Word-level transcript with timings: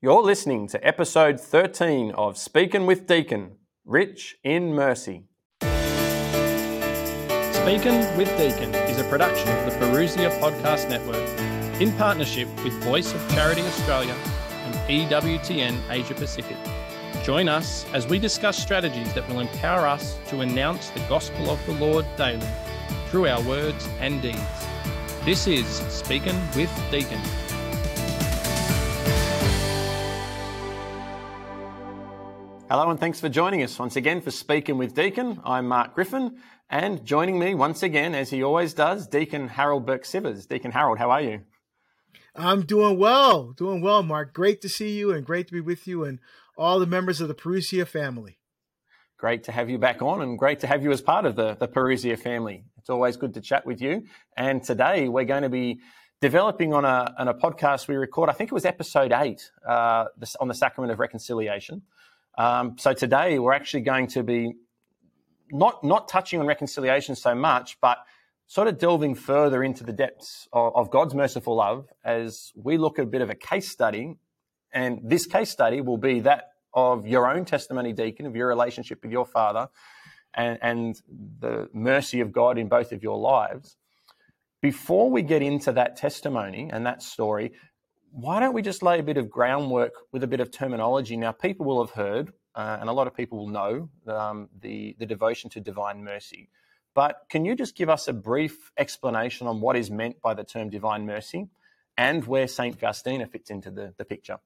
You're 0.00 0.22
listening 0.22 0.68
to 0.68 0.86
episode 0.86 1.40
13 1.40 2.12
of 2.12 2.38
Speaking 2.38 2.86
with 2.86 3.08
Deacon, 3.08 3.56
Rich 3.84 4.36
in 4.44 4.72
Mercy. 4.72 5.24
Speaking 7.50 7.98
with 8.16 8.28
Deacon 8.38 8.72
is 8.86 9.00
a 9.00 9.06
production 9.08 9.48
of 9.48 9.64
the 9.64 9.72
Parousia 9.80 10.30
Podcast 10.38 10.88
Network 10.88 11.28
in 11.80 11.90
partnership 11.94 12.46
with 12.62 12.74
Voice 12.84 13.12
of 13.12 13.28
Charity 13.30 13.62
Australia 13.62 14.14
and 14.66 14.74
EWTN 14.88 15.76
Asia 15.90 16.14
Pacific. 16.14 16.56
Join 17.24 17.48
us 17.48 17.84
as 17.92 18.06
we 18.06 18.20
discuss 18.20 18.56
strategies 18.56 19.12
that 19.14 19.28
will 19.28 19.40
empower 19.40 19.84
us 19.84 20.16
to 20.28 20.42
announce 20.42 20.90
the 20.90 21.00
gospel 21.08 21.50
of 21.50 21.58
the 21.66 21.72
Lord 21.72 22.06
daily 22.16 22.46
through 23.08 23.26
our 23.26 23.42
words 23.42 23.88
and 23.98 24.22
deeds. 24.22 24.38
This 25.24 25.48
is 25.48 25.66
Speaking 25.88 26.40
with 26.54 26.70
Deacon. 26.92 27.20
Hello, 32.70 32.90
and 32.90 33.00
thanks 33.00 33.18
for 33.18 33.30
joining 33.30 33.62
us 33.62 33.78
once 33.78 33.96
again 33.96 34.20
for 34.20 34.30
Speaking 34.30 34.76
with 34.76 34.94
Deacon. 34.94 35.40
I'm 35.42 35.68
Mark 35.68 35.94
Griffin, 35.94 36.36
and 36.68 37.02
joining 37.02 37.38
me 37.38 37.54
once 37.54 37.82
again, 37.82 38.14
as 38.14 38.28
he 38.28 38.42
always 38.42 38.74
does, 38.74 39.06
Deacon 39.06 39.48
Harold 39.48 39.86
Burke 39.86 40.04
Sivers. 40.04 40.46
Deacon 40.46 40.72
Harold, 40.72 40.98
how 40.98 41.10
are 41.10 41.22
you? 41.22 41.40
I'm 42.36 42.66
doing 42.66 42.98
well, 42.98 43.52
doing 43.52 43.80
well, 43.80 44.02
Mark. 44.02 44.34
Great 44.34 44.60
to 44.60 44.68
see 44.68 44.98
you 44.98 45.12
and 45.12 45.24
great 45.24 45.46
to 45.46 45.54
be 45.54 45.62
with 45.62 45.86
you 45.86 46.04
and 46.04 46.18
all 46.58 46.78
the 46.78 46.86
members 46.86 47.22
of 47.22 47.28
the 47.28 47.34
Parousia 47.34 47.86
family. 47.86 48.38
Great 49.16 49.44
to 49.44 49.52
have 49.52 49.70
you 49.70 49.78
back 49.78 50.02
on 50.02 50.20
and 50.20 50.38
great 50.38 50.60
to 50.60 50.66
have 50.66 50.82
you 50.82 50.92
as 50.92 51.00
part 51.00 51.24
of 51.24 51.36
the, 51.36 51.54
the 51.54 51.68
Parousia 51.68 52.18
family. 52.18 52.64
It's 52.76 52.90
always 52.90 53.16
good 53.16 53.32
to 53.32 53.40
chat 53.40 53.64
with 53.64 53.80
you. 53.80 54.04
And 54.36 54.62
today 54.62 55.08
we're 55.08 55.24
going 55.24 55.42
to 55.42 55.48
be 55.48 55.80
developing 56.20 56.74
on 56.74 56.84
a, 56.84 57.14
on 57.18 57.28
a 57.28 57.34
podcast 57.34 57.88
we 57.88 57.96
record, 57.96 58.28
I 58.28 58.34
think 58.34 58.50
it 58.50 58.54
was 58.54 58.66
episode 58.66 59.10
eight, 59.10 59.50
uh, 59.66 60.04
on 60.38 60.48
the 60.48 60.54
sacrament 60.54 60.92
of 60.92 60.98
reconciliation. 60.98 61.80
Um, 62.38 62.76
so 62.78 62.92
today 62.92 63.40
we're 63.40 63.52
actually 63.52 63.80
going 63.80 64.06
to 64.08 64.22
be 64.22 64.52
not 65.50 65.82
not 65.82 66.06
touching 66.06 66.38
on 66.38 66.46
reconciliation 66.46 67.16
so 67.16 67.34
much, 67.34 67.76
but 67.80 67.98
sort 68.46 68.68
of 68.68 68.78
delving 68.78 69.16
further 69.16 69.64
into 69.64 69.82
the 69.82 69.92
depths 69.92 70.46
of, 70.52 70.72
of, 70.76 70.88
God's 70.88 71.16
merciful 71.16 71.56
love 71.56 71.88
as 72.04 72.52
we 72.54 72.78
look 72.78 73.00
at 73.00 73.06
a 73.06 73.08
bit 73.08 73.22
of 73.22 73.28
a 73.28 73.34
case 73.34 73.68
study. 73.68 74.18
And 74.72 75.00
this 75.02 75.26
case 75.26 75.50
study 75.50 75.80
will 75.80 75.98
be 75.98 76.20
that 76.20 76.52
of 76.72 77.08
your 77.08 77.28
own 77.28 77.44
testimony, 77.44 77.92
deacon, 77.92 78.24
of 78.24 78.36
your 78.36 78.46
relationship 78.46 79.00
with 79.02 79.10
your 79.10 79.26
father 79.26 79.68
and, 80.32 80.58
and 80.62 81.02
the 81.40 81.68
mercy 81.72 82.20
of 82.20 82.30
God 82.30 82.56
in 82.56 82.68
both 82.68 82.92
of 82.92 83.02
your 83.02 83.18
lives. 83.18 83.76
Before 84.62 85.10
we 85.10 85.22
get 85.22 85.42
into 85.42 85.72
that 85.72 85.96
testimony 85.96 86.70
and 86.72 86.86
that 86.86 87.02
story, 87.02 87.52
why 88.12 88.40
don't 88.40 88.54
we 88.54 88.62
just 88.62 88.82
lay 88.82 88.98
a 88.98 89.02
bit 89.02 89.16
of 89.16 89.30
groundwork 89.30 89.92
with 90.12 90.22
a 90.22 90.26
bit 90.26 90.40
of 90.40 90.50
terminology? 90.50 91.16
Now, 91.16 91.32
people 91.32 91.66
will 91.66 91.84
have 91.84 91.94
heard, 91.94 92.32
uh, 92.54 92.78
and 92.80 92.88
a 92.88 92.92
lot 92.92 93.06
of 93.06 93.14
people 93.14 93.38
will 93.38 93.48
know, 93.48 93.88
um, 94.06 94.48
the, 94.60 94.96
the 94.98 95.06
devotion 95.06 95.50
to 95.50 95.60
divine 95.60 96.02
mercy. 96.04 96.48
But 96.94 97.26
can 97.28 97.44
you 97.44 97.54
just 97.54 97.76
give 97.76 97.88
us 97.88 98.08
a 98.08 98.12
brief 98.12 98.72
explanation 98.76 99.46
on 99.46 99.60
what 99.60 99.76
is 99.76 99.90
meant 99.90 100.20
by 100.20 100.34
the 100.34 100.44
term 100.44 100.70
divine 100.70 101.06
mercy 101.06 101.48
and 101.96 102.26
where 102.26 102.48
St. 102.48 102.78
Faustina 102.78 103.26
fits 103.26 103.50
into 103.50 103.70
the, 103.70 103.94
the 103.98 104.04
picture? 104.04 104.38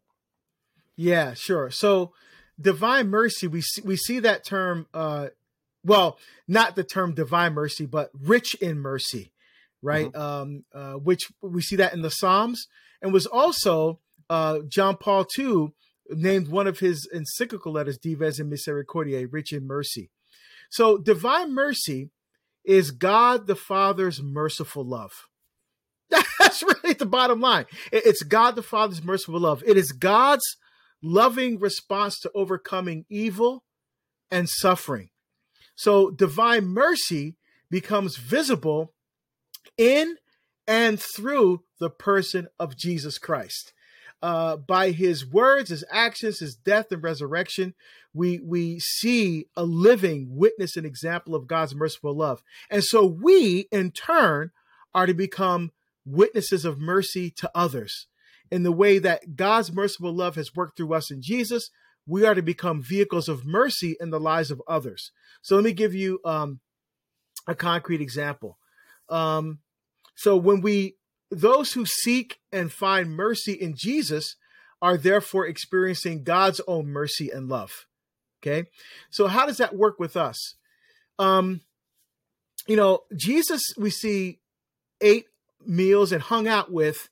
Yeah, 0.97 1.35
sure. 1.35 1.71
So, 1.71 2.13
divine 2.61 3.09
mercy, 3.09 3.47
we 3.47 3.63
see, 3.63 3.83
we 3.83 3.97
see 3.97 4.19
that 4.19 4.45
term, 4.45 4.87
uh, 4.93 5.29
well, 5.85 6.19
not 6.47 6.77
the 6.77 6.85
term 6.85 7.15
divine 7.15 7.55
mercy, 7.55 7.87
but 7.87 8.11
rich 8.19 8.55
in 8.57 8.79
mercy, 8.79 9.33
right? 9.81 10.13
Mm-hmm. 10.13 10.21
Um, 10.21 10.65
uh, 10.75 10.93
which 10.95 11.21
we 11.41 11.63
see 11.63 11.77
that 11.77 11.95
in 11.95 12.03
the 12.03 12.11
Psalms 12.11 12.69
and 13.03 13.13
was 13.13 13.27
also 13.27 13.99
uh, 14.31 14.61
John 14.69 14.97
Paul 14.97 15.27
II 15.37 15.73
named 16.09 16.49
one 16.49 16.67
of 16.67 16.79
his 16.79 17.09
encyclical 17.13 17.73
letters 17.73 17.99
Dives 17.99 18.39
in 18.39 18.49
Misericordiae, 18.49 19.27
rich 19.31 19.53
in 19.53 19.67
mercy. 19.67 20.11
So 20.71 20.97
divine 20.97 21.53
mercy 21.55 22.11
is 22.65 22.93
God 22.93 23.47
the 23.47 23.57
Father's 23.57 24.23
merciful 24.23 24.85
love. 24.85 25.13
That's 26.11 26.63
really 26.63 26.95
the 26.95 27.07
bottom 27.07 27.41
line. 27.41 27.67
It's 27.91 28.23
God 28.23 28.57
the 28.57 28.63
Father's 28.63 29.03
merciful 29.03 29.41
love. 29.41 29.63
It 29.67 29.77
is 29.77 29.93
God's 29.93 30.57
loving 31.03 31.59
response 31.59 32.19
to 32.21 32.31
overcoming 32.35 33.05
evil 33.11 33.65
and 34.31 34.49
suffering. 34.49 35.11
So 35.75 36.11
divine 36.11 36.67
mercy 36.67 37.37
becomes 37.71 38.17
visible 38.17 38.93
in 39.77 40.17
and 40.67 41.01
through 41.01 41.65
the 41.83 41.91
person 41.91 42.47
of 42.61 42.77
Jesus 42.77 43.19
Christ. 43.19 43.73
Uh, 44.23 44.57
by 44.57 44.93
his 44.93 45.27
words, 45.27 45.71
his 45.71 45.85
actions, 45.91 46.39
his 46.39 46.55
death 46.55 46.93
and 46.93 47.03
resurrection, 47.03 47.75
we 48.15 48.39
we 48.39 48.79
see 48.79 49.47
a 49.57 49.65
living 49.65 50.29
witness 50.31 50.77
and 50.77 50.87
example 50.87 51.35
of 51.35 51.49
God's 51.49 51.75
merciful 51.75 52.15
love. 52.17 52.41
And 52.71 52.85
so 52.85 53.05
we, 53.05 53.67
in 53.73 53.91
turn, 53.91 54.53
are 54.95 55.07
to 55.07 55.15
become 55.15 55.73
witnesses 56.07 56.65
of 56.65 56.79
mercy 56.79 57.31
to 57.33 57.51
others. 57.53 58.07
In 58.49 58.63
the 58.63 58.71
way 58.71 59.01
that 59.01 59.35
God's 59.35 59.73
merciful 59.73 60.15
love 60.15 60.37
has 60.37 60.55
worked 60.55 60.77
through 60.77 60.95
us 60.95 61.11
in 61.11 61.21
Jesus, 61.21 61.71
we 62.07 62.25
are 62.25 62.35
to 62.37 62.43
become 62.43 62.81
vehicles 62.81 63.29
of 63.29 63.45
mercy 63.45 63.97
in 63.99 64.11
the 64.11 64.21
lives 64.21 64.53
of 64.53 64.63
others. 64.69 65.11
So 65.41 65.57
let 65.57 65.65
me 65.65 65.73
give 65.73 65.97
you 65.97 66.21
um, 66.25 66.61
a 67.49 67.57
concrete 67.57 68.01
example. 68.01 68.57
Um, 69.09 69.59
so 70.15 70.37
when 70.37 70.61
we 70.61 70.95
those 71.33 71.73
who 71.73 71.87
seek 71.87 72.39
and 72.53 72.71
find 72.71 73.17
mercy 73.17 73.53
in 73.53 73.75
Jesus 73.75 74.37
are 74.83 74.97
therefore 74.97 75.47
experiencing 75.47 76.25
God's 76.25 76.61
own 76.69 76.89
mercy 76.89 77.31
and 77.31 77.49
love. 77.49 77.87
Okay. 78.43 78.69
So 79.11 79.29
how 79.29 79.47
does 79.47 79.57
that 79.57 79.75
work 79.75 79.99
with 79.99 80.17
us? 80.17 80.57
Um, 81.19 81.63
you 82.67 82.77
know, 82.77 83.01
Jesus, 83.17 83.63
we 83.79 83.91
see 83.91 84.41
ate 85.01 85.27
meals 85.65 86.13
and 86.13 86.21
hung 86.21 86.47
out 86.47 86.71
with 86.71 87.09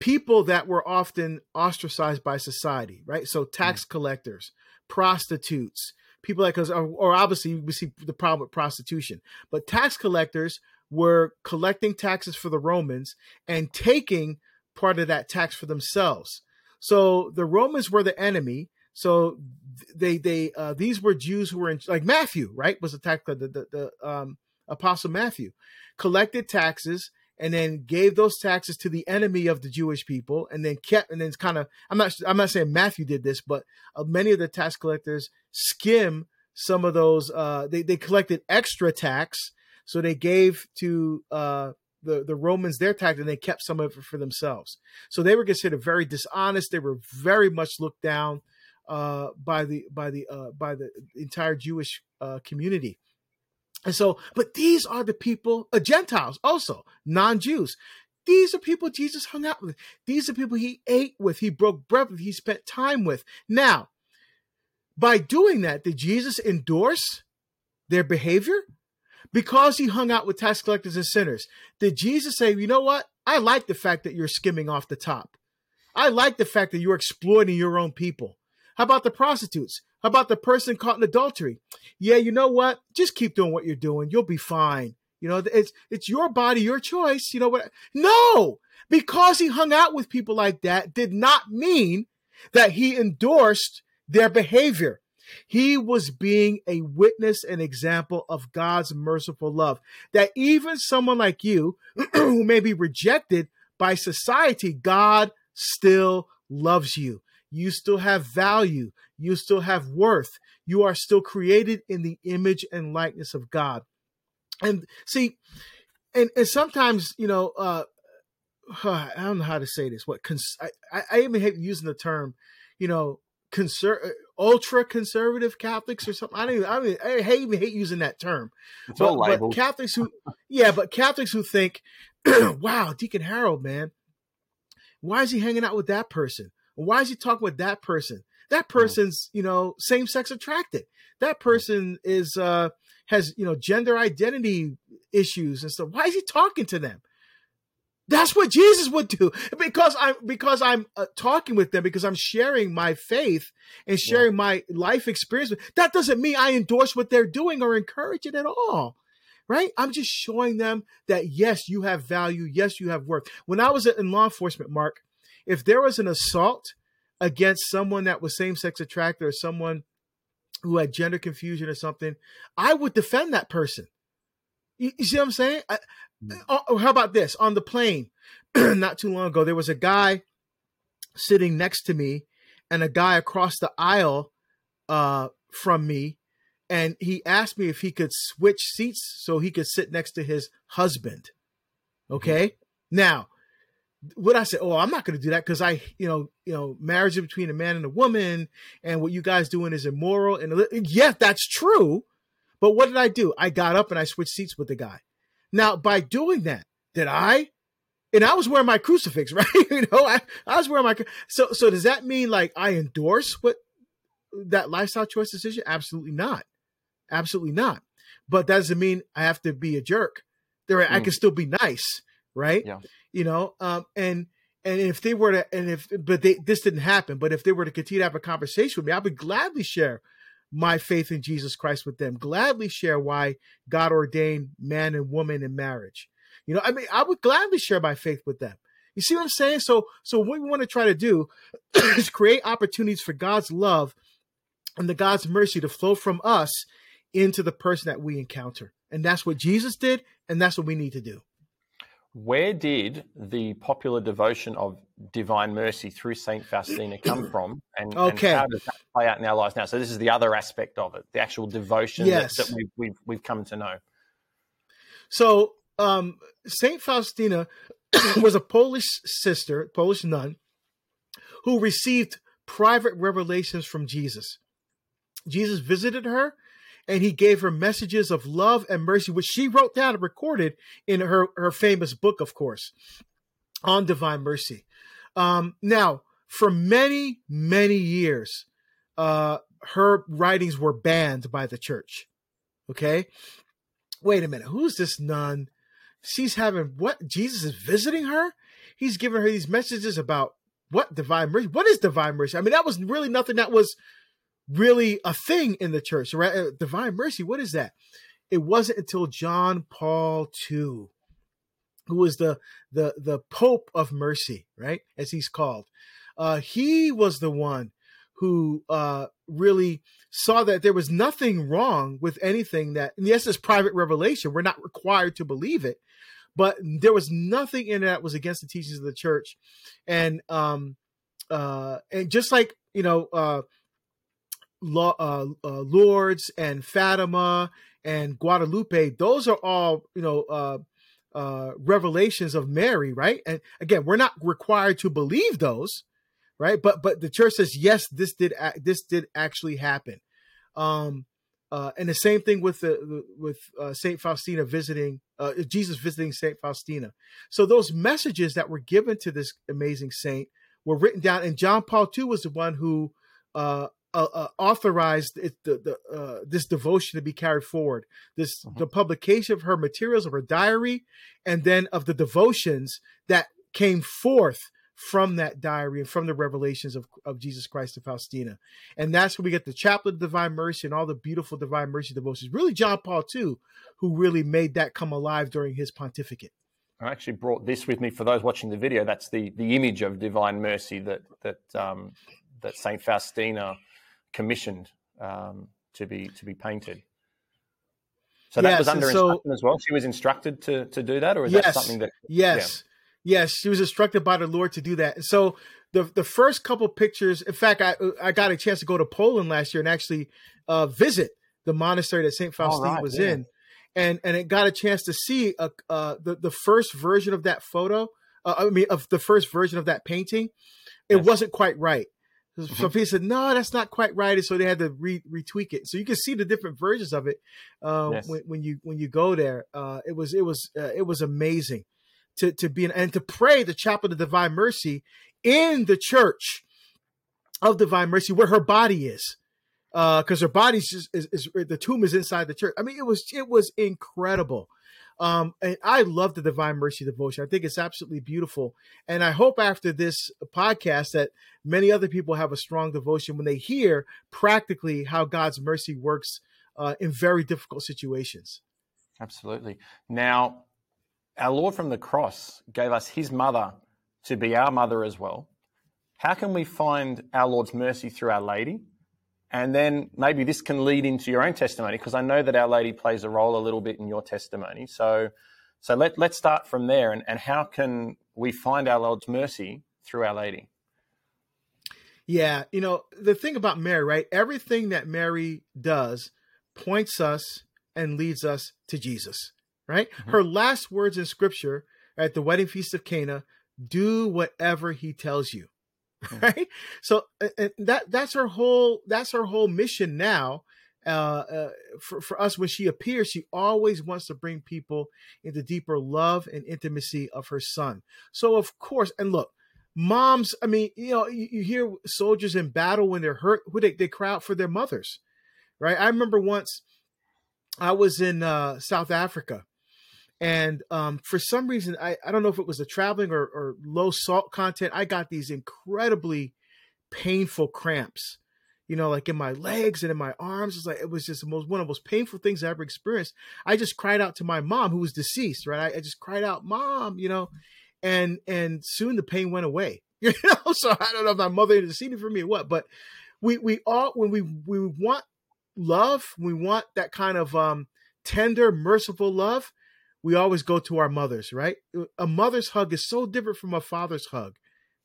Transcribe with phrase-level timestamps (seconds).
[0.00, 3.28] people that were often ostracized by society, right?
[3.28, 3.90] So tax mm.
[3.90, 4.52] collectors,
[4.88, 5.92] prostitutes,
[6.22, 9.20] people like us, or, or obviously we see the problem with prostitution,
[9.50, 13.14] but tax collectors were collecting taxes for the Romans
[13.46, 14.38] and taking
[14.74, 16.42] part of that tax for themselves.
[16.80, 18.68] So the Romans were the enemy.
[18.92, 19.38] So
[19.94, 22.80] they they uh, these were Jews who were in like Matthew, right?
[22.82, 25.52] Was tax the the, the um, apostle Matthew
[25.96, 30.64] collected taxes and then gave those taxes to the enemy of the Jewish people, and
[30.64, 33.64] then kept and then kind of I'm not I'm not saying Matthew did this, but
[33.96, 37.30] uh, many of the tax collectors skim some of those.
[37.30, 39.52] Uh, they they collected extra tax
[39.90, 43.96] so they gave to uh, the the Romans their tax, and they kept some of
[43.98, 44.78] it for themselves.
[45.08, 46.70] So they were considered very dishonest.
[46.70, 48.42] They were very much looked down
[48.88, 53.00] uh, by the by the uh, by the entire Jewish uh, community.
[53.84, 57.76] And so, but these are the people, uh, Gentiles also, non-Jews.
[58.26, 59.74] These are people Jesus hung out with.
[60.06, 63.24] These are people he ate with, he broke bread with, he spent time with.
[63.48, 63.88] Now,
[64.96, 67.24] by doing that, did Jesus endorse
[67.88, 68.60] their behavior?
[69.32, 71.46] Because he hung out with tax collectors and sinners,
[71.78, 73.06] did Jesus say, you know what?
[73.26, 75.36] I like the fact that you're skimming off the top.
[75.94, 78.38] I like the fact that you're exploiting your own people.
[78.76, 79.82] How about the prostitutes?
[80.02, 81.60] How about the person caught in adultery?
[81.98, 82.80] Yeah, you know what?
[82.94, 84.08] Just keep doing what you're doing.
[84.10, 84.94] You'll be fine.
[85.20, 87.32] You know, it's it's your body, your choice.
[87.34, 87.70] You know what?
[87.94, 92.06] No, because he hung out with people like that did not mean
[92.52, 95.00] that he endorsed their behavior.
[95.46, 99.80] He was being a witness and example of God's merciful love.
[100.12, 101.76] That even someone like you,
[102.12, 103.48] who may be rejected
[103.78, 107.22] by society, God still loves you.
[107.50, 108.92] You still have value.
[109.18, 110.38] You still have worth.
[110.66, 113.82] You are still created in the image and likeness of God.
[114.62, 115.36] And see,
[116.14, 117.84] and, and sometimes, you know, uh,
[118.84, 120.06] I don't know how to say this.
[120.06, 120.56] What cons-
[120.92, 122.34] I, I even hate using the term,
[122.78, 126.38] you know, conser- uh, ultra conservative Catholics or something.
[126.38, 128.50] I don't even, I, mean, I hate, even hate using that term.
[128.88, 130.10] It's but, all but Catholics who,
[130.48, 131.82] yeah, but Catholics who think,
[132.26, 133.90] wow, Deacon Harold, man,
[135.00, 136.50] why is he hanging out with that person?
[136.74, 138.24] Why is he talking with that person?
[138.50, 138.78] That hmm.
[138.78, 140.84] person's, you know, same sex attracted.
[141.20, 141.42] That hmm.
[141.42, 142.70] person is, uh,
[143.06, 144.76] has, you know, gender identity
[145.12, 145.88] issues and stuff.
[145.90, 147.02] Why is he talking to them?
[148.10, 152.16] That's what Jesus would do because I'm because I'm uh, talking with them because I'm
[152.16, 153.52] sharing my faith
[153.86, 154.36] and sharing yeah.
[154.36, 155.54] my life experience.
[155.76, 158.96] That doesn't mean I endorse what they're doing or encourage it at all.
[159.48, 159.70] Right?
[159.78, 162.48] I'm just showing them that yes, you have value.
[162.52, 163.28] Yes, you have worth.
[163.46, 165.02] When I was in law enforcement, Mark,
[165.46, 166.64] if there was an assault
[167.20, 169.84] against someone that was same sex attracted or someone
[170.62, 172.16] who had gender confusion or something,
[172.56, 173.86] I would defend that person.
[174.80, 175.62] You, you see what I'm saying?
[175.68, 175.78] I,
[176.48, 177.36] oh, how about this?
[177.36, 178.10] On the plane,
[178.56, 180.22] not too long ago, there was a guy
[181.14, 182.22] sitting next to me
[182.70, 184.32] and a guy across the aisle
[184.88, 186.16] uh, from me.
[186.70, 190.22] And he asked me if he could switch seats so he could sit next to
[190.22, 191.30] his husband.
[192.10, 192.46] Okay.
[192.46, 192.96] Mm-hmm.
[192.96, 193.28] Now,
[194.14, 196.54] what I said, oh, I'm not going to do that because I, you know, you
[196.54, 198.48] know, marriage is between a man and a woman,
[198.82, 200.36] and what you guys doing is immoral.
[200.36, 202.04] And yeah, that's true.
[202.60, 203.32] But what did I do?
[203.38, 205.00] I got up and I switched seats with the guy.
[205.52, 207.48] Now, by doing that, did I?
[208.12, 209.46] And I was wearing my crucifix, right?
[209.70, 210.96] you know, I, I was wearing my
[211.28, 211.70] so so.
[211.70, 213.56] Does that mean like I endorse what
[214.32, 215.62] that lifestyle choice decision?
[215.66, 216.44] Absolutely not,
[217.10, 217.82] absolutely not.
[218.28, 220.22] But that doesn't mean I have to be a jerk.
[220.68, 220.90] There, mm.
[220.90, 222.02] I can still be nice,
[222.34, 222.62] right?
[222.64, 222.78] Yeah.
[223.12, 224.26] You know, um, and
[224.64, 227.18] and if they were to, and if, but they, this didn't happen.
[227.18, 229.62] But if they were to continue to have a conversation with me, I would gladly
[229.62, 230.02] share
[230.52, 233.36] my faith in Jesus Christ with them, gladly share why
[233.68, 236.08] God ordained man and woman in marriage.
[236.46, 238.56] You know, I mean, I would gladly share my faith with them.
[238.94, 239.60] You see what I'm saying?
[239.60, 241.28] So, so what we want to try to do
[241.74, 243.94] is create opportunities for God's love
[244.76, 246.50] and the God's mercy to flow from us
[247.12, 248.72] into the person that we encounter.
[248.90, 251.22] And that's what Jesus did, and that's what we need to do.
[252.12, 254.78] Where did the popular devotion of
[255.12, 258.30] divine mercy through Saint Faustina come from, and, okay.
[258.30, 259.64] and, how does that play out in our lives now?
[259.64, 262.36] So this is the other aspect of it, the actual devotion yes.
[262.36, 263.74] that, that we've, we've, we've come to know.
[265.08, 267.46] So um, Saint Faustina
[268.20, 270.36] was a Polish sister, Polish nun,
[271.44, 274.38] who received private revelations from Jesus.
[275.28, 276.34] Jesus visited her
[276.90, 280.54] and he gave her messages of love and mercy, which she wrote down and recorded
[280.88, 282.72] in her, her famous book, of course,
[283.62, 284.64] on divine mercy.
[285.14, 288.46] Um, now, for many, many years,
[288.98, 289.38] uh,
[289.74, 292.08] her writings were banned by the church.
[292.68, 293.06] Okay.
[294.02, 294.48] Wait a minute.
[294.48, 295.48] Who's this nun?
[296.02, 297.06] She's having what?
[297.06, 298.32] Jesus is visiting her?
[298.76, 300.34] He's giving her these messages about
[300.70, 301.46] what divine mercy?
[301.46, 302.36] What is divine mercy?
[302.36, 303.76] I mean, that was really nothing that was
[304.50, 306.34] really a thing in the church, right?
[306.34, 307.72] Uh, divine mercy, what is that?
[308.30, 310.88] It wasn't until John Paul II,
[311.86, 312.38] who was the
[312.72, 315.66] the the Pope of Mercy, right, as he's called.
[316.16, 317.72] Uh, he was the one
[318.16, 322.92] who uh, really saw that there was nothing wrong with anything that.
[322.96, 324.32] Yes, it's private revelation.
[324.32, 325.78] We're not required to believe it,
[326.36, 329.36] but there was nothing in it that was against the teachings of the church,
[329.86, 330.76] and um,
[331.30, 333.08] uh, and just like you know,
[334.62, 337.50] uh, uh, uh, Lourdes and Fatima
[337.84, 340.58] and Guadalupe, those are all you know uh,
[341.14, 343.20] uh, revelations of Mary, right?
[343.26, 345.84] And again, we're not required to believe those,
[346.38, 346.60] right?
[346.60, 350.00] But but the church says yes, this did this did actually happen.
[350.56, 351.06] Um,
[351.52, 356.12] uh, and the same thing with the with uh, Saint Faustina visiting uh, Jesus visiting
[356.12, 356.92] Saint Faustina.
[357.28, 360.28] So those messages that were given to this amazing saint
[360.64, 362.92] were written down, and John Paul II was the one who
[363.34, 367.86] uh, uh, uh, authorized it, the, the uh, this devotion to be carried forward.
[368.16, 368.58] This uh-huh.
[368.58, 370.84] the publication of her materials of her diary,
[371.26, 376.74] and then of the devotions that came forth from that diary and from the revelations
[376.74, 378.38] of, of Jesus Christ to Faustina.
[378.78, 381.68] And that's where we get the Chaplet of Divine Mercy and all the beautiful Divine
[381.68, 382.32] Mercy devotions.
[382.32, 383.34] Really, John Paul II,
[383.76, 386.32] who really made that come alive during his pontificate.
[386.80, 388.84] I actually brought this with me for those watching the video.
[388.86, 391.92] That's the the image of Divine Mercy that that um,
[392.40, 393.56] that Saint Faustina
[394.12, 396.82] commissioned um, to be to be painted.
[398.30, 399.56] So that yes, was under so, instruction as well.
[399.66, 401.90] She was instructed to to do that, or is yes, that something that?
[402.08, 402.64] Yes,
[403.02, 403.20] yeah.
[403.20, 404.96] yes, she was instructed by the Lord to do that.
[404.96, 405.36] And so
[405.72, 407.22] the the first couple pictures.
[407.22, 410.08] In fact, I I got a chance to go to Poland last year and actually
[410.48, 411.10] uh, visit
[411.44, 413.12] the monastery that Saint Faustine right, was yeah.
[413.12, 413.26] in,
[413.74, 417.22] and and it got a chance to see a, uh, the the first version of
[417.24, 417.88] that photo.
[418.24, 420.28] Uh, I mean, of the first version of that painting,
[420.88, 421.06] it yes.
[421.06, 421.86] wasn't quite right.
[422.48, 422.66] Mm-hmm.
[422.66, 425.66] People said, "No, that's not quite right," and so they had to re- retweak it.
[425.66, 427.20] So you can see the different versions of it
[427.62, 428.08] uh, yes.
[428.08, 429.46] when, when, you when you go there.
[429.54, 431.64] Uh, it was it was uh, it was amazing
[432.18, 434.82] to to be in, and to pray the chaplet of divine mercy
[435.22, 436.44] in the church
[437.42, 439.16] of divine mercy where her body is
[439.72, 442.76] because uh, her body's just is, is, the tomb is inside the church i mean
[442.76, 444.48] it was it was incredible
[445.00, 447.24] um, and I love the Divine Mercy devotion.
[447.24, 448.54] I think it's absolutely beautiful.
[448.86, 451.10] And I hope after this podcast that
[451.42, 456.20] many other people have a strong devotion when they hear practically how God's mercy works
[456.58, 458.42] uh, in very difficult situations.
[459.00, 459.56] Absolutely.
[459.88, 460.44] Now,
[461.16, 463.54] our Lord from the cross gave us his mother
[464.04, 465.30] to be our mother as well.
[465.96, 468.60] How can we find our Lord's mercy through Our Lady?
[469.32, 472.48] And then maybe this can lead into your own testimony because I know that Our
[472.48, 474.66] Lady plays a role a little bit in your testimony.
[474.66, 475.10] So,
[475.60, 476.92] so let, let's start from there.
[476.92, 480.48] And, and how can we find our Lord's mercy through Our Lady?
[482.06, 484.06] Yeah, you know, the thing about Mary, right?
[484.10, 486.10] Everything that Mary does
[486.56, 487.44] points us
[487.76, 489.30] and leads us to Jesus
[489.70, 489.88] right?
[489.92, 490.10] Mm-hmm.
[490.10, 491.64] Her last words in scripture
[491.96, 493.22] at the wedding feast of Cana,
[493.64, 495.46] do whatever he tells you.
[496.22, 496.48] Right?
[496.82, 497.04] So
[497.58, 500.44] that that's her whole that's her whole mission now.
[500.86, 504.86] Uh, uh, for, for us, when she appears, she always wants to bring people
[505.22, 507.82] into deeper love and intimacy of her son.
[508.12, 509.30] So, of course, and look,
[509.76, 513.60] moms, I mean, you know, you, you hear soldiers in battle when they're hurt, who
[513.60, 515.00] they, they cry out for their mothers,
[515.58, 515.78] right?
[515.78, 516.62] I remember once
[517.58, 519.44] I was in uh, South Africa
[520.20, 523.22] and um, for some reason, I, I don't know if it was the traveling or,
[523.22, 526.34] or low salt content, I got these incredibly
[526.90, 528.18] painful cramps,
[528.68, 530.56] you know, like in my legs and in my arms.
[530.56, 532.62] It's like it was just the most one of the most painful things I ever
[532.62, 533.14] experienced.
[533.46, 535.72] I just cried out to my mom, who was deceased, right?
[535.72, 537.30] I, I just cried out, "Mom," you know,
[537.82, 539.82] and and soon the pain went away.
[540.02, 542.64] You know, so I don't know if my mother interceded for me or what, but
[543.20, 545.04] we we all when we we want
[545.56, 547.66] love, we want that kind of um
[548.02, 549.52] tender, merciful love
[550.02, 551.56] we always go to our mothers, right?
[551.98, 554.36] A mother's hug is so different from a father's hug,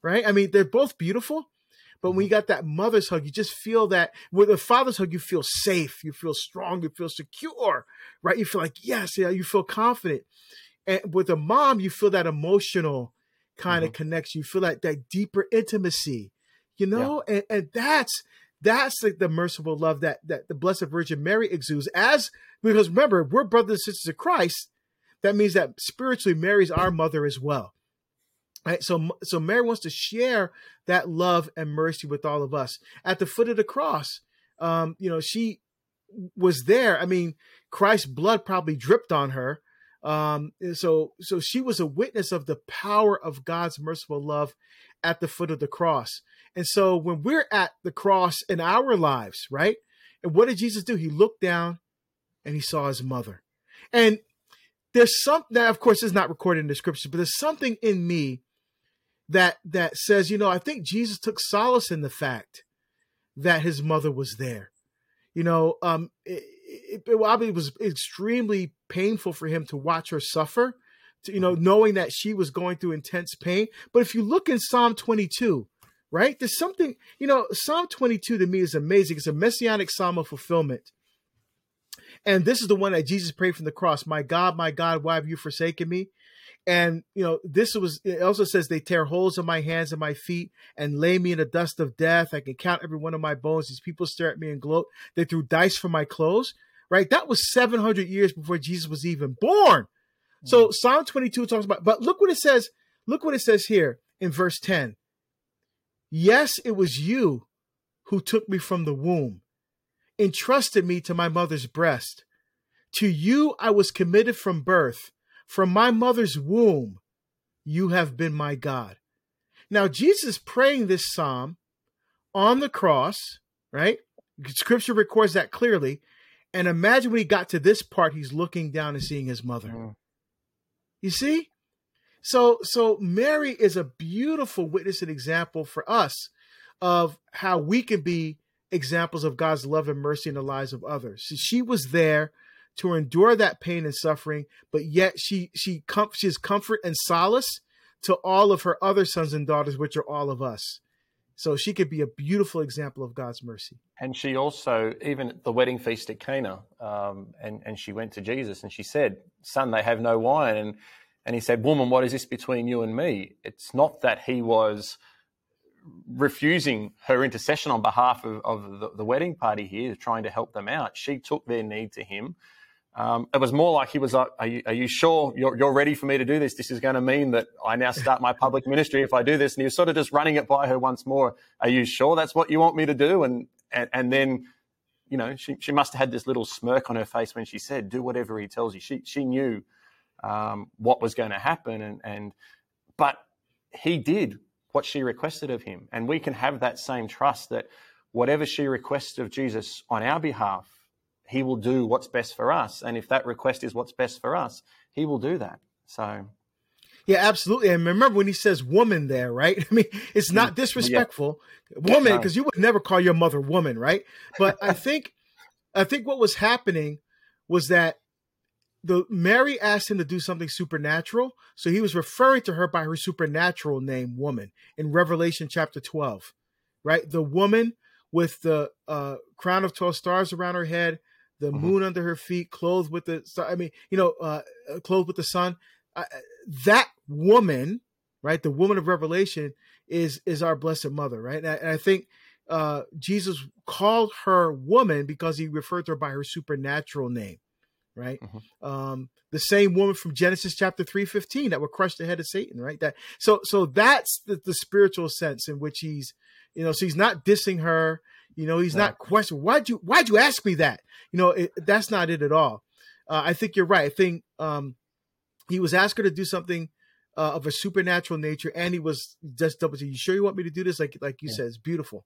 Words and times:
right? 0.04 0.28
I 0.28 0.32
mean, 0.32 0.52
they're 0.52 0.66
both 0.66 0.98
beautiful, 0.98 1.50
but 2.02 2.12
when 2.12 2.26
you 2.26 2.30
mm-hmm. 2.30 2.36
got 2.36 2.48
that 2.48 2.66
mother's 2.66 3.10
hug, 3.10 3.26
you 3.26 3.32
just 3.32 3.54
feel 3.54 3.88
that 3.88 4.12
with 4.32 4.50
a 4.50 4.58
father's 4.58 4.98
hug, 4.98 5.14
you 5.14 5.20
feel 5.20 5.44
safe, 5.44 6.04
you 6.04 6.12
feel 6.12 6.34
strong, 6.34 6.84
you 6.84 6.90
feel 6.90 7.10
secure, 7.10 7.86
right? 8.22 8.38
You 8.38 8.46
feel 8.46 8.62
like, 8.62 8.86
yes, 8.86 9.18
yeah, 9.18 9.30
you 9.30 9.44
feel 9.44 9.64
confident. 9.64 10.24
And 10.86 11.14
with 11.14 11.30
a 11.30 11.36
mom, 11.36 11.80
you 11.80 11.90
feel 11.90 12.10
that 12.12 12.28
emotional 12.28 13.14
kind 13.58 13.84
mm-hmm. 13.84 13.88
of 13.88 13.94
connection. 13.94 14.40
You 14.40 14.44
feel 14.44 14.62
that 14.62 14.82
that 14.82 15.10
deeper 15.10 15.48
intimacy, 15.52 16.32
you 16.78 16.86
know, 16.86 17.24
yeah. 17.28 17.36
and, 17.36 17.44
and 17.50 17.70
that's 17.74 18.24
that's 18.62 19.02
like 19.02 19.18
the 19.20 19.30
merciful 19.30 19.78
love 19.78 20.02
that 20.02 20.20
that 20.26 20.48
the 20.48 20.54
Blessed 20.54 20.86
Virgin 20.86 21.24
Mary 21.24 21.50
exudes 21.50 21.88
as 21.96 22.30
because 22.62 22.90
remember, 22.90 23.24
we're 23.24 23.44
brothers 23.46 23.72
and 23.88 23.96
sisters 23.96 24.10
of 24.12 24.18
Christ 24.18 24.70
that 25.25 25.36
means 25.36 25.53
that 25.53 25.74
spiritually 25.79 26.38
Mary's 26.38 26.70
our 26.70 26.91
mother 26.91 27.25
as 27.25 27.39
well. 27.39 27.74
Right? 28.63 28.84
So 28.84 29.17
so 29.24 29.39
Mary 29.39 29.62
wants 29.62 29.82
to 29.82 29.89
share 29.89 30.51
that 30.86 31.10
love 31.10 31.50
and 31.58 31.72
mercy 31.72 32.05
with 32.05 32.25
all 32.25 32.44
of 32.44 32.53
us. 32.53 32.77
At 33.03 33.17
the 33.17 33.25
foot 33.25 33.50
of 33.50 33.58
the 33.58 33.63
cross, 33.63 34.22
um, 34.60 34.96
you 35.00 35.10
know, 35.10 35.20
she 35.20 35.62
was 36.38 36.65
there. 36.65 37.00
I 37.00 37.05
mean, 37.05 37.34
Christ's 37.72 38.05
blood 38.05 38.46
probably 38.46 38.75
dripped 38.75 39.12
on 39.12 39.32
her. 39.32 39.62
Um, 40.03 40.51
so 40.74 41.13
so 41.22 41.39
she 41.39 41.60
was 41.60 41.79
a 41.79 41.88
witness 41.88 42.32
of 42.32 42.46
the 42.46 42.60
power 42.67 43.20
of 43.20 43.46
God's 43.46 43.79
merciful 43.79 44.24
love 44.24 44.53
at 45.03 45.22
the 45.22 45.27
foot 45.27 45.50
of 45.50 45.60
the 45.60 45.67
cross. 45.67 46.22
And 46.55 46.67
so 46.67 46.96
when 46.96 47.24
we're 47.24 47.48
at 47.51 47.72
the 47.84 47.91
cross 47.91 48.44
in 48.48 48.60
our 48.60 48.96
lives, 48.96 49.48
right? 49.50 49.77
And 50.24 50.36
what 50.36 50.48
did 50.48 50.58
Jesus 50.58 50.84
do? 50.84 50.96
He 50.96 51.10
looked 51.10 51.41
down 51.41 51.79
and 52.44 52.53
he 52.53 52.62
saw 52.62 52.88
his 52.88 53.01
mother. 53.01 53.41
And 53.91 54.20
there's 54.96 55.22
something 55.24 55.54
that 55.56 55.70
of 55.70 55.82
course 55.82 56.02
is 56.02 56.14
not 56.14 56.30
recorded 56.30 56.62
in 56.62 56.68
the 56.68 56.74
scripture, 56.74 57.10
but 57.10 57.18
there's 57.18 57.38
something 57.38 57.75
in 57.82 58.08
me 58.08 58.42
that 59.28 59.58
that 59.66 59.98
says, 59.98 60.32
you 60.32 60.38
know, 60.38 60.50
I 60.50 60.58
think 60.58 60.86
Jesus 60.86 61.20
took 61.20 61.38
solace 61.40 61.92
in 61.92 62.02
the 62.02 62.10
fact 62.10 62.64
that 63.36 63.62
his 63.62 63.84
mother 63.84 64.10
was 64.10 64.38
there. 64.40 64.72
You 65.34 65.44
know, 65.44 65.75
um, 65.82 66.12
it, 66.25 66.44
it, 66.66 67.04
it 67.08 67.54
was 67.54 67.74
extremely 67.82 68.72
painful 68.88 69.34
for 69.34 69.48
him 69.48 69.66
to 69.66 69.75
watch 69.75 70.12
her 70.12 70.22
suffer, 70.22 70.78
to, 71.25 71.34
you 71.34 71.42
know, 71.42 71.56
knowing 71.56 71.96
that 71.96 72.14
she 72.14 72.34
was 72.34 72.50
going 72.50 72.78
through 72.78 72.94
intense 72.94 73.36
pain. 73.36 73.68
But 73.92 74.00
if 74.00 74.16
you 74.16 74.22
look 74.22 74.48
in 74.48 74.60
Psalm 74.60 74.96
22, 74.96 75.68
right, 76.10 76.40
there's 76.40 76.58
something, 76.58 76.96
you 77.20 77.28
know, 77.28 77.48
Psalm 77.52 77.88
22 77.90 78.38
to 78.38 78.48
me 78.48 78.60
is 78.60 78.74
amazing. 78.74 79.18
It's 79.18 79.28
a 79.28 79.34
messianic 79.34 79.92
psalm 79.92 80.18
of 80.18 80.30
fulfillment. 80.30 80.92
And 82.25 82.44
this 82.44 82.62
is 82.62 82.67
the 82.67 82.75
one 82.75 82.94
that 82.94 83.05
Jesus 83.05 83.32
prayed 83.32 83.55
from 83.55 83.65
the 83.65 83.72
cross. 83.72 84.05
My 84.05 84.24
God, 84.24 84.58
my 84.58 84.72
God, 84.72 85.03
why 85.03 85.15
have 85.15 85.27
you 85.27 85.38
forsaken 85.38 85.88
me? 85.88 86.10
And 86.67 87.03
you 87.13 87.24
know, 87.24 87.39
this 87.44 87.75
was 87.75 88.01
it 88.03 88.22
also 88.24 88.44
says 88.44 88.67
they 88.67 88.79
tear 88.79 89.05
holes 89.05 89.38
in 89.38 89.46
my 89.46 89.62
hands 89.62 89.91
and 89.91 90.00
my 90.00 90.15
feet 90.15 90.51
and 90.75 90.98
lay 90.98 91.20
me 91.20 91.32
in 91.32 91.38
the 91.38 91.46
dust 91.46 91.79
of 91.79 91.96
death. 91.96 92.34
I 92.34 92.39
can 92.39 92.55
count 92.55 92.82
every 92.84 92.98
one 92.98 93.13
of 93.13 93.22
my 93.22 93.36
bones. 93.36 93.67
These 93.67 93.82
people 93.82 94.08
stare 94.08 94.32
at 94.32 94.39
me 94.39 94.50
and 94.50 94.62
gloat. 94.62 94.88
They 95.15 95.25
threw 95.25 95.44
dice 95.44 95.77
for 95.77 95.89
my 95.89 96.05
clothes. 96.05 96.55
Right? 96.89 97.10
That 97.10 97.27
was 97.27 97.51
700 97.51 98.08
years 98.08 98.34
before 98.34 98.58
Jesus 98.58 98.88
was 98.88 99.05
even 99.05 99.36
born. 99.39 99.84
Mm-hmm. 99.84 100.48
So 100.48 100.70
Psalm 100.72 101.05
22 101.05 101.46
talks 101.46 101.65
about, 101.65 101.84
but 101.84 102.01
look 102.01 102.20
what 102.20 102.32
it 102.32 102.38
says. 102.38 102.70
Look 103.08 103.24
what 103.24 103.36
it 103.36 103.41
says 103.41 103.65
here 103.65 104.00
in 104.20 104.32
verse 104.32 104.60
10. 104.60 104.96
Yes, 106.10 106.60
it 106.63 106.75
was 106.75 106.98
you 106.98 107.48
who 108.05 108.22
took 108.22 108.48
me 108.48 108.58
from 108.58 108.86
the 108.86 108.94
womb 108.94 109.41
entrusted 110.18 110.86
me 110.86 111.02
to 111.02 111.14
my 111.14 111.30
mother's 111.30 111.68
breast. 111.68 112.24
To 112.96 113.08
you 113.08 113.56
I 113.60 113.72
was 113.72 113.92
committed 113.92 114.36
from 114.36 114.62
birth. 114.62 115.12
From 115.48 115.70
my 115.70 115.92
mother's 115.92 116.40
womb, 116.40 117.00
you 117.64 117.90
have 117.90 118.18
been 118.18 118.34
my 118.34 118.56
God. 118.56 118.98
Now, 119.70 119.88
Jesus 119.88 120.38
praying 120.38 120.88
this 120.88 121.12
psalm 121.12 121.58
on 122.34 122.60
the 122.60 122.70
cross, 122.70 123.40
right? 123.72 124.00
Scripture 124.48 124.94
records 124.94 125.34
that 125.34 125.52
clearly. 125.52 126.02
And 126.54 126.68
imagine 126.68 127.12
when 127.12 127.20
he 127.20 127.26
got 127.26 127.50
to 127.50 127.60
this 127.60 127.82
part, 127.82 128.14
he's 128.14 128.32
looking 128.32 128.72
down 128.72 128.96
and 128.96 129.04
seeing 129.04 129.26
his 129.26 129.44
mother. 129.44 129.70
Mm. 129.70 129.96
You 131.02 131.10
see? 131.10 131.50
So, 132.22 132.60
so 132.64 132.98
Mary 133.00 133.52
is 133.52 133.76
a 133.78 133.84
beautiful 133.84 134.66
witness 134.68 135.02
and 135.02 135.12
example 135.12 135.66
for 135.66 135.90
us 135.90 136.30
of 136.82 137.18
how 137.34 137.58
we 137.58 137.84
can 137.84 138.02
be 138.02 138.38
examples 138.75 139.24
of 139.24 139.38
God's 139.38 139.65
love 139.65 139.89
and 139.89 140.00
mercy 140.00 140.29
in 140.29 140.36
the 140.36 140.44
lives 140.44 140.74
of 140.74 140.84
others. 140.84 141.24
she 141.38 141.62
was 141.62 141.88
there 141.91 142.32
to 142.77 142.94
endure 142.94 143.36
that 143.36 143.62
pain 143.62 143.86
and 143.86 143.96
suffering, 143.96 144.46
but 144.72 144.86
yet 144.86 145.13
she 145.17 145.50
she 145.55 145.84
com- 145.88 146.10
she 146.13 146.27
is 146.27 146.38
comfort 146.38 146.82
and 146.84 146.96
solace 146.96 147.62
to 148.03 148.15
all 148.15 148.51
of 148.51 148.63
her 148.63 148.77
other 148.84 149.05
sons 149.05 149.34
and 149.34 149.48
daughters, 149.48 149.77
which 149.77 149.98
are 149.98 150.08
all 150.08 150.29
of 150.29 150.41
us. 150.41 150.82
So 151.38 151.58
she 151.58 151.74
could 151.74 151.89
be 151.89 152.01
a 152.01 152.08
beautiful 152.08 152.62
example 152.62 153.03
of 153.03 153.13
God's 153.13 153.44
mercy. 153.44 153.77
And 154.00 154.15
she 154.15 154.36
also, 154.36 154.94
even 155.01 155.29
at 155.29 155.44
the 155.44 155.51
wedding 155.51 155.79
feast 155.79 156.10
at 156.10 156.20
Cana, 156.20 156.60
um, 156.79 157.34
and, 157.41 157.62
and 157.65 157.77
she 157.77 157.91
went 157.91 158.13
to 158.13 158.22
Jesus 158.22 158.63
and 158.63 158.72
she 158.72 158.84
said, 158.84 159.17
Son, 159.41 159.72
they 159.72 159.82
have 159.82 160.00
no 160.00 160.17
wine. 160.17 160.55
And, 160.55 160.75
and 161.25 161.34
he 161.34 161.41
said, 161.41 161.63
Woman, 161.63 161.89
what 161.89 162.03
is 162.03 162.12
this 162.13 162.25
between 162.25 162.67
you 162.67 162.84
and 162.84 162.96
me? 162.96 163.34
It's 163.44 163.74
not 163.74 164.01
that 164.01 164.24
he 164.25 164.41
was 164.41 164.98
refusing 166.08 166.92
her 167.06 167.24
intercession 167.24 167.72
on 167.72 167.82
behalf 167.82 168.24
of, 168.25 168.42
of 168.44 168.80
the, 168.80 168.89
the, 168.98 169.06
wedding 169.06 169.36
party 169.36 169.68
here, 169.68 169.96
trying 169.96 170.24
to 170.24 170.30
help 170.30 170.54
them 170.54 170.68
out. 170.68 170.98
She 170.98 171.20
took 171.20 171.46
their 171.46 171.63
need 171.63 171.92
to 171.94 172.04
him. 172.04 172.36
Um, 172.96 173.27
it 173.34 173.39
was 173.39 173.51
more 173.51 173.74
like 173.74 173.89
he 173.89 174.00
was 174.00 174.13
like, 174.13 174.30
are 174.39 174.48
you, 174.48 174.62
are 174.65 174.74
you 174.74 174.88
sure 174.88 175.34
you're, 175.36 175.58
you're, 175.58 175.74
ready 175.74 175.94
for 175.94 176.06
me 176.06 176.18
to 176.18 176.24
do 176.24 176.39
this? 176.39 176.54
This 176.54 176.72
is 176.72 176.80
going 176.80 176.96
to 176.96 177.01
mean 177.01 177.32
that 177.32 177.48
I 177.65 177.75
now 177.75 177.92
start 177.92 178.22
my 178.22 178.32
public 178.32 178.65
ministry 178.74 179.01
if 179.01 179.13
I 179.13 179.22
do 179.22 179.38
this. 179.38 179.56
And 179.56 179.62
he 179.62 179.65
was 179.65 179.75
sort 179.75 179.89
of 179.89 179.96
just 179.96 180.13
running 180.13 180.36
it 180.36 180.48
by 180.48 180.68
her 180.68 180.80
once 180.80 181.06
more. 181.06 181.36
Are 181.60 181.68
you 181.68 181.84
sure 181.84 182.15
that's 182.15 182.34
what 182.34 182.50
you 182.50 182.60
want 182.60 182.75
me 182.75 182.86
to 182.86 182.94
do? 182.94 183.24
And, 183.24 183.48
and, 183.72 183.89
and 183.92 184.13
then, 184.13 184.46
you 185.10 185.18
know, 185.18 185.36
she, 185.36 185.58
she 185.60 185.74
must 185.74 185.92
have 185.92 186.00
had 186.00 186.12
this 186.12 186.25
little 186.25 186.46
smirk 186.46 186.89
on 186.89 186.96
her 186.96 187.06
face 187.06 187.36
when 187.36 187.44
she 187.44 187.60
said, 187.60 187.89
do 187.89 188.01
whatever 188.01 188.39
he 188.39 188.48
tells 188.48 188.74
you. 188.74 188.80
She, 188.80 189.01
she 189.04 189.25
knew 189.25 189.62
um, 190.24 190.72
what 190.77 191.01
was 191.01 191.13
going 191.13 191.32
to 191.32 191.39
happen. 191.39 191.82
And, 191.82 192.00
and, 192.06 192.32
but 192.96 193.18
he 193.77 193.98
did 193.98 194.39
what 194.75 194.86
she 194.86 195.03
requested 195.03 195.50
of 195.50 195.63
him. 195.63 195.88
And 195.94 196.05
we 196.05 196.20
can 196.20 196.34
have 196.34 196.60
that 196.60 196.77
same 196.77 197.08
trust 197.08 197.50
that 197.51 197.67
whatever 198.12 198.46
she 198.46 198.67
requests 198.67 199.17
of 199.17 199.29
Jesus 199.29 199.84
on 199.89 200.03
our 200.03 200.20
behalf, 200.20 200.67
he 201.29 201.44
will 201.44 201.55
do 201.55 201.86
what's 201.86 202.10
best 202.10 202.36
for 202.36 202.51
us. 202.51 202.84
And 202.84 202.98
if 202.98 203.08
that 203.08 203.25
request 203.25 203.63
is 203.63 203.74
what's 203.74 203.94
best 203.94 204.20
for 204.20 204.36
us, 204.36 204.63
he 204.91 205.05
will 205.05 205.17
do 205.17 205.38
that. 205.38 205.62
So. 205.86 206.25
Yeah, 207.08 207.20
absolutely. 207.20 207.70
And 207.70 207.86
remember 207.86 208.17
when 208.17 208.27
he 208.27 208.34
says 208.34 208.65
woman 208.65 209.08
there, 209.08 209.32
right? 209.32 209.65
I 209.72 209.74
mean, 209.74 209.86
it's 210.13 210.34
not 210.34 210.51
mm, 210.51 210.55
disrespectful. 210.55 211.39
Yeah. 211.72 211.94
Woman, 211.96 212.17
because 212.17 212.36
you 212.36 212.44
would 212.44 212.58
never 212.58 212.82
call 212.82 213.00
your 213.00 213.13
mother 213.13 213.39
woman, 213.39 213.79
right? 213.79 214.03
But 214.38 214.58
I 214.62 214.74
think, 214.86 215.13
I 215.74 215.86
think 215.86 216.05
what 216.05 216.20
was 216.20 216.36
happening 216.36 217.00
was 217.48 217.70
that 217.70 218.00
the 218.86 219.06
Mary 219.10 219.60
asked 219.60 219.89
him 219.89 219.98
to 219.98 220.06
do 220.06 220.20
something 220.20 220.48
supernatural, 220.48 221.32
so 221.56 221.70
he 221.70 221.82
was 221.82 221.96
referring 221.96 222.42
to 222.44 222.54
her 222.54 222.68
by 222.68 222.84
her 222.84 222.96
supernatural 222.96 223.82
name, 223.82 224.15
woman, 224.18 224.51
in 224.77 224.92
Revelation 224.92 225.48
chapter 225.50 225.80
12. 225.80 226.34
Right? 226.84 227.10
The 227.10 227.24
woman 227.24 227.74
with 228.12 228.42
the 228.42 228.70
uh, 228.88 229.15
crown 229.38 229.65
of 229.65 229.74
12 229.74 229.96
stars 229.96 230.34
around 230.34 230.56
her 230.56 230.65
head, 230.65 231.00
the 231.39 231.51
mm-hmm. 231.51 231.65
moon 231.65 231.84
under 231.84 232.04
her 232.04 232.15
feet, 232.15 232.51
clothed 232.51 232.92
with 232.92 233.06
the 233.06 233.24
I 233.48 233.56
mean, 233.56 233.72
you 233.89 233.98
know, 233.98 234.13
uh, 234.22 234.42
uh 234.72 234.80
clothed 234.82 235.08
with 235.08 235.18
the 235.18 235.24
sun. 235.24 235.58
Uh, 235.96 236.04
that 236.65 236.89
woman, 237.08 237.82
right? 238.22 238.42
The 238.42 238.51
woman 238.51 238.77
of 238.77 238.88
Revelation 238.88 239.54
is 239.88 240.22
is 240.25 240.44
our 240.44 240.56
blessed 240.56 240.92
mother, 240.92 241.22
right? 241.22 241.38
And 241.38 241.48
I, 241.48 241.56
and 241.56 241.70
I 241.70 241.77
think 241.77 242.08
uh, 242.50 242.84
Jesus 242.98 243.44
called 243.65 244.12
her 244.25 244.51
woman 244.54 245.06
because 245.06 245.38
he 245.38 245.48
referred 245.48 245.88
to 245.88 245.94
her 245.94 245.98
by 245.98 246.12
her 246.12 246.24
supernatural 246.24 247.10
name, 247.10 247.38
right? 247.96 248.20
Mm-hmm. 248.20 248.68
Um, 248.68 249.10
the 249.32 249.40
same 249.40 249.74
woman 249.74 249.96
from 249.96 250.14
Genesis 250.14 250.56
chapter 250.56 250.84
three 250.84 251.06
fifteen 251.06 251.50
that 251.50 251.62
would 251.62 251.72
crush 251.72 251.96
the 251.96 252.06
head 252.06 252.20
of 252.20 252.28
Satan, 252.28 252.60
right? 252.60 252.80
That 252.80 252.96
so 253.20 253.40
so 253.44 253.66
that's 253.66 254.22
the, 254.25 254.40
the 254.44 254.54
spiritual 254.54 255.10
sense 255.10 255.48
in 255.48 255.60
which 255.60 255.80
he's, 255.80 256.14
you 256.54 256.64
know, 256.64 256.72
so 256.72 256.86
he's 256.86 256.96
not 256.96 257.25
dissing 257.25 257.62
her. 257.62 258.02
You 258.36 258.48
know, 258.48 258.60
he's 258.60 258.75
not 258.75 258.98
questioning 258.98 259.44
why'd 259.44 259.70
you 259.70 259.78
why'd 259.78 260.10
you 260.10 260.18
ask 260.18 260.46
me 260.46 260.56
that? 260.56 260.82
You 261.12 261.18
know, 261.18 261.30
it, 261.32 261.52
that's 261.56 261.90
not 261.90 262.10
it 262.10 262.22
at 262.22 262.32
all. 262.34 262.64
Uh, 263.10 263.22
I 263.25 263.34
think 263.34 263.56
you're 263.56 263.66
right. 263.66 263.86
I 263.86 263.90
think 263.90 264.24
um, 264.40 264.75
he 265.48 265.60
was 265.60 265.74
asked 265.74 265.98
her 265.98 266.04
to 266.04 266.12
do 266.12 266.25
something 266.25 266.70
uh, 267.16 267.32
of 267.34 267.46
a 267.46 267.52
supernatural 267.52 268.20
nature, 268.20 268.52
and 268.56 268.74
he 268.74 268.80
was 268.80 269.16
just 269.36 269.60
double. 269.60 269.78
You 269.78 269.96
sure 269.96 270.16
you 270.16 270.24
want 270.24 270.36
me 270.36 270.44
to 270.44 270.50
do 270.50 270.64
this? 270.64 270.80
Like 270.80 270.98
like 271.00 271.22
you 271.22 271.30
yeah. 271.30 271.36
said, 271.36 271.46
it's 271.46 271.58
beautiful. 271.58 272.04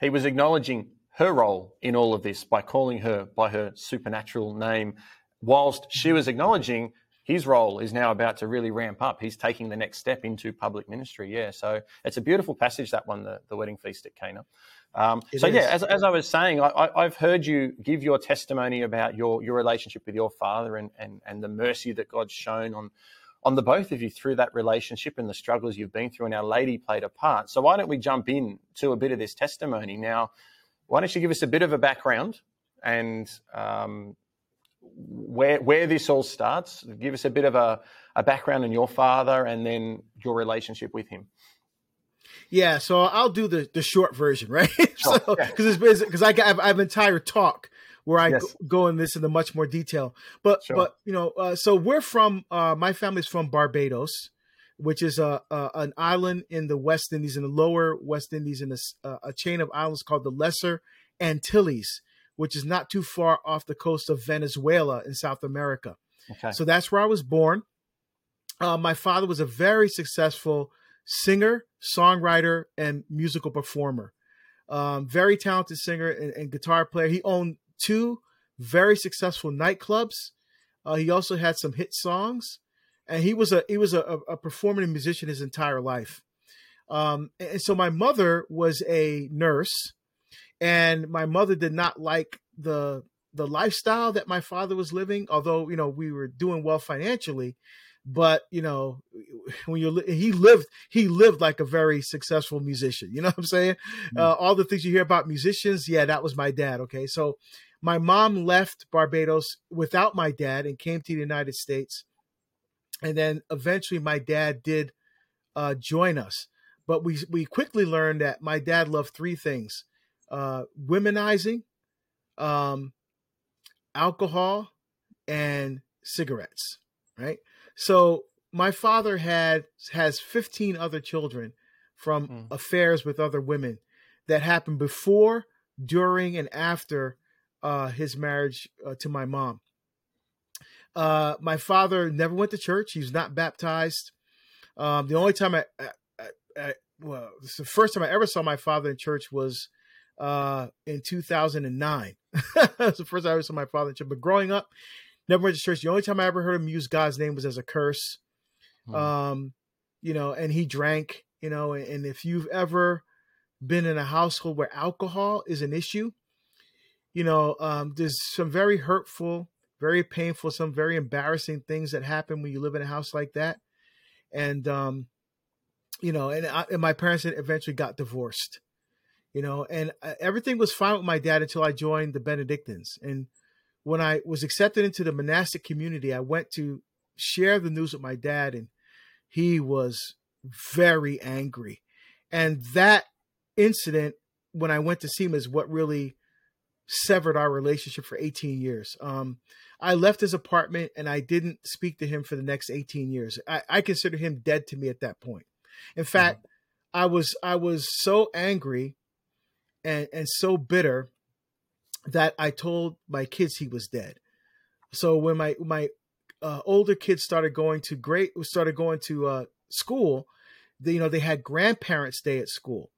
He 0.00 0.10
was 0.10 0.24
acknowledging 0.24 0.90
her 1.14 1.32
role 1.32 1.76
in 1.82 1.94
all 1.94 2.14
of 2.14 2.22
this 2.22 2.44
by 2.44 2.62
calling 2.62 2.98
her 2.98 3.26
by 3.36 3.50
her 3.50 3.72
supernatural 3.74 4.54
name, 4.54 4.94
whilst 5.40 5.86
she 5.90 6.08
mm-hmm. 6.08 6.16
was 6.16 6.28
acknowledging 6.28 6.92
his 7.22 7.46
role 7.46 7.78
is 7.78 7.92
now 7.92 8.10
about 8.10 8.38
to 8.38 8.48
really 8.48 8.70
ramp 8.70 9.00
up. 9.02 9.20
He's 9.20 9.36
taking 9.36 9.68
the 9.68 9.76
next 9.76 9.98
step 9.98 10.24
into 10.24 10.52
public 10.52 10.88
ministry. 10.88 11.32
Yeah, 11.32 11.50
so 11.50 11.80
it's 12.04 12.16
a 12.16 12.20
beautiful 12.20 12.54
passage 12.54 12.90
that 12.90 13.06
one, 13.06 13.22
the, 13.22 13.40
the 13.48 13.56
wedding 13.56 13.76
feast 13.76 14.06
at 14.06 14.16
Cana. 14.16 14.44
Um, 14.94 15.22
so 15.36 15.46
is. 15.46 15.54
yeah, 15.54 15.68
as, 15.70 15.84
as, 15.84 16.02
I 16.02 16.10
was 16.10 16.28
saying, 16.28 16.60
I, 16.60 16.90
have 16.96 17.14
heard 17.14 17.46
you 17.46 17.72
give 17.80 18.02
your 18.02 18.18
testimony 18.18 18.82
about 18.82 19.14
your 19.14 19.42
your 19.44 19.54
relationship 19.54 20.02
with 20.06 20.16
your 20.16 20.30
father 20.30 20.76
and, 20.76 20.90
and 20.98 21.20
and 21.24 21.42
the 21.42 21.48
mercy 21.48 21.92
that 21.92 22.08
God's 22.08 22.32
shown 22.32 22.74
on 22.74 22.90
on 23.44 23.54
the 23.54 23.62
both 23.62 23.92
of 23.92 24.02
you 24.02 24.10
through 24.10 24.36
that 24.36 24.52
relationship 24.52 25.14
and 25.16 25.28
the 25.28 25.34
struggles 25.34 25.76
you've 25.76 25.92
been 25.92 26.10
through, 26.10 26.26
and 26.26 26.34
Our 26.34 26.44
Lady 26.44 26.76
played 26.76 27.04
a 27.04 27.08
part. 27.08 27.48
So 27.50 27.60
why 27.60 27.76
don't 27.76 27.88
we 27.88 27.98
jump 27.98 28.28
in 28.28 28.58
to 28.76 28.90
a 28.90 28.96
bit 28.96 29.12
of 29.12 29.18
this 29.18 29.34
testimony 29.34 29.96
now? 29.96 30.32
Why 30.86 31.00
don't 31.00 31.14
you 31.14 31.20
give 31.20 31.30
us 31.30 31.42
a 31.42 31.46
bit 31.46 31.62
of 31.62 31.72
a 31.72 31.78
background 31.78 32.40
and 32.82 33.30
um, 33.54 34.16
where 34.96 35.60
where 35.60 35.86
this 35.86 36.08
all 36.08 36.22
starts? 36.22 36.84
Give 36.98 37.14
us 37.14 37.24
a 37.24 37.30
bit 37.30 37.44
of 37.44 37.54
a, 37.54 37.80
a 38.16 38.22
background 38.22 38.64
on 38.64 38.72
your 38.72 38.88
father 38.88 39.44
and 39.44 39.66
then 39.66 40.02
your 40.24 40.34
relationship 40.34 40.92
with 40.94 41.08
him. 41.08 41.26
Yeah, 42.48 42.78
so 42.78 43.02
I'll 43.02 43.30
do 43.30 43.48
the 43.48 43.68
the 43.72 43.82
short 43.82 44.14
version, 44.14 44.50
right? 44.50 44.70
Sure. 45.00 45.18
so 45.24 45.34
because 45.34 45.64
it's 45.64 46.04
because 46.04 46.22
I, 46.22 46.28
I 46.28 46.46
have, 46.46 46.60
have 46.60 46.78
entire 46.78 47.18
talk 47.18 47.70
where 48.04 48.18
I 48.18 48.28
yes. 48.28 48.56
go 48.66 48.86
in 48.88 48.96
this 48.96 49.16
into 49.16 49.28
much 49.28 49.54
more 49.54 49.66
detail. 49.66 50.14
But 50.42 50.62
sure. 50.64 50.76
but 50.76 50.96
you 51.04 51.12
know, 51.12 51.30
uh, 51.38 51.54
so 51.54 51.74
we're 51.74 52.00
from 52.00 52.44
uh, 52.50 52.74
my 52.76 52.92
family's 52.92 53.26
from 53.26 53.48
Barbados, 53.48 54.30
which 54.76 55.02
is 55.02 55.18
a, 55.18 55.42
a, 55.50 55.70
an 55.74 55.92
island 55.96 56.44
in 56.50 56.66
the 56.66 56.76
West 56.76 57.12
Indies, 57.12 57.36
in 57.36 57.42
the 57.42 57.48
lower 57.48 57.96
West 57.96 58.32
Indies, 58.32 58.60
in 58.60 58.72
a, 58.72 59.18
a 59.22 59.32
chain 59.32 59.60
of 59.60 59.70
islands 59.72 60.02
called 60.02 60.24
the 60.24 60.30
Lesser 60.30 60.82
Antilles, 61.20 62.02
which 62.40 62.56
is 62.56 62.64
not 62.64 62.88
too 62.88 63.02
far 63.02 63.38
off 63.44 63.66
the 63.66 63.74
coast 63.74 64.08
of 64.08 64.24
Venezuela 64.24 65.02
in 65.04 65.12
South 65.12 65.44
America. 65.44 65.96
Okay. 66.30 66.52
So 66.52 66.64
that's 66.64 66.90
where 66.90 67.02
I 67.02 67.04
was 67.04 67.22
born. 67.22 67.64
Uh, 68.58 68.78
my 68.78 68.94
father 68.94 69.26
was 69.26 69.40
a 69.40 69.44
very 69.44 69.90
successful 69.90 70.72
singer, 71.04 71.66
songwriter, 71.82 72.64
and 72.78 73.04
musical 73.10 73.50
performer. 73.50 74.14
Um, 74.70 75.06
very 75.06 75.36
talented 75.36 75.76
singer 75.76 76.08
and, 76.08 76.32
and, 76.32 76.50
guitar 76.50 76.86
player. 76.86 77.08
He 77.08 77.20
owned 77.24 77.58
two 77.76 78.20
very 78.58 78.96
successful 78.96 79.50
nightclubs. 79.50 80.30
Uh, 80.86 80.94
he 80.94 81.10
also 81.10 81.36
had 81.36 81.58
some 81.58 81.74
hit 81.74 81.92
songs, 81.92 82.58
and 83.06 83.22
he 83.22 83.34
was 83.34 83.52
a 83.52 83.64
he 83.68 83.76
was 83.76 83.92
a, 83.92 84.00
a 84.00 84.38
performing 84.38 84.90
musician 84.92 85.28
his 85.28 85.42
entire 85.42 85.82
life. 85.82 86.22
Um, 86.88 87.32
and 87.38 87.60
so 87.60 87.74
my 87.74 87.90
mother 87.90 88.46
was 88.48 88.82
a 88.88 89.28
nurse, 89.30 89.92
and 90.60 91.08
my 91.08 91.26
mother 91.26 91.54
did 91.54 91.72
not 91.72 92.00
like 92.00 92.40
the 92.58 93.02
the 93.32 93.46
lifestyle 93.46 94.12
that 94.12 94.28
my 94.28 94.40
father 94.40 94.76
was 94.76 94.92
living. 94.92 95.26
Although 95.30 95.68
you 95.68 95.76
know 95.76 95.88
we 95.88 96.12
were 96.12 96.28
doing 96.28 96.62
well 96.62 96.78
financially, 96.78 97.56
but 98.04 98.42
you 98.50 98.62
know 98.62 99.00
when 99.66 99.80
you 99.80 100.02
he 100.06 100.32
lived 100.32 100.66
he 100.90 101.08
lived 101.08 101.40
like 101.40 101.60
a 101.60 101.64
very 101.64 102.02
successful 102.02 102.60
musician. 102.60 103.10
You 103.12 103.22
know 103.22 103.28
what 103.28 103.38
i'm 103.38 103.44
saying? 103.44 103.74
Mm-hmm. 103.74 104.18
uh, 104.18 104.32
all 104.34 104.54
the 104.54 104.64
things 104.64 104.84
you 104.84 104.92
hear 104.92 105.02
about 105.02 105.28
musicians 105.28 105.88
yeah 105.88 106.04
that 106.04 106.22
was 106.22 106.36
my 106.36 106.50
dad 106.50 106.80
okay? 106.80 107.06
So 107.06 107.38
my 107.82 107.98
mom 107.98 108.44
left 108.44 108.86
barbados 108.90 109.56
without 109.70 110.14
my 110.14 110.30
dad 110.30 110.66
and 110.66 110.78
came 110.78 111.00
to 111.00 111.14
the 111.14 111.20
united 111.20 111.54
states. 111.54 112.04
And 113.02 113.16
then 113.16 113.40
eventually 113.50 114.00
my 114.00 114.18
dad 114.18 114.62
did 114.62 114.92
uh, 115.56 115.74
join 115.74 116.18
us. 116.18 116.48
But 116.86 117.04
we 117.04 117.18
we 117.30 117.44
quickly 117.44 117.84
learned 117.84 118.20
that 118.20 118.42
my 118.42 118.58
dad 118.58 118.88
loved 118.88 119.14
three 119.14 119.36
things 119.36 119.84
uh, 120.30 120.64
womenizing 120.80 121.62
um, 122.38 122.92
alcohol 123.94 124.70
and 125.26 125.80
cigarettes 126.02 126.78
right 127.18 127.38
so 127.74 128.24
my 128.52 128.70
father 128.70 129.18
had 129.18 129.64
has 129.92 130.20
15 130.20 130.76
other 130.76 131.00
children 131.00 131.52
from 131.94 132.28
mm. 132.28 132.46
affairs 132.50 133.04
with 133.04 133.20
other 133.20 133.40
women 133.40 133.78
that 134.26 134.42
happened 134.42 134.78
before, 134.78 135.44
during, 135.84 136.36
and 136.36 136.52
after 136.52 137.16
uh, 137.62 137.88
his 137.88 138.16
marriage 138.16 138.68
uh, 138.86 138.94
to 139.00 139.08
my 139.08 139.24
mom. 139.24 139.60
Uh, 140.96 141.34
my 141.40 141.56
father 141.56 142.10
never 142.10 142.34
went 142.34 142.50
to 142.50 142.58
church. 142.58 142.92
He 142.92 143.00
was 143.00 143.12
not 143.12 143.34
baptized. 143.34 144.12
Um, 144.76 145.08
the 145.08 145.14
only 145.14 145.32
time 145.32 145.54
I, 145.54 145.64
I, 145.78 146.28
I, 146.58 146.74
well, 147.00 147.30
the 147.56 147.64
first 147.64 147.94
time 147.94 148.02
I 148.02 148.10
ever 148.10 148.26
saw 148.26 148.42
my 148.42 148.56
father 148.56 148.90
in 148.90 148.96
church 148.96 149.30
was 149.30 149.68
uh, 150.20 150.68
in 150.86 151.02
2009. 151.04 152.14
That's 152.78 152.98
the 152.98 153.04
first 153.04 153.24
time 153.24 153.30
I 153.30 153.32
ever 153.32 153.42
saw 153.42 153.54
my 153.54 153.64
father 153.64 153.90
in 153.90 153.96
church. 153.96 154.08
But 154.08 154.20
growing 154.20 154.52
up, 154.52 154.68
never 155.28 155.42
went 155.42 155.56
to 155.56 155.62
church. 155.62 155.80
The 155.80 155.88
only 155.88 156.02
time 156.02 156.20
I 156.20 156.26
ever 156.26 156.42
heard 156.42 156.60
him 156.60 156.68
use 156.68 156.86
God's 156.86 157.18
name 157.18 157.34
was 157.34 157.46
as 157.46 157.58
a 157.58 157.62
curse. 157.62 158.18
Hmm. 158.86 158.94
Um, 158.94 159.52
you 160.02 160.14
know, 160.14 160.32
and 160.32 160.52
he 160.52 160.66
drank, 160.66 161.24
you 161.40 161.50
know, 161.50 161.72
and, 161.72 161.86
and 161.86 162.06
if 162.06 162.24
you've 162.24 162.46
ever 162.48 163.02
been 163.64 163.86
in 163.86 163.98
a 163.98 164.04
household 164.04 164.56
where 164.56 164.74
alcohol 164.74 165.42
is 165.46 165.62
an 165.62 165.72
issue, 165.72 166.12
you 167.12 167.24
know, 167.24 167.56
um, 167.60 167.94
there's 167.96 168.18
some 168.22 168.50
very 168.50 168.78
hurtful, 168.78 169.48
very 169.80 170.04
painful, 170.04 170.50
some 170.50 170.72
very 170.72 170.96
embarrassing 170.96 171.62
things 171.66 171.92
that 171.92 172.04
happen 172.04 172.42
when 172.42 172.52
you 172.52 172.60
live 172.60 172.74
in 172.74 172.82
a 172.82 172.86
house 172.86 173.12
like 173.12 173.32
that. 173.34 173.58
And 174.32 174.68
um, 174.68 175.06
you 176.00 176.12
know, 176.12 176.30
and, 176.30 176.46
I, 176.46 176.64
and 176.70 176.80
my 176.80 176.92
parents 176.92 177.24
eventually 177.24 177.74
got 177.74 177.96
divorced, 177.96 178.60
you 179.32 179.42
know, 179.42 179.66
and 179.68 179.92
uh, 180.02 180.14
everything 180.20 180.58
was 180.58 180.72
fine 180.72 180.94
with 180.94 181.04
my 181.04 181.18
dad 181.18 181.42
until 181.42 181.62
I 181.62 181.72
joined 181.72 182.14
the 182.14 182.20
Benedictines. 182.20 182.98
And 183.02 183.26
when 183.84 184.00
I 184.00 184.20
was 184.24 184.42
accepted 184.42 184.84
into 184.84 185.04
the 185.04 185.12
monastic 185.12 185.64
community, 185.64 186.12
I 186.12 186.20
went 186.20 186.50
to 186.56 186.82
share 187.16 187.58
the 187.58 187.70
news 187.70 187.92
with 187.92 188.02
my 188.02 188.14
dad, 188.14 188.54
and 188.54 188.68
he 189.28 189.60
was 189.60 190.14
very 190.72 191.20
angry. 191.20 191.82
And 192.32 192.62
that 192.74 193.04
incident, 193.56 194.14
when 194.52 194.70
I 194.70 194.78
went 194.78 195.00
to 195.00 195.08
see 195.08 195.24
him, 195.24 195.34
is 195.34 195.48
what 195.48 195.70
really 195.70 196.16
severed 196.86 197.36
our 197.36 197.50
relationship 197.50 198.04
for 198.04 198.18
18 198.18 198.60
years. 198.60 198.96
Um, 199.00 199.38
I 199.80 199.94
left 199.94 200.20
his 200.20 200.34
apartment 200.34 200.92
and 200.96 201.08
I 201.08 201.20
didn't 201.20 201.60
speak 201.64 201.98
to 201.98 202.06
him 202.06 202.24
for 202.24 202.36
the 202.36 202.42
next 202.42 202.68
18 202.68 203.10
years. 203.10 203.38
I, 203.48 203.62
I 203.68 203.80
consider 203.80 204.16
him 204.16 204.42
dead 204.44 204.66
to 204.68 204.76
me 204.76 204.88
at 204.88 205.00
that 205.00 205.20
point. 205.20 205.46
In 205.96 206.04
fact, 206.04 206.40
mm-hmm. 206.40 207.02
I 207.02 207.06
was 207.06 207.34
I 207.42 207.54
was 207.56 207.86
so 208.02 208.28
angry 208.34 208.96
and 209.84 210.08
and 210.12 210.28
so 210.28 210.56
bitter 210.56 211.10
that 212.06 212.34
I 212.38 212.50
told 212.50 212.96
my 213.08 213.24
kids 213.24 213.56
he 213.56 213.68
was 213.68 213.88
dead. 213.88 214.18
So 214.92 215.16
when 215.16 215.36
my 215.36 215.56
my 215.58 215.88
uh, 216.42 216.60
older 216.64 216.94
kids 216.94 217.22
started 217.22 217.54
going 217.54 217.80
to 217.82 217.96
great 217.96 218.32
started 218.42 218.74
going 218.74 219.00
to 219.06 219.26
uh, 219.26 219.44
school, 219.70 220.26
they, 220.80 220.92
you 220.92 220.98
know 220.98 221.08
they 221.08 221.20
had 221.20 221.42
grandparents 221.42 222.18
stay 222.18 222.38
at 222.38 222.48
school, 222.48 222.90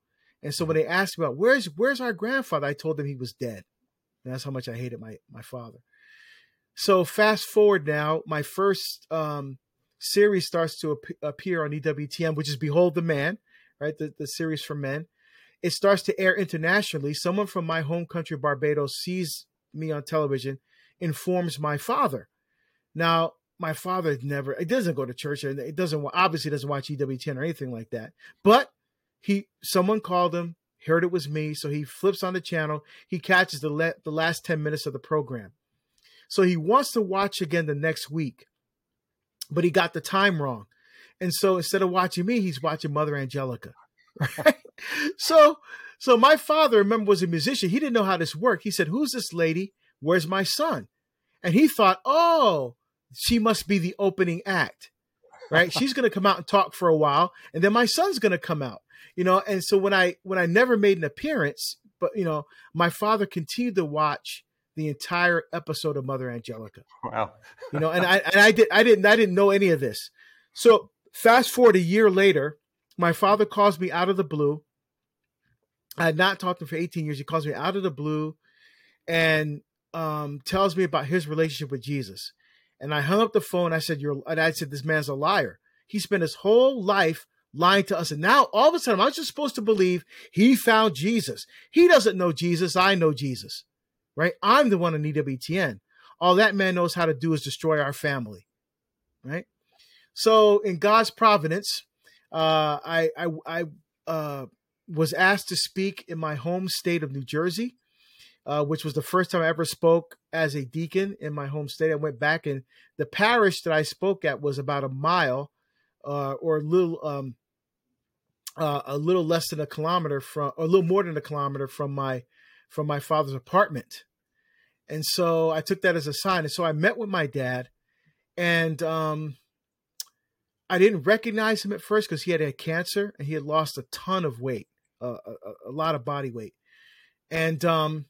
and 0.42 0.54
so 0.54 0.64
when 0.64 0.76
they 0.76 0.86
asked 0.86 1.18
about 1.18 1.36
where's 1.36 1.66
where's 1.76 2.00
our 2.00 2.12
grandfather, 2.12 2.66
I 2.66 2.74
told 2.74 2.96
them 2.96 3.06
he 3.06 3.16
was 3.16 3.32
dead. 3.32 3.64
And 4.24 4.32
that's 4.32 4.44
how 4.44 4.50
much 4.50 4.68
I 4.68 4.74
hated 4.74 5.00
my 5.00 5.16
my 5.30 5.42
father. 5.42 5.78
So 6.74 7.04
fast 7.04 7.44
forward 7.44 7.86
now, 7.86 8.22
my 8.26 8.42
first 8.42 9.06
um, 9.10 9.58
series 9.98 10.46
starts 10.46 10.78
to 10.80 10.92
ap- 10.92 11.16
appear 11.22 11.64
on 11.64 11.72
EWTN, 11.72 12.34
which 12.34 12.48
is 12.48 12.56
Behold 12.56 12.94
the 12.94 13.02
Man, 13.02 13.38
right? 13.80 13.96
The, 13.96 14.14
the 14.18 14.26
series 14.26 14.62
for 14.62 14.74
men. 14.74 15.06
It 15.62 15.72
starts 15.72 16.02
to 16.04 16.20
air 16.20 16.34
internationally. 16.34 17.14
Someone 17.14 17.46
from 17.46 17.66
my 17.66 17.82
home 17.82 18.06
country, 18.06 18.36
Barbados, 18.36 18.96
sees 18.96 19.46
me 19.72 19.90
on 19.92 20.02
television, 20.02 20.58
informs 21.00 21.58
my 21.58 21.76
father. 21.76 22.28
Now, 22.94 23.32
my 23.58 23.72
father 23.72 24.18
never, 24.22 24.52
it 24.54 24.68
doesn't 24.68 24.94
go 24.94 25.04
to 25.04 25.14
church 25.14 25.44
and 25.44 25.58
it 25.58 25.76
doesn't, 25.76 26.04
obviously 26.12 26.50
doesn't 26.50 26.68
watch 26.68 26.88
EWTN 26.88 27.36
or 27.36 27.44
anything 27.44 27.72
like 27.72 27.90
that. 27.90 28.12
But 28.42 28.70
he, 29.20 29.46
someone 29.62 30.00
called 30.00 30.34
him, 30.34 30.56
heard 30.86 31.04
it 31.04 31.12
was 31.12 31.28
me. 31.28 31.54
So 31.54 31.70
he 31.70 31.84
flips 31.84 32.24
on 32.24 32.34
the 32.34 32.40
channel. 32.40 32.84
He 33.06 33.20
catches 33.20 33.60
the, 33.60 33.70
le- 33.70 33.94
the 34.04 34.10
last 34.10 34.44
10 34.44 34.62
minutes 34.62 34.84
of 34.86 34.92
the 34.92 34.98
program. 34.98 35.52
So 36.28 36.42
he 36.42 36.56
wants 36.56 36.92
to 36.92 37.00
watch 37.00 37.40
again 37.40 37.66
the 37.66 37.74
next 37.74 38.10
week 38.10 38.46
but 39.52 39.64
he 39.64 39.70
got 39.70 39.92
the 39.92 40.00
time 40.00 40.40
wrong. 40.40 40.66
And 41.20 41.32
so 41.32 41.56
instead 41.58 41.82
of 41.82 41.90
watching 41.90 42.26
me, 42.26 42.40
he's 42.40 42.62
watching 42.62 42.92
Mother 42.92 43.16
Angelica. 43.16 43.72
Right? 44.38 44.56
So 45.16 45.58
so 45.98 46.16
my 46.16 46.36
father, 46.36 46.78
remember, 46.78 47.08
was 47.08 47.22
a 47.22 47.28
musician. 47.28 47.70
He 47.70 47.78
didn't 47.78 47.92
know 47.92 48.02
how 48.02 48.16
this 48.16 48.34
worked. 48.34 48.64
He 48.64 48.72
said, 48.72 48.88
Who's 48.88 49.12
this 49.12 49.32
lady? 49.32 49.72
Where's 50.00 50.26
my 50.26 50.42
son? 50.42 50.88
And 51.44 51.54
he 51.54 51.68
thought, 51.68 52.00
Oh, 52.04 52.74
she 53.14 53.38
must 53.38 53.68
be 53.68 53.78
the 53.78 53.94
opening 54.00 54.42
act. 54.44 54.90
Right? 55.50 55.72
She's 55.78 55.92
gonna 55.92 56.10
come 56.10 56.26
out 56.26 56.38
and 56.38 56.46
talk 56.46 56.74
for 56.74 56.88
a 56.88 56.96
while, 56.96 57.32
and 57.54 57.62
then 57.62 57.72
my 57.72 57.84
son's 57.84 58.18
gonna 58.18 58.36
come 58.36 58.62
out. 58.62 58.82
You 59.14 59.24
know, 59.24 59.42
and 59.46 59.62
so 59.62 59.78
when 59.78 59.94
I 59.94 60.16
when 60.24 60.38
I 60.38 60.46
never 60.46 60.76
made 60.76 60.98
an 60.98 61.04
appearance, 61.04 61.76
but 62.00 62.10
you 62.16 62.24
know, 62.24 62.46
my 62.74 62.90
father 62.90 63.24
continued 63.24 63.76
to 63.76 63.84
watch 63.84 64.44
the 64.74 64.88
entire 64.88 65.44
episode 65.52 65.96
of 65.96 66.04
Mother 66.04 66.30
Angelica. 66.30 66.82
Wow. 67.04 67.32
you 67.72 67.78
know, 67.78 67.90
and 67.90 68.04
I 68.04 68.16
and 68.18 68.36
I 68.36 68.50
did 68.50 68.68
I 68.72 68.82
didn't 68.82 69.06
I 69.06 69.14
didn't 69.14 69.34
know 69.34 69.50
any 69.50 69.68
of 69.68 69.80
this. 69.80 70.10
So 70.52 70.90
fast 71.12 71.50
forward 71.50 71.76
a 71.76 71.80
year 71.80 72.10
later, 72.10 72.58
my 72.98 73.12
father 73.12 73.44
calls 73.44 73.78
me 73.78 73.92
out 73.92 74.08
of 74.08 74.16
the 74.16 74.24
blue. 74.24 74.62
I 75.96 76.04
had 76.04 76.16
not 76.16 76.40
talked 76.40 76.60
to 76.60 76.64
him 76.64 76.68
for 76.68 76.76
18 76.76 77.04
years. 77.04 77.18
He 77.18 77.24
calls 77.24 77.46
me 77.46 77.54
out 77.54 77.76
of 77.76 77.82
the 77.82 77.90
blue 77.90 78.36
and 79.06 79.60
um, 79.92 80.40
tells 80.44 80.76
me 80.76 80.84
about 80.84 81.06
his 81.06 81.28
relationship 81.28 81.70
with 81.70 81.82
Jesus. 81.82 82.32
And 82.80 82.94
I 82.94 83.00
hung 83.00 83.20
up 83.20 83.32
the 83.32 83.40
phone. 83.40 83.72
I 83.72 83.78
said, 83.78 84.00
You're 84.00 84.22
and 84.26 84.40
I 84.40 84.50
said, 84.52 84.70
This 84.70 84.84
man's 84.84 85.08
a 85.08 85.14
liar. 85.14 85.58
He 85.86 85.98
spent 85.98 86.22
his 86.22 86.36
whole 86.36 86.82
life 86.82 87.26
lying 87.54 87.84
to 87.84 87.98
us. 87.98 88.10
And 88.10 88.20
now 88.20 88.44
all 88.52 88.68
of 88.68 88.74
a 88.74 88.78
sudden, 88.78 89.00
I 89.00 89.04
was 89.04 89.16
just 89.16 89.28
supposed 89.28 89.54
to 89.56 89.62
believe 89.62 90.04
he 90.32 90.56
found 90.56 90.94
Jesus. 90.94 91.46
He 91.70 91.86
doesn't 91.86 92.16
know 92.16 92.32
Jesus. 92.32 92.74
I 92.76 92.94
know 92.94 93.12
Jesus 93.12 93.64
right? 94.16 94.34
I'm 94.42 94.70
the 94.70 94.78
one 94.78 94.94
in 94.94 95.02
EWTN. 95.02 95.80
All 96.20 96.36
that 96.36 96.54
man 96.54 96.74
knows 96.74 96.94
how 96.94 97.06
to 97.06 97.14
do 97.14 97.32
is 97.32 97.42
destroy 97.42 97.80
our 97.80 97.92
family, 97.92 98.46
right? 99.24 99.46
So 100.14 100.60
in 100.60 100.78
God's 100.78 101.10
providence, 101.10 101.84
uh, 102.30 102.78
I 102.84 103.10
I, 103.16 103.26
I 103.46 103.64
uh, 104.06 104.46
was 104.92 105.12
asked 105.12 105.48
to 105.48 105.56
speak 105.56 106.04
in 106.08 106.18
my 106.18 106.34
home 106.34 106.68
state 106.68 107.02
of 107.02 107.12
New 107.12 107.24
Jersey, 107.24 107.76
uh, 108.46 108.64
which 108.64 108.84
was 108.84 108.94
the 108.94 109.02
first 109.02 109.30
time 109.30 109.42
I 109.42 109.48
ever 109.48 109.64
spoke 109.64 110.16
as 110.32 110.54
a 110.54 110.64
deacon 110.64 111.16
in 111.20 111.32
my 111.32 111.46
home 111.46 111.68
state. 111.68 111.92
I 111.92 111.96
went 111.96 112.18
back 112.18 112.46
and 112.46 112.62
the 112.98 113.06
parish 113.06 113.62
that 113.62 113.72
I 113.72 113.82
spoke 113.82 114.24
at 114.24 114.42
was 114.42 114.58
about 114.58 114.84
a 114.84 114.88
mile 114.88 115.50
uh, 116.04 116.32
or 116.32 116.58
a 116.58 116.62
little 116.62 116.98
um, 117.04 117.36
uh, 118.56 118.82
a 118.84 118.98
little 118.98 119.24
less 119.24 119.48
than 119.48 119.60
a 119.60 119.66
kilometer 119.66 120.20
from, 120.20 120.52
or 120.56 120.64
a 120.64 120.68
little 120.68 120.86
more 120.86 121.02
than 121.02 121.16
a 121.16 121.22
kilometer 121.22 121.66
from 121.66 121.92
my 121.94 122.24
from 122.68 122.86
my 122.86 123.00
father's 123.00 123.34
apartment. 123.34 124.04
And 124.88 125.04
so 125.04 125.50
I 125.50 125.60
took 125.60 125.82
that 125.82 125.96
as 125.96 126.06
a 126.06 126.12
sign. 126.12 126.40
And 126.40 126.50
so 126.50 126.64
I 126.64 126.72
met 126.72 126.98
with 126.98 127.08
my 127.08 127.26
dad 127.26 127.68
and 128.36 128.82
um, 128.82 129.36
I 130.68 130.78
didn't 130.78 131.02
recognize 131.02 131.64
him 131.64 131.72
at 131.72 131.82
first 131.82 132.08
because 132.08 132.22
he 132.22 132.32
had 132.32 132.40
had 132.40 132.58
cancer 132.58 133.14
and 133.18 133.28
he 133.28 133.34
had 133.34 133.42
lost 133.42 133.78
a 133.78 133.86
ton 133.90 134.24
of 134.24 134.40
weight, 134.40 134.68
uh, 135.02 135.16
a, 135.26 135.70
a, 135.70 135.72
lot 135.72 135.94
of 135.94 136.04
body 136.04 136.30
weight. 136.30 136.54
And, 137.30 137.64
um, 137.64 138.06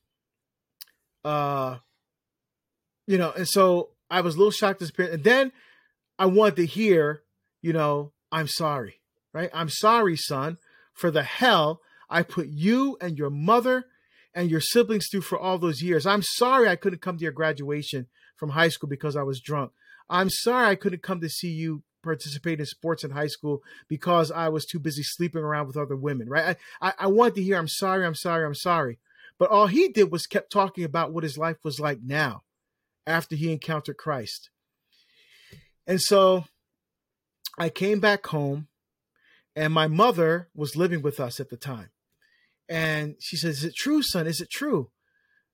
uh, 1.24 1.78
you 3.06 3.18
know, 3.18 3.32
and 3.32 3.48
so 3.48 3.90
I 4.10 4.20
was 4.20 4.34
a 4.34 4.38
little 4.38 4.50
shocked 4.50 4.80
this 4.80 4.90
period. 4.90 5.14
And 5.14 5.24
then 5.24 5.52
I 6.18 6.26
wanted 6.26 6.56
to 6.56 6.66
hear, 6.66 7.22
you 7.62 7.72
know, 7.72 8.12
I'm 8.30 8.48
sorry, 8.48 9.00
right? 9.32 9.50
I'm 9.52 9.68
sorry, 9.68 10.16
son, 10.16 10.58
for 10.92 11.10
the 11.10 11.22
hell 11.22 11.80
I 12.10 12.22
put 12.22 12.48
you 12.48 12.96
and 13.00 13.18
your 13.18 13.30
mother 13.30 13.86
and 14.34 14.50
your 14.50 14.60
siblings 14.60 15.06
through 15.10 15.22
for 15.22 15.38
all 15.38 15.58
those 15.58 15.82
years. 15.82 16.06
I'm 16.06 16.22
sorry 16.22 16.68
I 16.68 16.76
couldn't 16.76 17.02
come 17.02 17.16
to 17.18 17.22
your 17.22 17.32
graduation 17.32 18.06
from 18.36 18.50
high 18.50 18.68
school 18.68 18.88
because 18.88 19.16
I 19.16 19.22
was 19.22 19.40
drunk. 19.40 19.72
I'm 20.08 20.30
sorry 20.30 20.68
I 20.68 20.74
couldn't 20.74 21.02
come 21.02 21.20
to 21.20 21.28
see 21.28 21.50
you 21.50 21.82
participate 22.02 22.60
in 22.60 22.66
sports 22.66 23.04
in 23.04 23.10
high 23.10 23.26
school 23.26 23.62
because 23.88 24.30
I 24.30 24.48
was 24.48 24.64
too 24.64 24.78
busy 24.78 25.02
sleeping 25.02 25.42
around 25.42 25.66
with 25.66 25.76
other 25.76 25.96
women, 25.96 26.28
right? 26.28 26.56
I, 26.80 26.88
I, 26.88 26.92
I 27.00 27.06
wanted 27.06 27.36
to 27.36 27.42
hear, 27.42 27.58
I'm 27.58 27.68
sorry, 27.68 28.06
I'm 28.06 28.14
sorry, 28.14 28.44
I'm 28.44 28.54
sorry. 28.54 28.98
But 29.38 29.50
all 29.50 29.66
he 29.66 29.88
did 29.88 30.12
was 30.12 30.26
kept 30.26 30.52
talking 30.52 30.84
about 30.84 31.12
what 31.12 31.24
his 31.24 31.38
life 31.38 31.58
was 31.64 31.80
like 31.80 32.00
now 32.02 32.42
after 33.06 33.34
he 33.34 33.52
encountered 33.52 33.96
Christ. 33.96 34.50
And 35.86 36.00
so 36.00 36.44
I 37.58 37.68
came 37.68 38.00
back 38.00 38.26
home 38.26 38.68
and 39.54 39.72
my 39.72 39.86
mother 39.86 40.48
was 40.54 40.76
living 40.76 41.02
with 41.02 41.20
us 41.20 41.40
at 41.40 41.50
the 41.50 41.56
time. 41.56 41.90
And 42.68 43.16
she 43.18 43.36
says, 43.36 43.58
Is 43.58 43.64
it 43.64 43.74
true, 43.76 44.02
son? 44.02 44.26
Is 44.26 44.40
it 44.40 44.50
true? 44.50 44.90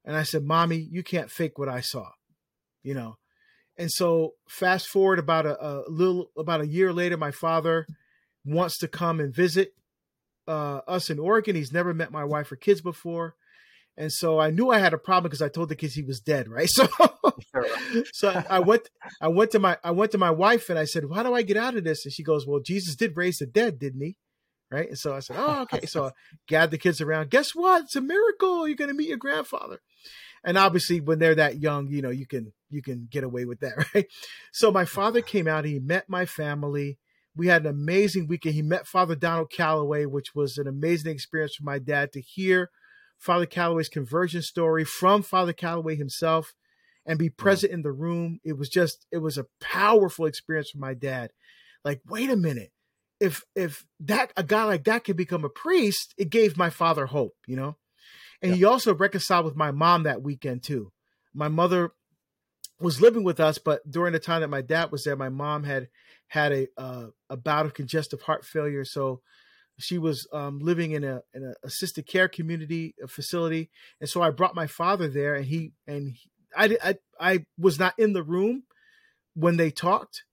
And 0.04 0.16
I 0.16 0.22
said, 0.22 0.44
Mommy, 0.44 0.76
you 0.76 1.02
can't 1.02 1.30
fake 1.30 1.58
what 1.58 1.68
I 1.68 1.80
saw, 1.80 2.10
you 2.82 2.94
know. 2.94 3.16
And 3.78 3.90
so 3.90 4.32
fast 4.48 4.88
forward 4.88 5.20
about 5.20 5.46
a, 5.46 5.64
a 5.64 5.82
little 5.88 6.30
about 6.36 6.60
a 6.60 6.66
year 6.66 6.92
later, 6.92 7.16
my 7.16 7.30
father 7.30 7.86
wants 8.44 8.78
to 8.78 8.88
come 8.88 9.20
and 9.20 9.34
visit 9.34 9.72
uh, 10.48 10.80
us 10.88 11.10
in 11.10 11.18
Oregon. 11.18 11.54
He's 11.54 11.72
never 11.72 11.94
met 11.94 12.10
my 12.10 12.24
wife 12.24 12.50
or 12.50 12.56
kids 12.56 12.80
before. 12.80 13.36
And 13.96 14.12
so 14.12 14.38
I 14.38 14.50
knew 14.50 14.70
I 14.70 14.78
had 14.78 14.94
a 14.94 14.98
problem 14.98 15.28
because 15.28 15.42
I 15.42 15.48
told 15.48 15.68
the 15.68 15.76
kids 15.76 15.94
he 15.94 16.02
was 16.02 16.20
dead, 16.20 16.48
right? 16.48 16.68
So, 17.52 17.64
so 18.12 18.44
I 18.50 18.58
went, 18.60 18.88
I 19.20 19.28
went 19.28 19.52
to 19.52 19.58
my, 19.58 19.78
I 19.82 19.90
went 19.92 20.12
to 20.12 20.18
my 20.18 20.30
wife 20.30 20.68
and 20.70 20.78
I 20.78 20.84
said, 20.84 21.04
"How 21.12 21.22
do 21.22 21.34
I 21.34 21.42
get 21.42 21.56
out 21.56 21.76
of 21.76 21.84
this?" 21.84 22.04
And 22.04 22.12
she 22.12 22.22
goes, 22.22 22.46
"Well, 22.46 22.60
Jesus 22.60 22.94
did 22.94 23.16
raise 23.16 23.38
the 23.38 23.46
dead, 23.46 23.78
didn't 23.78 24.02
he?" 24.02 24.16
right? 24.70 24.88
And 24.88 24.98
so 24.98 25.14
I 25.14 25.20
said, 25.20 25.36
"Oh, 25.38 25.62
okay." 25.62 25.86
So 25.86 26.06
I 26.06 26.10
gathered 26.46 26.72
the 26.72 26.78
kids 26.78 27.00
around. 27.00 27.30
Guess 27.30 27.54
what? 27.54 27.84
It's 27.84 27.96
a 27.96 28.00
miracle. 28.00 28.68
You're 28.68 28.76
going 28.76 28.90
to 28.90 28.96
meet 28.96 29.08
your 29.08 29.18
grandfather. 29.18 29.80
And 30.44 30.56
obviously, 30.56 31.00
when 31.00 31.18
they're 31.18 31.34
that 31.34 31.58
young, 31.60 31.88
you 31.88 32.02
know, 32.02 32.10
you 32.10 32.26
can 32.26 32.52
you 32.70 32.82
can 32.82 33.08
get 33.10 33.24
away 33.24 33.44
with 33.44 33.60
that, 33.60 33.86
right? 33.94 34.06
So 34.52 34.70
my 34.70 34.84
father 34.84 35.20
came 35.20 35.48
out. 35.48 35.64
He 35.64 35.78
met 35.78 36.08
my 36.08 36.26
family. 36.26 36.98
We 37.36 37.46
had 37.46 37.62
an 37.62 37.70
amazing 37.70 38.26
weekend. 38.26 38.54
He 38.54 38.62
met 38.62 38.86
Father 38.86 39.14
Donald 39.14 39.50
Calloway, 39.50 40.06
which 40.06 40.34
was 40.34 40.58
an 40.58 40.66
amazing 40.66 41.12
experience 41.12 41.54
for 41.54 41.64
my 41.64 41.78
dad 41.78 42.12
to 42.12 42.20
hear 42.20 42.70
Father 43.18 43.46
Calloway's 43.46 43.88
conversion 43.88 44.42
story 44.42 44.84
from 44.84 45.22
Father 45.22 45.52
Calloway 45.52 45.94
himself 45.94 46.54
and 47.06 47.18
be 47.18 47.30
present 47.30 47.72
in 47.72 47.82
the 47.82 47.92
room. 47.92 48.40
It 48.44 48.58
was 48.58 48.68
just, 48.68 49.06
it 49.12 49.18
was 49.18 49.38
a 49.38 49.46
powerful 49.60 50.26
experience 50.26 50.70
for 50.70 50.78
my 50.78 50.94
dad. 50.94 51.30
Like, 51.84 52.00
wait 52.08 52.28
a 52.28 52.36
minute 52.36 52.72
if 53.20 53.44
if 53.54 53.84
that 54.00 54.32
a 54.36 54.42
guy 54.42 54.64
like 54.64 54.84
that 54.84 55.04
could 55.04 55.16
become 55.16 55.44
a 55.44 55.48
priest, 55.48 56.14
it 56.16 56.30
gave 56.30 56.56
my 56.56 56.70
father 56.70 57.06
hope, 57.06 57.34
you 57.46 57.56
know. 57.56 57.76
And 58.42 58.54
he 58.54 58.64
also 58.64 58.94
reconciled 58.94 59.44
with 59.44 59.56
my 59.56 59.70
mom 59.70 60.04
that 60.04 60.22
weekend 60.22 60.62
too. 60.62 60.92
My 61.34 61.48
mother 61.48 61.92
was 62.80 63.00
living 63.00 63.24
with 63.24 63.40
us, 63.40 63.58
but 63.58 63.88
during 63.90 64.12
the 64.12 64.18
time 64.18 64.40
that 64.42 64.48
my 64.48 64.62
dad 64.62 64.92
was 64.92 65.04
there, 65.04 65.16
my 65.16 65.28
mom 65.28 65.64
had 65.64 65.88
had 66.28 66.52
a 66.52 66.68
uh, 66.76 67.06
a 67.28 67.36
bout 67.36 67.66
of 67.66 67.74
congestive 67.74 68.22
heart 68.22 68.44
failure, 68.44 68.84
so 68.84 69.20
she 69.78 69.98
was 69.98 70.26
um, 70.32 70.58
living 70.60 70.92
in 70.92 71.04
a 71.04 71.22
in 71.34 71.44
a 71.44 71.54
assisted 71.64 72.06
care 72.06 72.28
community 72.28 72.94
a 73.02 73.08
facility, 73.08 73.70
and 74.00 74.08
so 74.08 74.22
I 74.22 74.30
brought 74.30 74.54
my 74.54 74.66
father 74.66 75.08
there, 75.08 75.34
and 75.34 75.44
he 75.46 75.72
and 75.86 76.12
he, 76.12 76.30
I, 76.56 76.76
I 76.82 76.94
I 77.20 77.44
was 77.58 77.78
not 77.78 77.94
in 77.98 78.12
the 78.12 78.22
room 78.22 78.64
when 79.34 79.56
they 79.56 79.70
talked, 79.70 80.24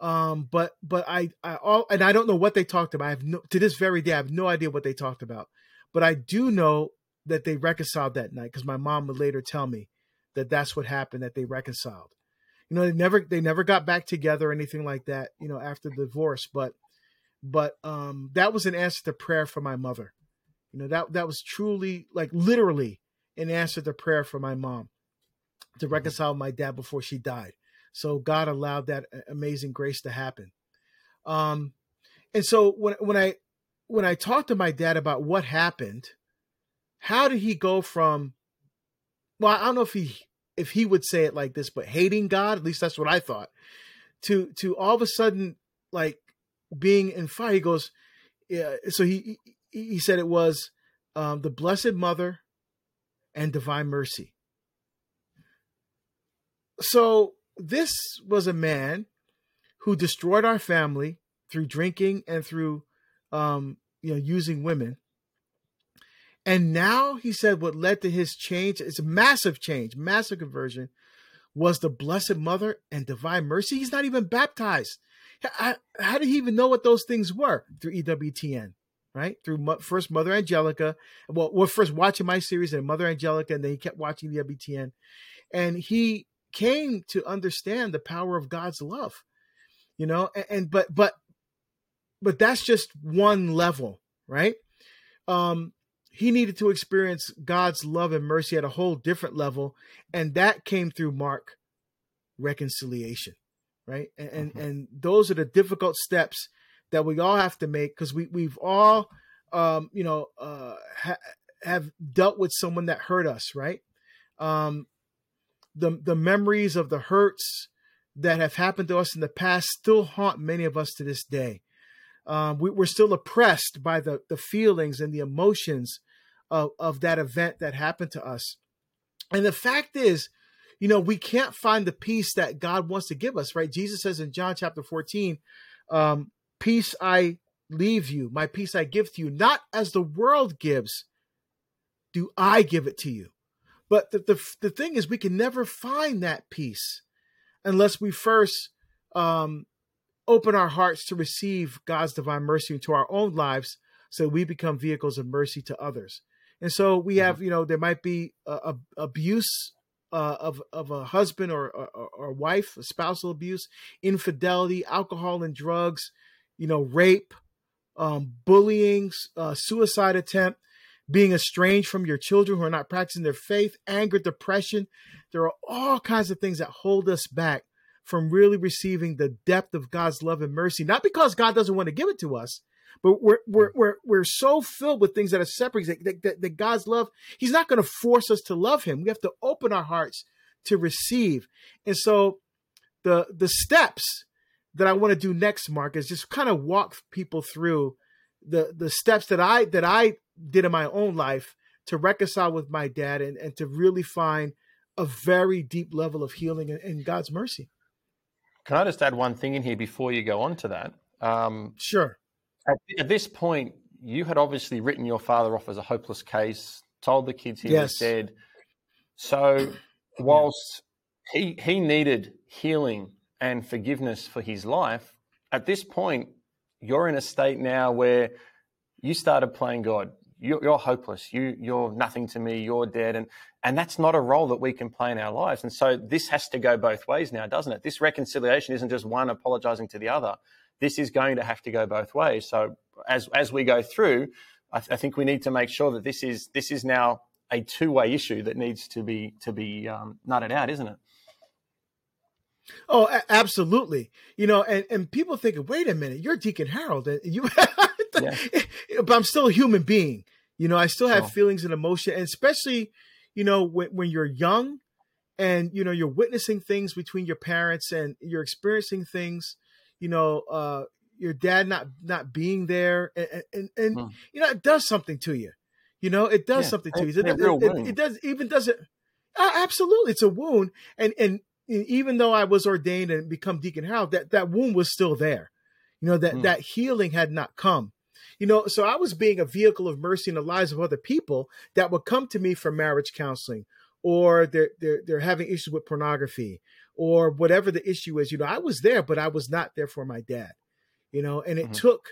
um, 0.00 0.48
but 0.50 0.72
but 0.82 1.04
I 1.08 1.30
I 1.42 1.56
all 1.56 1.86
and 1.90 2.02
I 2.02 2.12
don't 2.12 2.28
know 2.28 2.36
what 2.36 2.54
they 2.54 2.64
talked 2.64 2.94
about. 2.94 3.06
I 3.06 3.10
have 3.10 3.24
no 3.24 3.40
to 3.50 3.58
this 3.58 3.76
very 3.76 4.02
day 4.02 4.12
I 4.12 4.16
have 4.16 4.30
no 4.30 4.46
idea 4.46 4.70
what 4.70 4.84
they 4.84 4.94
talked 4.94 5.22
about, 5.22 5.48
but 5.92 6.02
I 6.02 6.14
do 6.14 6.50
know 6.50 6.90
that 7.26 7.44
they 7.44 7.56
reconciled 7.56 8.14
that 8.14 8.32
night 8.32 8.44
because 8.52 8.64
my 8.64 8.76
mom 8.76 9.06
would 9.06 9.18
later 9.18 9.42
tell 9.42 9.66
me 9.66 9.88
that 10.34 10.50
that's 10.50 10.76
what 10.76 10.86
happened 10.86 11.22
that 11.22 11.34
they 11.34 11.44
reconciled. 11.44 12.10
You 12.68 12.76
know 12.76 12.86
they 12.86 12.92
never 12.92 13.20
they 13.20 13.40
never 13.40 13.64
got 13.64 13.84
back 13.84 14.06
together 14.06 14.50
or 14.50 14.52
anything 14.52 14.84
like 14.84 15.06
that 15.06 15.30
you 15.40 15.48
know 15.48 15.60
after 15.60 15.90
the 15.90 16.06
divorce 16.06 16.48
but 16.52 16.72
but 17.42 17.74
um 17.82 18.30
that 18.34 18.52
was 18.52 18.64
an 18.64 18.76
answer 18.76 19.02
to 19.04 19.12
prayer 19.12 19.46
for 19.46 19.60
my 19.60 19.76
mother. 19.76 20.12
You 20.72 20.80
know 20.80 20.88
that 20.88 21.12
that 21.12 21.26
was 21.26 21.42
truly 21.42 22.06
like 22.14 22.30
literally 22.32 23.00
an 23.36 23.50
answer 23.50 23.80
to 23.80 23.92
prayer 23.92 24.22
for 24.22 24.38
my 24.38 24.54
mom 24.54 24.88
to 25.78 25.86
mm-hmm. 25.86 25.94
reconcile 25.94 26.34
my 26.34 26.50
dad 26.52 26.76
before 26.76 27.02
she 27.02 27.18
died. 27.18 27.52
So 27.92 28.18
god 28.18 28.46
allowed 28.46 28.86
that 28.86 29.06
amazing 29.28 29.72
grace 29.72 30.00
to 30.02 30.10
happen. 30.10 30.52
Um 31.26 31.72
and 32.32 32.44
so 32.44 32.70
when 32.70 32.94
when 33.00 33.16
i 33.16 33.34
when 33.88 34.04
i 34.04 34.14
talked 34.14 34.48
to 34.48 34.54
my 34.54 34.70
dad 34.70 34.96
about 34.96 35.24
what 35.24 35.44
happened 35.44 36.04
how 37.00 37.28
did 37.28 37.38
he 37.40 37.54
go 37.54 37.80
from 37.80 38.34
well 39.38 39.54
i 39.54 39.64
don't 39.64 39.74
know 39.74 39.80
if 39.82 39.92
he 39.92 40.16
if 40.56 40.70
he 40.70 40.86
would 40.86 41.04
say 41.04 41.24
it 41.24 41.34
like 41.34 41.54
this 41.54 41.70
but 41.70 41.86
hating 41.86 42.28
god 42.28 42.58
at 42.58 42.64
least 42.64 42.80
that's 42.80 42.98
what 42.98 43.08
i 43.08 43.18
thought 43.18 43.50
to 44.22 44.52
to 44.56 44.76
all 44.76 44.94
of 44.94 45.02
a 45.02 45.06
sudden 45.06 45.56
like 45.92 46.18
being 46.76 47.10
in 47.10 47.26
fire 47.26 47.54
he 47.54 47.60
goes 47.60 47.90
yeah 48.48 48.76
so 48.88 49.04
he 49.04 49.38
he 49.70 49.98
said 49.98 50.18
it 50.18 50.28
was 50.28 50.70
um, 51.16 51.42
the 51.42 51.50
blessed 51.50 51.94
mother 51.94 52.40
and 53.34 53.52
divine 53.52 53.86
mercy. 53.86 54.32
So 56.80 57.34
this 57.56 57.92
was 58.26 58.46
a 58.46 58.52
man 58.52 59.06
who 59.82 59.96
destroyed 59.96 60.44
our 60.44 60.58
family 60.58 61.18
through 61.50 61.66
drinking 61.66 62.22
and 62.26 62.44
through 62.44 62.84
um, 63.32 63.76
you 64.02 64.12
know 64.12 64.20
using 64.20 64.62
women 64.62 64.96
and 66.46 66.72
now 66.72 67.16
he 67.16 67.32
said 67.32 67.60
what 67.60 67.74
led 67.74 68.00
to 68.02 68.10
his 68.10 68.34
change, 68.34 68.80
it's 68.80 68.98
a 68.98 69.04
massive 69.04 69.60
change, 69.60 69.96
massive 69.96 70.38
conversion, 70.38 70.88
was 71.54 71.80
the 71.80 71.90
Blessed 71.90 72.36
Mother 72.36 72.76
and 72.90 73.04
Divine 73.04 73.46
Mercy. 73.46 73.78
He's 73.78 73.92
not 73.92 74.04
even 74.04 74.24
baptized. 74.24 74.98
How, 75.42 75.76
how 75.98 76.18
did 76.18 76.28
he 76.28 76.36
even 76.36 76.54
know 76.54 76.68
what 76.68 76.84
those 76.84 77.04
things 77.04 77.32
were? 77.32 77.64
Through 77.80 78.02
EWTN, 78.02 78.72
right? 79.14 79.36
Through 79.44 79.76
first 79.80 80.10
Mother 80.10 80.32
Angelica. 80.32 80.96
Well, 81.28 81.50
we're 81.52 81.66
first 81.66 81.92
watching 81.92 82.26
my 82.26 82.38
series 82.38 82.72
and 82.72 82.86
Mother 82.86 83.06
Angelica, 83.06 83.54
and 83.54 83.64
then 83.64 83.72
he 83.72 83.76
kept 83.76 83.98
watching 83.98 84.32
the 84.32 84.42
EWTN. 84.42 84.92
And 85.52 85.78
he 85.78 86.26
came 86.52 87.04
to 87.08 87.24
understand 87.26 87.92
the 87.92 87.98
power 87.98 88.36
of 88.36 88.48
God's 88.48 88.82
love, 88.82 89.24
you 89.96 90.06
know, 90.06 90.30
and, 90.34 90.44
and 90.50 90.70
but, 90.70 90.94
but, 90.94 91.14
but 92.22 92.38
that's 92.38 92.64
just 92.64 92.90
one 93.02 93.54
level, 93.54 94.00
right? 94.28 94.54
Um, 95.26 95.72
he 96.10 96.30
needed 96.30 96.58
to 96.58 96.70
experience 96.70 97.30
God's 97.44 97.84
love 97.84 98.12
and 98.12 98.24
mercy 98.24 98.56
at 98.56 98.64
a 98.64 98.70
whole 98.70 98.96
different 98.96 99.36
level, 99.36 99.76
and 100.12 100.34
that 100.34 100.64
came 100.64 100.90
through 100.90 101.12
Mark 101.12 101.56
reconciliation, 102.38 103.34
right? 103.86 104.08
And 104.18 104.28
and, 104.28 104.50
mm-hmm. 104.50 104.60
and 104.60 104.88
those 104.92 105.30
are 105.30 105.34
the 105.34 105.44
difficult 105.44 105.96
steps 105.96 106.48
that 106.90 107.04
we 107.04 107.18
all 107.20 107.36
have 107.36 107.56
to 107.58 107.68
make 107.68 107.94
because 107.94 108.12
we 108.12 108.26
we've 108.26 108.58
all, 108.58 109.08
um, 109.52 109.88
you 109.92 110.02
know, 110.02 110.26
uh, 110.38 110.74
ha- 110.98 111.16
have 111.62 111.90
dealt 112.12 112.38
with 112.38 112.50
someone 112.54 112.86
that 112.86 112.98
hurt 112.98 113.26
us, 113.26 113.54
right? 113.54 113.80
Um, 114.38 114.86
the 115.74 116.00
the 116.02 116.16
memories 116.16 116.74
of 116.74 116.90
the 116.90 116.98
hurts 116.98 117.68
that 118.16 118.40
have 118.40 118.56
happened 118.56 118.88
to 118.88 118.98
us 118.98 119.14
in 119.14 119.20
the 119.20 119.28
past 119.28 119.68
still 119.68 120.02
haunt 120.02 120.40
many 120.40 120.64
of 120.64 120.76
us 120.76 120.92
to 120.96 121.04
this 121.04 121.24
day 121.24 121.60
um, 122.26 122.58
we, 122.58 122.70
are 122.70 122.86
still 122.86 123.12
oppressed 123.12 123.82
by 123.82 124.00
the, 124.00 124.20
the 124.28 124.36
feelings 124.36 125.00
and 125.00 125.12
the 125.12 125.18
emotions 125.20 126.00
of, 126.50 126.70
of 126.78 127.00
that 127.00 127.18
event 127.18 127.58
that 127.60 127.74
happened 127.74 128.10
to 128.12 128.24
us. 128.24 128.56
And 129.32 129.44
the 129.44 129.52
fact 129.52 129.96
is, 129.96 130.28
you 130.78 130.88
know, 130.88 131.00
we 131.00 131.16
can't 131.16 131.54
find 131.54 131.86
the 131.86 131.92
peace 131.92 132.34
that 132.34 132.58
God 132.58 132.88
wants 132.88 133.08
to 133.08 133.14
give 133.14 133.36
us, 133.36 133.54
right? 133.54 133.70
Jesus 133.70 134.02
says 134.02 134.18
in 134.18 134.32
John 134.32 134.54
chapter 134.54 134.82
14, 134.82 135.38
um, 135.90 136.30
peace 136.58 136.94
I 137.00 137.38
leave 137.68 138.10
you, 138.10 138.30
my 138.32 138.46
peace 138.46 138.74
I 138.74 138.84
give 138.84 139.12
to 139.14 139.22
you, 139.22 139.30
not 139.30 139.60
as 139.72 139.92
the 139.92 140.02
world 140.02 140.58
gives, 140.58 141.04
do 142.12 142.30
I 142.36 142.62
give 142.62 142.86
it 142.86 142.98
to 142.98 143.10
you. 143.10 143.28
But 143.88 144.10
the, 144.10 144.18
the, 144.20 144.54
the 144.60 144.70
thing 144.70 144.94
is, 144.96 145.08
we 145.08 145.18
can 145.18 145.36
never 145.36 145.64
find 145.64 146.22
that 146.22 146.48
peace 146.48 147.02
unless 147.64 148.00
we 148.00 148.10
first 148.10 148.70
um, 149.14 149.66
open 150.28 150.54
our 150.54 150.68
hearts 150.68 151.04
to 151.06 151.14
receive 151.14 151.80
God's 151.86 152.12
divine 152.12 152.42
mercy 152.42 152.74
into 152.74 152.92
our 152.92 153.10
own 153.10 153.34
lives 153.34 153.76
so 154.10 154.28
we 154.28 154.44
become 154.44 154.78
vehicles 154.78 155.18
of 155.18 155.26
mercy 155.26 155.62
to 155.62 155.80
others. 155.80 156.22
And 156.60 156.72
so 156.72 156.98
we 156.98 157.16
mm-hmm. 157.16 157.24
have, 157.24 157.42
you 157.42 157.50
know, 157.50 157.64
there 157.64 157.78
might 157.78 158.02
be 158.02 158.34
a, 158.46 158.52
a 158.52 158.76
abuse 158.96 159.72
uh, 160.12 160.36
of 160.40 160.60
of 160.72 160.90
a 160.90 161.04
husband 161.04 161.52
or, 161.52 161.70
or, 161.70 162.08
or 162.12 162.32
wife, 162.32 162.76
spousal 162.80 163.30
abuse, 163.30 163.68
infidelity, 164.02 164.84
alcohol 164.84 165.42
and 165.42 165.54
drugs, 165.54 166.10
you 166.58 166.66
know, 166.66 166.82
rape, 166.82 167.32
um, 167.96 168.32
bullying, 168.44 169.12
uh, 169.36 169.54
suicide 169.56 170.16
attempt, 170.16 170.58
being 171.10 171.32
estranged 171.32 171.88
from 171.88 172.06
your 172.06 172.18
children 172.18 172.58
who 172.58 172.64
are 172.64 172.70
not 172.70 172.88
practicing 172.88 173.22
their 173.22 173.32
faith, 173.32 173.76
anger, 173.86 174.18
depression. 174.18 174.88
There 175.32 175.44
are 175.44 175.54
all 175.66 176.00
kinds 176.00 176.30
of 176.30 176.40
things 176.40 176.58
that 176.58 176.68
hold 176.68 177.08
us 177.08 177.26
back 177.28 177.62
from 178.10 178.28
really 178.28 178.56
receiving 178.56 179.16
the 179.16 179.36
depth 179.46 179.72
of 179.72 179.90
God's 179.90 180.20
love 180.20 180.42
and 180.42 180.52
mercy, 180.52 180.82
not 180.82 181.04
because 181.04 181.36
God 181.36 181.54
doesn't 181.54 181.76
want 181.76 181.86
to 181.86 181.94
give 181.94 182.08
it 182.08 182.18
to 182.18 182.34
us, 182.36 182.60
but 183.02 183.22
we're 183.22 183.38
we're 183.46 183.70
mm. 183.70 183.76
we're, 183.76 183.94
we're 184.04 184.24
so 184.24 184.60
filled 184.60 185.00
with 185.00 185.14
things 185.14 185.30
that 185.30 185.40
are 185.40 185.46
separate 185.46 185.86
that, 185.86 186.22
that, 186.22 186.40
that 186.40 186.56
God's 186.56 186.88
love, 186.88 187.08
He's 187.38 187.52
not 187.52 187.68
going 187.68 187.80
to 187.80 187.88
force 188.02 188.30
us 188.30 188.40
to 188.46 188.54
love 188.56 188.84
Him. 188.84 189.02
We 189.02 189.08
have 189.08 189.20
to 189.20 189.32
open 189.40 189.72
our 189.72 189.84
hearts 189.84 190.24
to 190.66 190.76
receive. 190.76 191.46
And 191.86 191.96
so 191.96 192.38
the 193.04 193.28
the 193.34 193.48
steps 193.48 194.02
that 194.74 194.88
I 194.88 194.92
want 194.92 195.12
to 195.12 195.18
do 195.18 195.32
next, 195.32 195.70
Mark, 195.70 195.96
is 195.96 196.08
just 196.08 196.28
kind 196.30 196.48
of 196.48 196.64
walk 196.64 196.96
people 197.12 197.42
through 197.42 197.96
the 198.44 198.72
the 198.76 198.90
steps 198.90 199.26
that 199.26 199.40
I 199.40 199.66
that 199.66 199.84
I 199.84 200.16
did 200.50 200.64
in 200.64 200.72
my 200.72 200.86
own 200.86 201.14
life 201.14 201.54
to 201.86 201.96
reconcile 201.96 202.52
with 202.52 202.70
my 202.70 202.88
dad 202.88 203.22
and, 203.22 203.36
and 203.36 203.56
to 203.56 203.66
really 203.66 204.02
find 204.02 204.52
a 204.98 205.04
very 205.04 205.62
deep 205.62 205.94
level 205.94 206.22
of 206.22 206.32
healing 206.32 206.68
in, 206.68 206.78
in 206.78 207.02
God's 207.02 207.30
mercy. 207.30 207.68
Can 208.64 208.76
I 208.76 208.84
just 208.84 209.02
add 209.02 209.14
one 209.14 209.34
thing 209.34 209.54
in 209.54 209.62
here 209.62 209.76
before 209.76 210.12
you 210.12 210.22
go 210.22 210.42
on 210.42 210.56
to 210.56 210.68
that? 210.68 210.92
Um, 211.20 211.74
sure. 211.76 212.18
At, 212.68 212.76
at, 212.98 213.08
this 213.08 213.26
point, 213.26 213.74
you 214.02 214.24
had 214.24 214.38
obviously 214.38 214.80
written 214.80 215.04
your 215.04 215.18
father 215.18 215.54
off 215.54 215.68
as 215.68 215.76
a 215.76 215.82
hopeless 215.82 216.22
case, 216.22 216.82
told 217.02 217.26
the 217.26 217.32
kids 217.32 217.60
he 217.60 217.70
yes. 217.70 217.82
was 217.82 217.98
dead. 217.98 218.32
So, 219.16 219.72
whilst 220.18 220.82
he 221.32 221.58
he 221.62 221.80
needed 221.80 222.34
healing 222.46 223.12
and 223.40 223.66
forgiveness 223.66 224.26
for 224.26 224.40
his 224.40 224.64
life, 224.64 225.14
at 225.52 225.66
this 225.66 225.84
point, 225.84 226.28
you're 226.80 227.08
in 227.08 227.14
a 227.14 227.20
state 227.20 227.58
now 227.58 227.92
where 227.92 228.30
you 229.02 229.14
started 229.14 229.48
playing 229.48 229.82
God 229.82 230.12
you're, 230.40 230.62
you're 230.62 230.78
hopeless. 230.78 231.32
You, 231.32 231.54
you're 231.60 231.92
nothing 231.92 232.26
to 232.28 232.40
me. 232.40 232.62
You're 232.62 232.86
dead. 232.86 233.14
And, 233.14 233.26
and 233.62 233.76
that's 233.76 233.98
not 233.98 234.14
a 234.14 234.20
role 234.20 234.48
that 234.48 234.56
we 234.56 234.72
can 234.72 234.88
play 234.88 235.12
in 235.12 235.18
our 235.18 235.32
lives. 235.32 235.62
And 235.62 235.72
so 235.72 235.96
this 235.96 236.28
has 236.28 236.48
to 236.50 236.58
go 236.58 236.76
both 236.76 237.06
ways 237.06 237.32
now, 237.32 237.46
doesn't 237.46 237.72
it? 237.72 237.82
This 237.82 238.00
reconciliation 238.00 238.74
isn't 238.74 238.88
just 238.88 239.04
one 239.04 239.30
apologizing 239.30 239.88
to 239.88 239.98
the 239.98 240.08
other. 240.08 240.36
This 240.80 240.98
is 240.98 241.10
going 241.10 241.36
to 241.36 241.44
have 241.44 241.60
to 241.62 241.70
go 241.70 241.86
both 241.86 242.14
ways. 242.14 242.48
So 242.48 242.76
as, 243.06 243.28
as 243.34 243.52
we 243.52 243.64
go 243.64 243.82
through, 243.82 244.28
I, 244.72 244.80
th- 244.80 244.90
I 244.90 244.96
think 244.96 245.16
we 245.16 245.24
need 245.24 245.42
to 245.42 245.50
make 245.50 245.68
sure 245.68 245.92
that 245.92 246.04
this 246.04 246.22
is, 246.22 246.48
this 246.54 246.70
is 246.70 246.84
now 246.84 247.20
a 247.50 247.60
two-way 247.60 248.12
issue 248.12 248.42
that 248.44 248.56
needs 248.56 248.88
to 248.88 249.02
be, 249.02 249.34
to 249.40 249.52
be 249.52 249.88
um, 249.88 250.18
nutted 250.26 250.52
out, 250.52 250.70
isn't 250.70 250.86
it? 250.86 250.96
Oh, 252.88 253.08
a- 253.08 253.22
absolutely. 253.28 254.10
You 254.36 254.46
know, 254.46 254.62
and, 254.62 254.86
and 254.90 255.10
people 255.10 255.36
think, 255.36 255.68
wait 255.68 255.88
a 255.88 255.94
minute, 255.94 256.20
you're 256.20 256.36
Deacon 256.36 256.68
Harold. 256.68 257.08
And 257.08 257.20
you 257.24 257.48
yeah. 258.20 259.00
but 259.02 259.14
I'm 259.14 259.24
still 259.24 259.48
a 259.48 259.52
human 259.52 259.82
being. 259.82 260.24
You 260.58 260.68
know, 260.68 260.76
I 260.76 260.86
still 260.86 261.08
have 261.08 261.24
oh. 261.24 261.28
feelings 261.28 261.64
and 261.64 261.72
emotion, 261.72 262.14
and 262.14 262.22
especially, 262.22 262.90
you 263.34 263.44
know, 263.44 263.64
when, 263.64 263.88
when 263.88 264.10
you're 264.10 264.26
young 264.26 264.78
and, 265.38 265.70
you 265.72 265.84
know, 265.84 265.90
you're 265.90 266.06
witnessing 266.06 266.60
things 266.60 266.92
between 266.92 267.24
your 267.24 267.36
parents 267.36 267.92
and 267.92 268.16
you're 268.20 268.42
experiencing 268.42 269.06
things, 269.10 269.56
you 270.00 270.08
know, 270.08 270.42
uh, 270.50 270.82
your 271.18 271.32
dad 271.32 271.66
not, 271.66 271.86
not 272.02 272.32
being 272.32 272.66
there 272.66 273.10
and, 273.16 273.42
and, 273.52 273.68
and 273.76 274.00
hmm. 274.00 274.06
you 274.32 274.40
know, 274.40 274.50
it 274.50 274.62
does 274.62 274.86
something 274.86 275.18
to 275.20 275.34
you. 275.34 275.52
You 276.00 276.10
know, 276.10 276.26
it 276.26 276.46
does 276.46 276.66
yeah. 276.66 276.70
something 276.70 276.92
to 276.92 277.02
you. 277.04 277.08
It, 277.08 277.26
it, 277.26 277.40
it, 277.40 277.88
it, 277.88 277.94
does 277.94 278.18
even 278.22 278.48
does 278.48 278.68
it. 278.68 278.78
Uh, 279.36 279.50
absolutely. 279.56 280.12
It's 280.12 280.22
a 280.22 280.28
wound. 280.28 280.70
And, 280.98 281.14
and, 281.18 281.40
even 281.68 282.18
though 282.18 282.32
I 282.32 282.44
was 282.44 282.66
ordained 282.66 283.12
and 283.12 283.28
become 283.28 283.60
Deacon 283.60 283.84
Harold, 283.84 284.10
that, 284.10 284.30
that 284.30 284.50
wound 284.50 284.74
was 284.74 284.92
still 284.92 285.14
there. 285.14 285.52
You 286.00 286.08
know, 286.08 286.18
that, 286.18 286.34
mm. 286.34 286.42
that 286.42 286.60
healing 286.60 287.12
had 287.12 287.30
not 287.30 287.54
come. 287.54 287.92
You 288.40 288.46
know, 288.46 288.66
so 288.66 288.84
I 288.84 288.96
was 288.96 289.12
being 289.14 289.38
a 289.38 289.44
vehicle 289.44 289.86
of 289.86 290.00
mercy 290.00 290.30
in 290.30 290.34
the 290.34 290.40
lives 290.40 290.72
of 290.72 290.80
other 290.80 290.96
people 290.96 291.48
that 291.74 291.90
would 291.90 292.06
come 292.06 292.26
to 292.28 292.38
me 292.38 292.54
for 292.54 292.72
marriage 292.72 293.12
counseling 293.12 293.66
or 294.02 294.46
they're, 294.46 294.70
they're, 294.80 295.02
they're 295.06 295.20
having 295.20 295.46
issues 295.46 295.72
with 295.72 295.84
pornography 295.84 296.62
or 296.94 297.30
whatever 297.30 297.70
the 297.70 297.88
issue 297.88 298.18
is. 298.18 298.32
You 298.32 298.38
know, 298.38 298.46
I 298.46 298.56
was 298.56 298.80
there, 298.80 299.02
but 299.02 299.18
I 299.18 299.28
was 299.28 299.50
not 299.50 299.72
there 299.76 299.86
for 299.86 300.06
my 300.06 300.22
dad, 300.22 300.52
you 301.12 301.22
know, 301.22 301.42
and 301.42 301.58
it 301.58 301.64
mm-hmm. 301.64 301.72
took, 301.72 302.08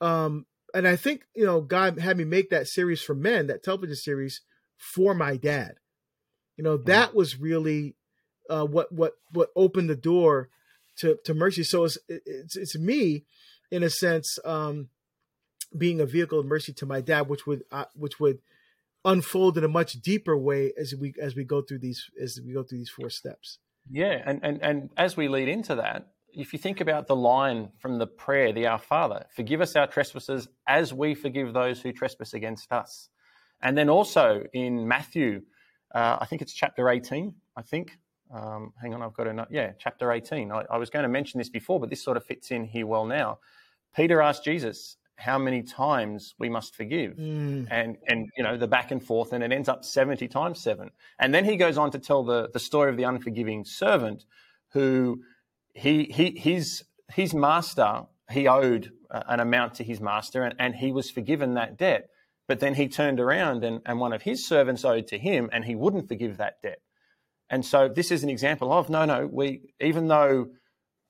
um, 0.00 0.46
and 0.74 0.88
I 0.88 0.96
think, 0.96 1.24
you 1.34 1.44
know, 1.44 1.60
God 1.60 1.98
had 1.98 2.16
me 2.16 2.24
make 2.24 2.48
that 2.50 2.66
series 2.66 3.02
for 3.02 3.14
men, 3.14 3.46
that 3.48 3.62
television 3.62 3.96
series 3.96 4.40
for 4.78 5.14
my 5.14 5.36
dad. 5.36 5.74
You 6.56 6.64
know, 6.64 6.78
mm-hmm. 6.78 6.86
that 6.86 7.14
was 7.14 7.38
really 7.38 7.94
uh, 8.48 8.64
what 8.64 8.90
what 8.90 9.12
what 9.32 9.50
opened 9.54 9.90
the 9.90 9.96
door 9.96 10.48
to 10.96 11.18
to 11.24 11.34
mercy. 11.34 11.62
So 11.62 11.84
it's 11.84 11.98
it's 12.08 12.56
it's 12.56 12.78
me, 12.78 13.24
in 13.70 13.82
a 13.82 13.90
sense, 13.90 14.38
um, 14.44 14.88
being 15.76 16.00
a 16.00 16.06
vehicle 16.06 16.38
of 16.38 16.46
mercy 16.46 16.72
to 16.74 16.86
my 16.86 17.00
dad, 17.00 17.28
which 17.28 17.46
would 17.46 17.64
uh, 17.70 17.84
which 17.94 18.18
would 18.20 18.38
unfold 19.04 19.56
in 19.56 19.64
a 19.64 19.68
much 19.68 19.94
deeper 20.02 20.36
way 20.36 20.72
as 20.78 20.94
we 20.94 21.14
as 21.20 21.36
we 21.36 21.44
go 21.44 21.62
through 21.62 21.78
these 21.78 22.10
as 22.20 22.40
we 22.44 22.52
go 22.52 22.62
through 22.62 22.78
these 22.78 22.90
four 22.90 23.10
steps. 23.10 23.58
Yeah, 23.90 24.22
and 24.24 24.40
and 24.42 24.62
and 24.62 24.90
as 24.96 25.16
we 25.16 25.28
lead 25.28 25.48
into 25.48 25.74
that, 25.76 26.08
if 26.32 26.52
you 26.52 26.58
think 26.58 26.80
about 26.80 27.06
the 27.06 27.16
line 27.16 27.70
from 27.78 27.98
the 27.98 28.06
prayer, 28.06 28.52
the 28.52 28.66
Our 28.66 28.78
Father, 28.78 29.26
forgive 29.34 29.60
us 29.60 29.76
our 29.76 29.86
trespasses 29.86 30.48
as 30.66 30.92
we 30.92 31.14
forgive 31.14 31.52
those 31.52 31.80
who 31.80 31.92
trespass 31.92 32.34
against 32.34 32.70
us. 32.72 33.08
And 33.60 33.76
then 33.76 33.88
also 33.88 34.44
in 34.52 34.86
Matthew, 34.86 35.42
uh, 35.94 36.18
I 36.20 36.26
think 36.26 36.42
it's 36.42 36.52
chapter 36.52 36.88
18, 36.88 37.34
I 37.56 37.62
think. 37.62 37.98
Um, 38.32 38.72
hang 38.80 38.94
on, 38.94 39.02
I've 39.02 39.14
got 39.14 39.26
a. 39.26 39.46
Yeah, 39.50 39.72
chapter 39.78 40.12
18. 40.12 40.52
I, 40.52 40.64
I 40.70 40.76
was 40.76 40.90
going 40.90 41.02
to 41.02 41.08
mention 41.08 41.38
this 41.38 41.48
before, 41.48 41.80
but 41.80 41.88
this 41.88 42.02
sort 42.02 42.16
of 42.16 42.24
fits 42.24 42.50
in 42.50 42.64
here 42.64 42.86
well 42.86 43.06
now. 43.06 43.38
Peter 43.96 44.20
asked 44.20 44.44
Jesus, 44.44 44.97
how 45.18 45.38
many 45.38 45.62
times 45.62 46.34
we 46.38 46.48
must 46.48 46.74
forgive. 46.74 47.16
Mm. 47.16 47.66
and 47.70 47.96
and 48.06 48.28
you 48.36 48.42
know 48.44 48.56
the 48.56 48.68
back 48.68 48.90
and 48.90 49.02
forth 49.02 49.32
and 49.32 49.42
it 49.44 49.52
ends 49.52 49.68
up 49.68 49.84
70 49.84 50.28
times 50.28 50.60
7 50.62 50.90
and 51.18 51.34
then 51.34 51.44
he 51.44 51.56
goes 51.56 51.76
on 51.76 51.90
to 51.90 51.98
tell 51.98 52.24
the 52.24 52.48
the 52.52 52.60
story 52.60 52.90
of 52.90 52.96
the 52.96 53.04
unforgiving 53.04 53.64
servant 53.64 54.24
who 54.72 55.22
he 55.74 56.04
he 56.04 56.38
his 56.38 56.84
his 57.12 57.34
master 57.34 58.04
he 58.30 58.46
owed 58.46 58.92
an 59.10 59.40
amount 59.40 59.74
to 59.74 59.84
his 59.84 60.00
master 60.00 60.42
and, 60.42 60.54
and 60.58 60.74
he 60.74 60.92
was 60.92 61.10
forgiven 61.10 61.54
that 61.54 61.76
debt. 61.76 62.10
But 62.46 62.60
then 62.60 62.74
he 62.74 62.88
turned 62.88 63.20
around 63.20 63.64
and, 63.64 63.80
and 63.84 64.00
one 64.00 64.12
of 64.12 64.22
his 64.22 64.46
servants 64.46 64.84
owed 64.84 65.06
to 65.08 65.18
him 65.18 65.48
and 65.52 65.64
he 65.64 65.74
wouldn't 65.74 66.08
forgive 66.08 66.38
that 66.38 66.62
debt. 66.62 66.80
And 67.50 67.64
so 67.64 67.88
this 67.88 68.10
is 68.10 68.22
an 68.22 68.30
example 68.30 68.72
of 68.72 68.90
no 68.90 69.04
no 69.04 69.26
we 69.26 69.62
even 69.80 70.08
though 70.08 70.48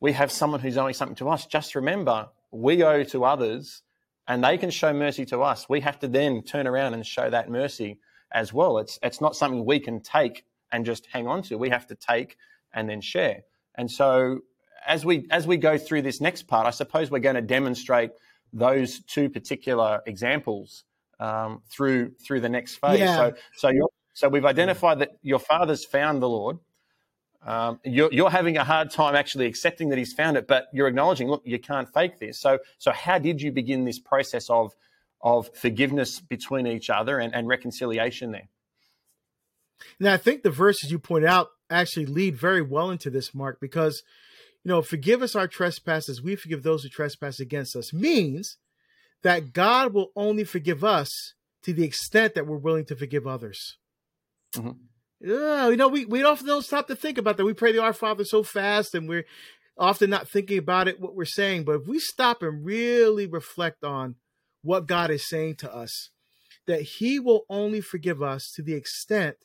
we 0.00 0.12
have 0.12 0.30
someone 0.30 0.60
who's 0.60 0.76
owing 0.76 0.94
something 0.94 1.16
to 1.16 1.28
us 1.28 1.46
just 1.46 1.74
remember 1.74 2.28
we 2.52 2.82
owe 2.84 3.02
to 3.04 3.24
others 3.24 3.82
and 4.28 4.44
they 4.44 4.58
can 4.58 4.70
show 4.70 4.92
mercy 4.92 5.24
to 5.26 5.40
us. 5.40 5.68
We 5.68 5.80
have 5.80 5.98
to 6.00 6.08
then 6.08 6.42
turn 6.42 6.66
around 6.66 6.94
and 6.94 7.04
show 7.04 7.28
that 7.30 7.50
mercy 7.50 7.98
as 8.30 8.52
well. 8.52 8.78
It's 8.78 8.98
it's 9.02 9.20
not 9.20 9.34
something 9.34 9.64
we 9.64 9.80
can 9.80 10.00
take 10.00 10.44
and 10.70 10.84
just 10.84 11.06
hang 11.10 11.26
on 11.26 11.42
to. 11.44 11.56
We 11.56 11.70
have 11.70 11.86
to 11.88 11.94
take 11.94 12.36
and 12.72 12.88
then 12.88 13.00
share. 13.00 13.40
And 13.74 13.90
so 13.90 14.40
as 14.86 15.04
we 15.04 15.26
as 15.30 15.46
we 15.46 15.56
go 15.56 15.78
through 15.78 16.02
this 16.02 16.20
next 16.20 16.46
part, 16.46 16.66
I 16.66 16.70
suppose 16.70 17.10
we're 17.10 17.18
going 17.20 17.36
to 17.36 17.42
demonstrate 17.42 18.10
those 18.52 19.00
two 19.00 19.28
particular 19.28 20.02
examples 20.06 20.84
um, 21.18 21.62
through 21.70 22.12
through 22.22 22.40
the 22.40 22.48
next 22.48 22.76
phase. 22.76 23.00
Yeah. 23.00 23.16
So 23.16 23.32
so 23.54 23.72
so 24.12 24.28
we've 24.28 24.44
identified 24.44 24.98
that 24.98 25.12
your 25.22 25.38
father's 25.38 25.84
found 25.84 26.22
the 26.22 26.28
Lord. 26.28 26.58
Um, 27.48 27.80
you're, 27.82 28.12
you're, 28.12 28.28
having 28.28 28.58
a 28.58 28.64
hard 28.64 28.90
time 28.90 29.14
actually 29.14 29.46
accepting 29.46 29.88
that 29.88 29.96
he's 29.96 30.12
found 30.12 30.36
it, 30.36 30.46
but 30.46 30.66
you're 30.70 30.86
acknowledging, 30.86 31.28
look, 31.28 31.40
you 31.46 31.58
can't 31.58 31.88
fake 31.94 32.18
this. 32.18 32.38
So, 32.38 32.58
so 32.76 32.92
how 32.92 33.18
did 33.18 33.40
you 33.40 33.50
begin 33.52 33.84
this 33.84 33.98
process 33.98 34.50
of 34.50 34.74
of 35.22 35.48
forgiveness 35.54 36.20
between 36.20 36.66
each 36.66 36.90
other 36.90 37.18
and, 37.18 37.34
and 37.34 37.48
reconciliation 37.48 38.32
there? 38.32 38.50
Now, 39.98 40.12
I 40.12 40.18
think 40.18 40.42
the 40.42 40.50
verses 40.50 40.90
you 40.90 40.98
point 40.98 41.24
out 41.24 41.48
actually 41.70 42.04
lead 42.04 42.36
very 42.36 42.60
well 42.60 42.90
into 42.90 43.08
this, 43.08 43.34
Mark, 43.34 43.60
because 43.60 44.02
you 44.62 44.68
know, 44.68 44.82
forgive 44.82 45.22
us 45.22 45.34
our 45.34 45.48
trespasses, 45.48 46.22
we 46.22 46.36
forgive 46.36 46.62
those 46.62 46.82
who 46.82 46.90
trespass 46.90 47.40
against 47.40 47.74
us, 47.74 47.94
means 47.94 48.58
that 49.22 49.54
God 49.54 49.94
will 49.94 50.10
only 50.14 50.44
forgive 50.44 50.84
us 50.84 51.08
to 51.62 51.72
the 51.72 51.84
extent 51.84 52.34
that 52.34 52.46
we're 52.46 52.58
willing 52.58 52.84
to 52.84 52.94
forgive 52.94 53.26
others. 53.26 53.78
Mm-hmm. 54.54 54.72
Yeah, 55.20 55.68
you 55.68 55.76
know, 55.76 55.88
we, 55.88 56.04
we 56.04 56.22
often 56.22 56.46
don't 56.46 56.64
stop 56.64 56.86
to 56.88 56.96
think 56.96 57.18
about 57.18 57.36
that. 57.36 57.44
We 57.44 57.54
pray 57.54 57.72
to 57.72 57.82
our 57.82 57.92
Father 57.92 58.24
so 58.24 58.42
fast 58.42 58.94
and 58.94 59.08
we're 59.08 59.26
often 59.76 60.10
not 60.10 60.28
thinking 60.28 60.58
about 60.58 60.88
it, 60.88 61.00
what 61.00 61.16
we're 61.16 61.24
saying. 61.24 61.64
But 61.64 61.80
if 61.80 61.86
we 61.86 61.98
stop 61.98 62.42
and 62.42 62.64
really 62.64 63.26
reflect 63.26 63.82
on 63.82 64.16
what 64.62 64.86
God 64.86 65.10
is 65.10 65.28
saying 65.28 65.56
to 65.56 65.74
us, 65.74 66.10
that 66.66 66.82
He 66.82 67.18
will 67.18 67.44
only 67.48 67.80
forgive 67.80 68.22
us 68.22 68.52
to 68.52 68.62
the 68.62 68.74
extent 68.74 69.36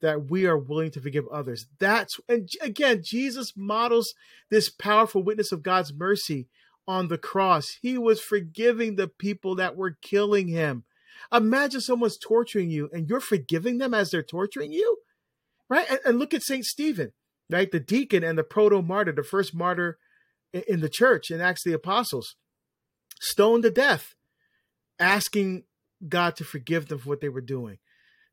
that 0.00 0.30
we 0.30 0.46
are 0.46 0.58
willing 0.58 0.90
to 0.90 1.00
forgive 1.00 1.28
others. 1.28 1.66
That's, 1.78 2.18
and 2.28 2.48
again, 2.62 3.02
Jesus 3.04 3.52
models 3.56 4.14
this 4.50 4.70
powerful 4.70 5.22
witness 5.22 5.52
of 5.52 5.62
God's 5.62 5.92
mercy 5.92 6.48
on 6.88 7.08
the 7.08 7.18
cross. 7.18 7.78
He 7.82 7.98
was 7.98 8.20
forgiving 8.20 8.96
the 8.96 9.08
people 9.08 9.54
that 9.56 9.76
were 9.76 9.96
killing 10.02 10.48
him. 10.48 10.84
Imagine 11.32 11.80
someone's 11.80 12.18
torturing 12.18 12.70
you 12.70 12.88
and 12.92 13.08
you're 13.08 13.20
forgiving 13.20 13.78
them 13.78 13.94
as 13.94 14.10
they're 14.10 14.22
torturing 14.22 14.72
you, 14.72 14.98
right? 15.68 15.88
And, 15.88 16.00
and 16.04 16.18
look 16.18 16.34
at 16.34 16.42
St. 16.42 16.64
Stephen, 16.64 17.12
right? 17.50 17.70
The 17.70 17.80
deacon 17.80 18.24
and 18.24 18.38
the 18.38 18.44
proto 18.44 18.82
martyr, 18.82 19.12
the 19.12 19.22
first 19.22 19.54
martyr 19.54 19.98
in, 20.52 20.62
in 20.68 20.80
the 20.80 20.88
church 20.88 21.30
in 21.30 21.40
Acts 21.40 21.64
of 21.64 21.70
the 21.70 21.76
Apostles, 21.76 22.36
stoned 23.20 23.64
to 23.64 23.70
death, 23.70 24.14
asking 24.98 25.64
God 26.08 26.36
to 26.36 26.44
forgive 26.44 26.88
them 26.88 26.98
for 26.98 27.08
what 27.10 27.20
they 27.20 27.28
were 27.28 27.40
doing. 27.40 27.78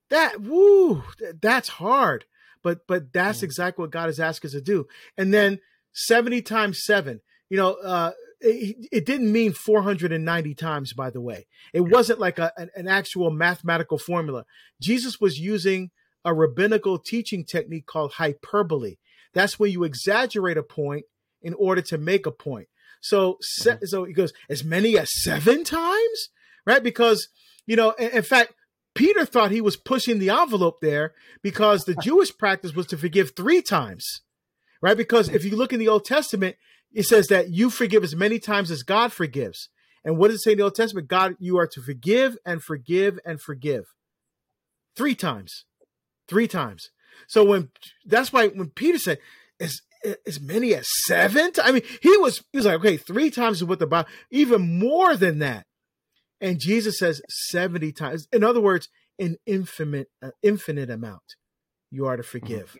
That, 0.09 0.41
woo, 0.41 1.03
that's 1.41 1.69
hard. 1.69 2.25
But 2.63 2.87
but 2.87 3.13
that's 3.13 3.39
mm. 3.39 3.43
exactly 3.43 3.83
what 3.83 3.91
God 3.91 4.07
has 4.07 4.19
asked 4.19 4.43
us 4.43 4.51
to 4.51 4.61
do. 4.61 4.87
And 5.17 5.33
then 5.33 5.59
70 5.93 6.41
times 6.41 6.83
seven, 6.83 7.21
you 7.49 7.57
know, 7.57 7.73
uh, 7.73 8.11
it, 8.39 8.87
it, 8.91 9.05
didn't 9.05 9.31
mean 9.31 9.53
490 9.53 10.55
times, 10.55 10.93
by 10.93 11.09
the 11.09 11.21
way. 11.21 11.47
It 11.73 11.81
wasn't 11.81 12.19
like 12.19 12.39
a, 12.39 12.51
an, 12.57 12.69
an 12.75 12.87
actual 12.87 13.31
mathematical 13.31 13.97
formula. 13.97 14.45
Jesus 14.81 15.19
was 15.19 15.39
using 15.39 15.91
a 16.23 16.33
rabbinical 16.33 16.99
teaching 16.99 17.45
technique 17.45 17.85
called 17.85 18.13
hyperbole. 18.13 18.95
That's 19.33 19.59
where 19.59 19.69
you 19.69 19.83
exaggerate 19.83 20.57
a 20.57 20.63
point 20.63 21.05
in 21.41 21.53
order 21.53 21.81
to 21.83 21.97
make 21.97 22.25
a 22.25 22.31
point. 22.31 22.67
So, 23.01 23.37
mm-hmm. 23.61 23.85
so 23.85 24.03
he 24.03 24.13
goes 24.13 24.33
as 24.49 24.63
many 24.63 24.97
as 24.97 25.09
seven 25.23 25.63
times, 25.63 26.29
right? 26.65 26.83
Because 26.83 27.29
you 27.65 27.75
know, 27.75 27.91
in, 27.91 28.09
in 28.09 28.23
fact, 28.23 28.53
Peter 28.95 29.25
thought 29.25 29.51
he 29.51 29.61
was 29.61 29.77
pushing 29.77 30.17
the 30.17 30.31
envelope 30.31 30.79
there 30.81 31.13
because 31.43 31.85
the 31.85 31.95
Jewish 32.01 32.35
practice 32.35 32.73
was 32.73 32.87
to 32.87 32.97
forgive 32.97 33.35
three 33.35 33.61
times, 33.61 34.21
right? 34.81 34.97
Because 34.97 35.29
if 35.29 35.45
you 35.45 35.55
look 35.55 35.73
in 35.73 35.79
the 35.79 35.87
Old 35.87 36.05
Testament, 36.05 36.55
it 36.97 37.05
says 37.05 37.27
that 37.27 37.51
you 37.51 37.69
forgive 37.69 38.03
as 38.03 38.15
many 38.15 38.39
times 38.39 38.71
as 38.71 38.81
God 38.81 39.13
forgives. 39.13 39.69
And 40.03 40.17
what 40.17 40.29
does 40.29 40.37
it 40.37 40.41
say 40.41 40.51
in 40.53 40.57
the 40.57 40.63
Old 40.63 40.73
Testament? 40.73 41.07
God, 41.07 41.35
you 41.37 41.59
are 41.59 41.67
to 41.67 41.79
forgive 41.79 42.39
and 42.43 42.59
forgive 42.59 43.19
and 43.23 43.39
forgive. 43.39 43.83
Three 44.95 45.13
times. 45.13 45.65
Three 46.27 46.47
times. 46.47 46.89
So 47.27 47.43
when 47.43 47.69
that's 48.03 48.33
why 48.33 48.47
when 48.47 48.71
Peter 48.71 48.97
said 48.97 49.19
as 49.59 49.81
as 50.25 50.41
many 50.41 50.73
as 50.73 50.87
seven, 51.05 51.51
I 51.63 51.71
mean, 51.71 51.83
he 52.01 52.17
was 52.17 52.43
he 52.51 52.57
was 52.57 52.65
like, 52.65 52.79
okay, 52.79 52.97
three 52.97 53.29
times 53.29 53.57
is 53.57 53.65
what 53.65 53.77
the 53.77 53.85
Bible, 53.85 54.09
even 54.31 54.79
more 54.79 55.15
than 55.15 55.37
that. 55.37 55.67
And 56.41 56.59
Jesus 56.59 56.97
says 56.97 57.21
70 57.51 57.91
times. 57.91 58.27
In 58.33 58.43
other 58.43 58.61
words, 58.61 58.89
an 59.19 59.37
infinite 59.45 60.07
uh, 60.23 60.31
infinite 60.41 60.89
amount 60.89 61.35
you 61.91 62.07
are 62.07 62.17
to 62.17 62.23
forgive. 62.23 62.75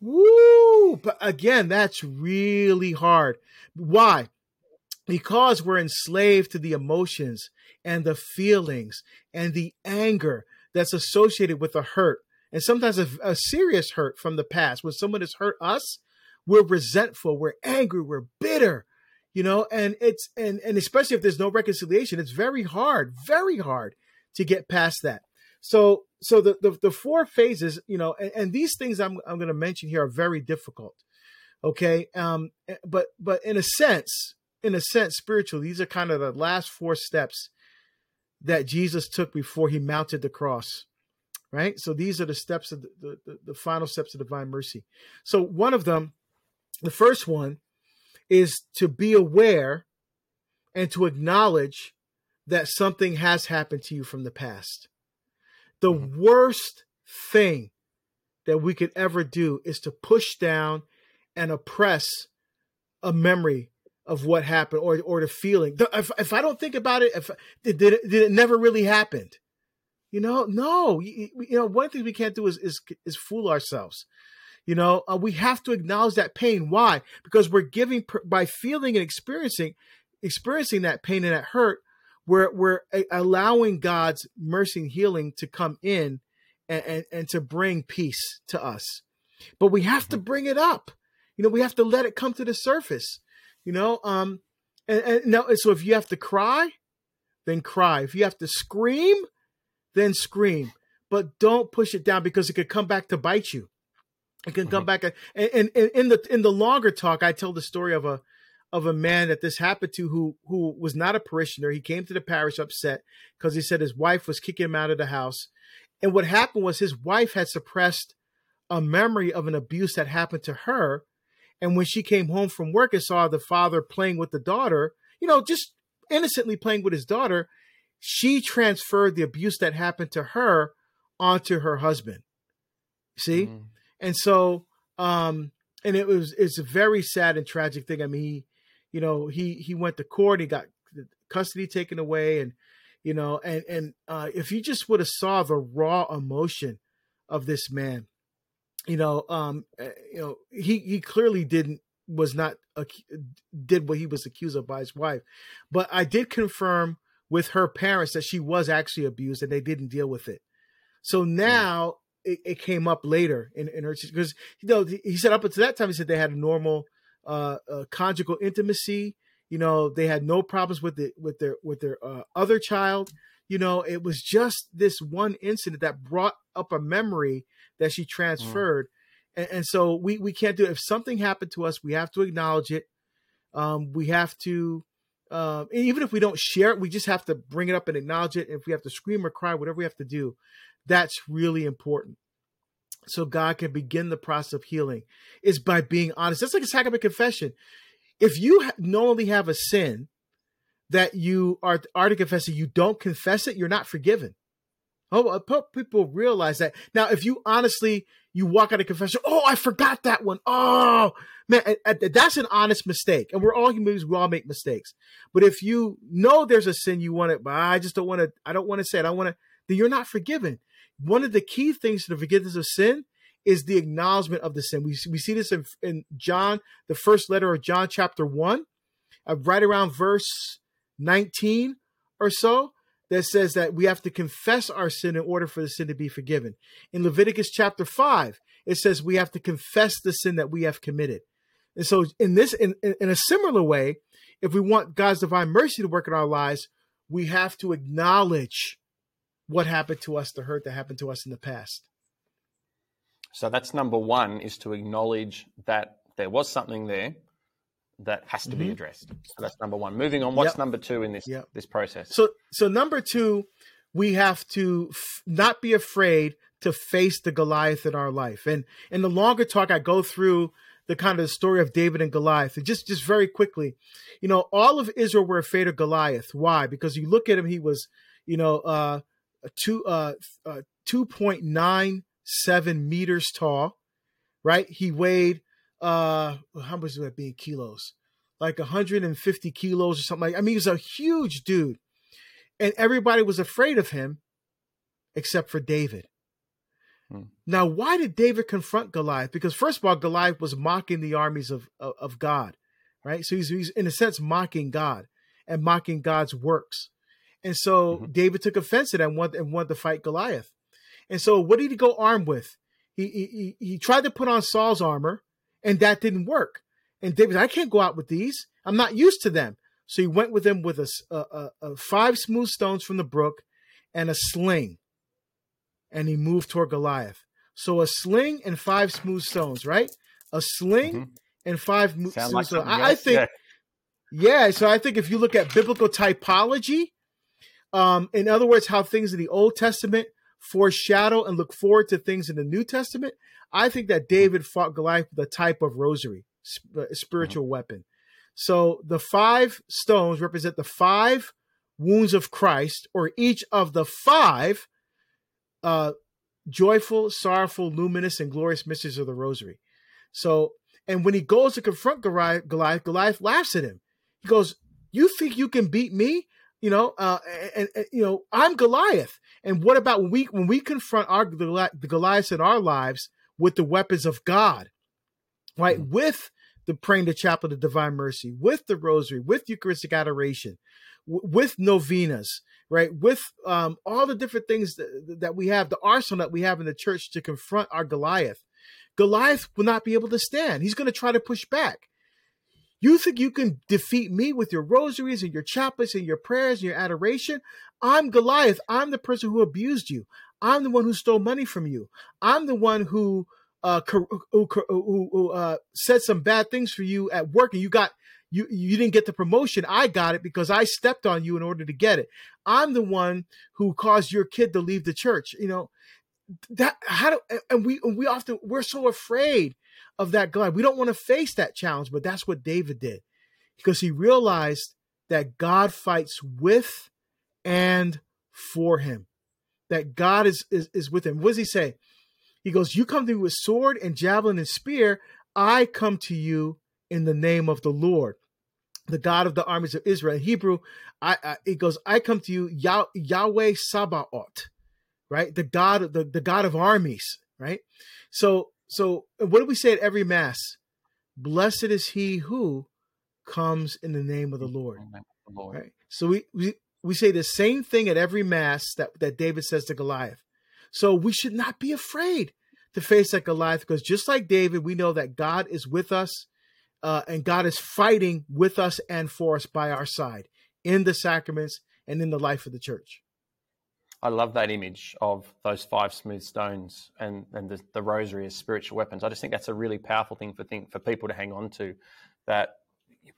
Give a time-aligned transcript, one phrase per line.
[0.00, 0.96] Woo!
[0.96, 3.38] But again, that's really hard.
[3.74, 4.28] Why?
[5.06, 7.50] Because we're enslaved to the emotions
[7.84, 10.44] and the feelings and the anger
[10.74, 12.18] that's associated with a hurt.
[12.52, 14.84] And sometimes a, a serious hurt from the past.
[14.84, 15.98] When someone has hurt us,
[16.46, 18.86] we're resentful, we're angry, we're bitter,
[19.34, 23.58] you know, and it's and and especially if there's no reconciliation, it's very hard, very
[23.58, 23.94] hard
[24.34, 25.22] to get past that.
[25.60, 29.36] So so the, the, the four phases, you know, and, and these things I'm I'm
[29.38, 30.94] going to mention here are very difficult.
[31.62, 36.10] Okay, um, eh, but but in a sense, in a sense, spiritually, these are kind
[36.10, 37.50] of the last four steps
[38.42, 40.84] that Jesus took before he mounted the cross.
[41.52, 41.78] right?
[41.78, 44.84] So these are the steps of the, the, the final steps of divine mercy.
[45.24, 46.12] So one of them,
[46.82, 47.58] the first one,
[48.28, 49.86] is to be aware
[50.74, 51.94] and to acknowledge
[52.46, 54.88] that something has happened to you from the past.
[55.80, 56.20] The mm-hmm.
[56.20, 56.84] worst
[57.30, 57.70] thing
[58.46, 60.82] that we could ever do is to push down
[61.34, 62.08] and oppress
[63.02, 63.70] a memory
[64.06, 65.76] of what happened or or the feeling.
[65.92, 67.30] If, if I don't think about it, if
[67.62, 69.38] did it, did it never really happened?
[70.12, 71.00] You know, no.
[71.00, 74.06] You, you know, one thing we can't do is is, is fool ourselves.
[74.64, 76.70] You know, uh, we have to acknowledge that pain.
[76.70, 77.02] Why?
[77.22, 79.74] Because we're giving by feeling and experiencing
[80.22, 81.80] experiencing that pain and that hurt.
[82.26, 86.20] We're we're allowing God's mercy and healing to come in
[86.68, 89.02] and, and, and to bring peace to us.
[89.58, 90.24] But we have to mm-hmm.
[90.24, 90.90] bring it up.
[91.36, 93.20] You know, we have to let it come to the surface.
[93.64, 94.40] You know, um,
[94.88, 96.70] and, and now so if you have to cry,
[97.46, 98.02] then cry.
[98.02, 99.16] If you have to scream,
[99.94, 100.72] then scream.
[101.10, 103.68] But don't push it down because it could come back to bite you.
[104.46, 104.86] It can come mm-hmm.
[104.86, 105.14] back.
[105.34, 108.20] And, and, and in the in the longer talk, I tell the story of a
[108.72, 111.70] of a man that this happened to who who was not a parishioner.
[111.70, 113.02] He came to the parish upset
[113.38, 115.48] because he said his wife was kicking him out of the house.
[116.02, 118.14] And what happened was his wife had suppressed
[118.68, 121.04] a memory of an abuse that happened to her.
[121.60, 124.92] And when she came home from work and saw the father playing with the daughter,
[125.20, 125.72] you know, just
[126.10, 127.48] innocently playing with his daughter,
[127.98, 130.72] she transferred the abuse that happened to her
[131.18, 132.18] onto her husband.
[133.16, 133.46] See?
[133.46, 133.62] Mm.
[134.00, 134.66] And so
[134.98, 135.52] um
[135.84, 138.02] and it was it's a very sad and tragic thing.
[138.02, 138.44] I mean, he,
[138.96, 140.64] you know, he he went to court, he got
[141.28, 142.54] custody taken away and
[143.04, 146.78] you know, and and uh if you just would have saw the raw emotion
[147.28, 148.06] of this man,
[148.86, 152.54] you know, um eh, you know, he he clearly didn't was not
[153.66, 155.20] did what he was accused of by his wife.
[155.70, 156.96] But I did confirm
[157.28, 160.40] with her parents that she was actually abused and they didn't deal with it.
[161.02, 161.36] So hmm.
[161.36, 165.44] now it, it, came up later in, in her because you know he said up
[165.44, 166.86] until that time he said they had a normal
[167.26, 169.16] uh, uh, conjugal intimacy.
[169.48, 173.10] You know they had no problems with it with their with their uh, other child.
[173.48, 177.44] You know it was just this one incident that brought up a memory
[177.78, 178.08] that she hmm.
[178.10, 179.42] transferred, mm.
[179.42, 180.70] and, and, so we we can't do it.
[180.70, 182.84] If something happened to us, we have to acknowledge it.
[183.54, 184.84] Um, we have to
[185.30, 187.96] uh, even if we don't share it, we just have to bring it up and
[187.96, 188.48] acknowledge it.
[188.48, 190.36] And if we have to scream or cry, whatever we have to do,
[190.86, 192.16] that's really important.
[193.08, 195.02] So God can begin the process of healing
[195.42, 196.40] is by being honest.
[196.40, 197.52] That's like a sacrament confession.
[198.18, 200.08] If you only have a sin
[200.90, 204.34] that you are, are to confess it, you don't confess it, you're not forgiven.
[205.12, 206.74] Oh, uh, people realize that.
[206.94, 210.40] Now, if you honestly, you walk out of confession, oh, I forgot that one.
[210.46, 211.12] Oh,
[211.48, 213.30] man, that's an honest mistake.
[213.32, 214.94] And we're all humans, we all make mistakes.
[215.32, 218.20] But if you know there's a sin you want it, but I just don't want
[218.20, 219.36] to, I don't want to say it, I want to,
[219.68, 220.58] then you're not forgiven.
[220.98, 223.04] One of the key things to the forgiveness of sin
[223.44, 224.82] is the acknowledgement of the sin.
[224.82, 228.64] We, we see this in, in John, the first letter of John, chapter 1,
[229.28, 230.58] uh, right around verse
[230.98, 231.76] 19
[232.18, 232.72] or so
[233.08, 235.94] that says that we have to confess our sin in order for the sin to
[235.94, 236.54] be forgiven.
[236.92, 240.80] In Leviticus chapter 5, it says we have to confess the sin that we have
[240.80, 241.20] committed.
[241.76, 243.96] And so in this in, in a similar way,
[244.42, 246.68] if we want God's divine mercy to work in our lives,
[247.08, 248.78] we have to acknowledge
[249.48, 251.82] what happened to us, the hurt that happened to us in the past.
[253.32, 257.16] So that's number one is to acknowledge that there was something there
[258.00, 258.58] that has to mm-hmm.
[258.60, 259.08] be addressed.
[259.08, 259.96] So that's number one.
[259.96, 260.58] Moving on, what's yep.
[260.58, 261.46] number two in this yep.
[261.54, 262.14] this process?
[262.14, 263.44] So so number two,
[263.92, 268.46] we have to f- not be afraid to face the Goliath in our life.
[268.46, 270.52] And in the longer talk, I go through
[270.86, 272.56] the kind of the story of David and Goliath.
[272.56, 273.76] And just just very quickly,
[274.20, 276.30] you know, all of Israel were afraid of Goliath.
[276.32, 276.66] Why?
[276.66, 277.88] Because you look at him, he was,
[278.24, 279.00] you know, uh,
[279.54, 283.78] two uh, uh two point nine seven meters tall,
[284.44, 284.66] right?
[284.68, 285.40] He weighed
[285.80, 287.94] uh how much would that be in kilos?
[288.40, 291.78] Like 150 kilos or something like I mean, he was a huge dude.
[292.58, 294.18] And everybody was afraid of him
[295.14, 296.08] except for David.
[297.10, 297.22] Hmm.
[297.46, 299.32] Now, why did David confront Goliath?
[299.32, 302.56] Because first of all, Goliath was mocking the armies of, of, of God,
[303.04, 303.24] right?
[303.24, 305.06] So he's, he's in a sense mocking God
[305.46, 306.90] and mocking God's works.
[307.46, 308.10] And so mm-hmm.
[308.10, 310.50] David took offense to that and wanted, and wanted to fight Goliath.
[311.08, 312.56] And so what did he go armed with?
[312.96, 315.22] He, he, he tried to put on Saul's armor
[315.62, 316.62] and that didn't work.
[317.00, 318.48] And David, I can't go out with these.
[318.64, 319.58] I'm not used to them.
[319.86, 323.42] So he went with him with a, a, a five smooth stones from the brook
[323.94, 324.78] and a sling.
[325.92, 327.22] And he moved toward Goliath.
[327.54, 329.92] So a sling and five smooth stones, right?
[330.32, 331.10] A sling mm-hmm.
[331.44, 332.66] and five smooth like stones.
[332.66, 333.20] I, I, think,
[334.10, 334.46] yeah.
[334.46, 334.50] yeah.
[334.50, 336.86] So I think if you look at biblical typology,
[337.72, 340.08] um, in other words, how things in the Old Testament
[340.38, 343.14] foreshadow and look forward to things in the New Testament,
[343.52, 346.24] I think that David fought Goliath with a type of rosary,
[346.76, 347.50] uh, spiritual mm-hmm.
[347.50, 347.84] weapon.
[348.34, 351.32] So the five stones represent the five
[351.78, 354.66] wounds of Christ, or each of the five
[355.62, 355.92] uh,
[356.48, 359.58] joyful, sorrowful, luminous, and glorious mysteries of the rosary.
[360.12, 360.52] So,
[360.86, 363.80] and when he goes to confront Goliath, Goliath laughs at him.
[364.22, 364.56] He goes,
[364.92, 366.26] "You think you can beat me?
[366.60, 367.18] You know, uh,
[367.54, 369.18] and, and, you know, I'm Goliath.
[369.44, 373.56] And what about when we when we confront our the Goliaths in our lives with
[373.56, 374.70] the weapons of God,
[375.58, 375.78] right?
[375.78, 375.92] Mm-hmm.
[375.92, 376.30] With
[376.66, 380.58] the praying the chaplet of the divine mercy, with the rosary, with Eucharistic adoration,
[381.06, 382.92] w- with novenas, right?
[382.92, 386.58] With um, all the different things that, that we have, the arsenal that we have
[386.58, 388.42] in the church to confront our Goliath.
[388.96, 390.62] Goliath will not be able to stand.
[390.62, 391.88] He's going to try to push back.
[392.80, 396.60] You think you can defeat me with your rosaries and your chaplets and your prayers
[396.60, 397.40] and your adoration?
[397.82, 398.60] I'm Goliath.
[398.68, 400.06] I'm the person who abused you.
[400.42, 401.88] I'm the one who stole money from you.
[402.20, 403.26] I'm the one who
[403.62, 407.68] uh, who, who, who uh, said some bad things for you at work, and you
[407.68, 407.92] got
[408.30, 409.64] you you didn't get the promotion.
[409.68, 412.08] I got it because I stepped on you in order to get it.
[412.44, 413.24] I'm the one
[413.54, 415.34] who caused your kid to leave the church.
[415.38, 415.70] You know
[416.50, 417.20] that how do
[417.50, 419.56] and we and we often we're so afraid
[419.98, 420.54] of that God.
[420.54, 423.02] We don't want to face that challenge, but that's what David did
[423.56, 424.74] because he realized
[425.08, 426.90] that God fights with
[427.44, 428.00] and
[428.32, 429.06] for him.
[429.70, 431.18] That God is is, is with him.
[431.18, 431.74] What does he say?
[432.42, 435.00] He goes, "You come to me with sword and javelin and spear.
[435.34, 438.14] I come to you in the name of the Lord,
[438.86, 440.14] the God of the armies of Israel.
[440.14, 440.58] In Hebrew,
[441.02, 444.48] I, it goes, I come to you, Yah, Yahweh Sabaoth,
[445.10, 445.34] right?
[445.34, 447.60] The God, the, the God of armies, right?
[448.10, 450.38] So, so what do we say at every mass?
[451.16, 452.66] Blessed is he who
[453.26, 454.80] comes in the name of the Lord.
[455.30, 455.56] Lord.
[455.56, 455.72] Right?
[455.88, 459.64] So we, we we say the same thing at every mass that, that David says
[459.64, 460.22] to Goliath.
[460.70, 462.32] So we should not be afraid
[462.74, 466.26] to face that Goliath because just like David, we know that God is with us
[466.82, 470.28] uh, and God is fighting with us and for us by our side
[470.62, 473.02] in the sacraments and in the life of the church.
[474.06, 478.36] I love that image of those five smooth stones and, and the, the rosary as
[478.36, 479.02] spiritual weapons.
[479.02, 481.50] I just think that's a really powerful thing for think, for people to hang on
[481.50, 481.74] to.
[482.28, 482.58] That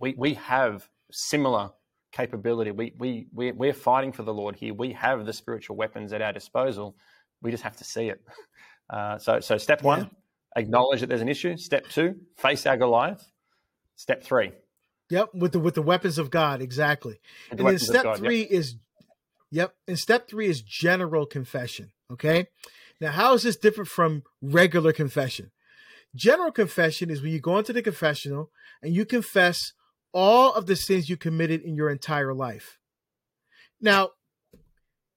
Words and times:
we, 0.01 0.14
we 0.16 0.32
have 0.32 0.89
similar 1.11 1.72
capability. 2.11 2.70
We, 2.70 2.95
we, 2.97 3.26
we, 3.34 3.53
we're 3.53 3.74
fighting 3.74 4.12
for 4.12 4.22
the 4.22 4.32
Lord 4.32 4.57
here. 4.57 4.72
We 4.72 4.95
have 4.95 5.26
the 5.26 5.34
spiritual 5.34 5.76
weapons 5.76 6.14
at 6.14 6.22
our 6.22 6.32
disposal. 6.32 6.97
We 7.43 7.51
just 7.51 7.64
have 7.64 7.76
to 7.76 7.84
see 7.84 8.09
it. 8.09 8.22
Uh, 8.91 9.18
so, 9.18 9.39
so 9.39 9.59
step 9.59 9.82
one, 9.82 10.01
yeah. 10.01 10.62
acknowledge 10.62 11.01
that 11.01 11.11
there's 11.11 11.20
an 11.20 11.28
issue. 11.28 11.59
Step 11.59 11.86
two, 11.91 12.14
face 12.39 12.64
our 12.64 12.78
Goliath. 12.78 13.22
Step 13.97 14.24
three. 14.24 14.51
Yep, 15.11 15.34
with 15.34 15.53
the 15.53 15.59
with 15.59 15.74
the 15.74 15.82
weapons 15.82 16.16
of 16.16 16.30
God, 16.30 16.62
exactly. 16.62 17.20
The 17.51 17.59
and 17.59 17.68
then 17.68 17.78
step 17.78 18.05
God, 18.05 18.16
three 18.16 18.41
yep. 18.41 18.51
is 18.51 18.76
yep, 19.51 19.75
and 19.87 19.99
step 19.99 20.29
three 20.29 20.47
is 20.47 20.63
general 20.63 21.27
confession. 21.27 21.91
Okay. 22.13 22.47
Now, 23.01 23.13
how 23.13 23.35
is 23.35 23.43
this 23.43 23.57
different 23.57 23.89
from 23.89 24.23
regular 24.43 24.93
confession? 24.93 25.51
General 26.15 26.51
confession 26.51 27.11
is 27.11 27.23
when 27.23 27.33
you 27.33 27.41
go 27.41 27.59
into 27.59 27.73
the 27.73 27.83
confessional 27.83 28.51
and 28.83 28.95
you 28.95 29.05
confess 29.05 29.73
all 30.13 30.55
of 30.55 30.67
the 30.67 30.75
sins 30.75 31.09
you 31.09 31.17
committed 31.17 31.63
in 31.63 31.77
your 31.77 31.91
entire 31.91 32.35
life. 32.35 32.79
Now, 33.81 34.11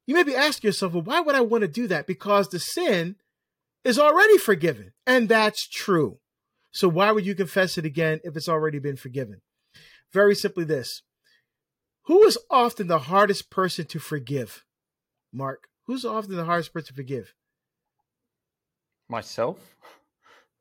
you 0.05 0.13
may 0.13 0.23
be 0.23 0.35
asking 0.35 0.67
yourself, 0.67 0.93
well, 0.93 1.03
why 1.03 1.21
would 1.21 1.35
I 1.35 1.41
want 1.41 1.61
to 1.61 1.67
do 1.67 1.87
that? 1.87 2.05
Because 2.05 2.49
the 2.49 2.59
sin 2.59 3.15
is 3.83 3.97
already 3.97 4.37
forgiven. 4.37 4.91
And 5.07 5.29
that's 5.29 5.67
true. 5.67 6.19
So 6.71 6.87
why 6.87 7.11
would 7.11 7.25
you 7.25 7.35
confess 7.35 7.77
it 7.77 7.85
again 7.85 8.19
if 8.23 8.35
it's 8.35 8.49
already 8.49 8.79
been 8.79 8.95
forgiven? 8.95 9.41
Very 10.13 10.35
simply 10.35 10.65
this. 10.65 11.01
Who 12.03 12.23
is 12.23 12.37
often 12.49 12.87
the 12.87 12.99
hardest 12.99 13.49
person 13.49 13.85
to 13.85 13.99
forgive? 13.99 14.63
Mark, 15.31 15.67
who's 15.85 16.05
often 16.05 16.35
the 16.35 16.45
hardest 16.45 16.73
person 16.73 16.87
to 16.87 16.93
forgive? 16.93 17.33
Myself. 19.07 19.75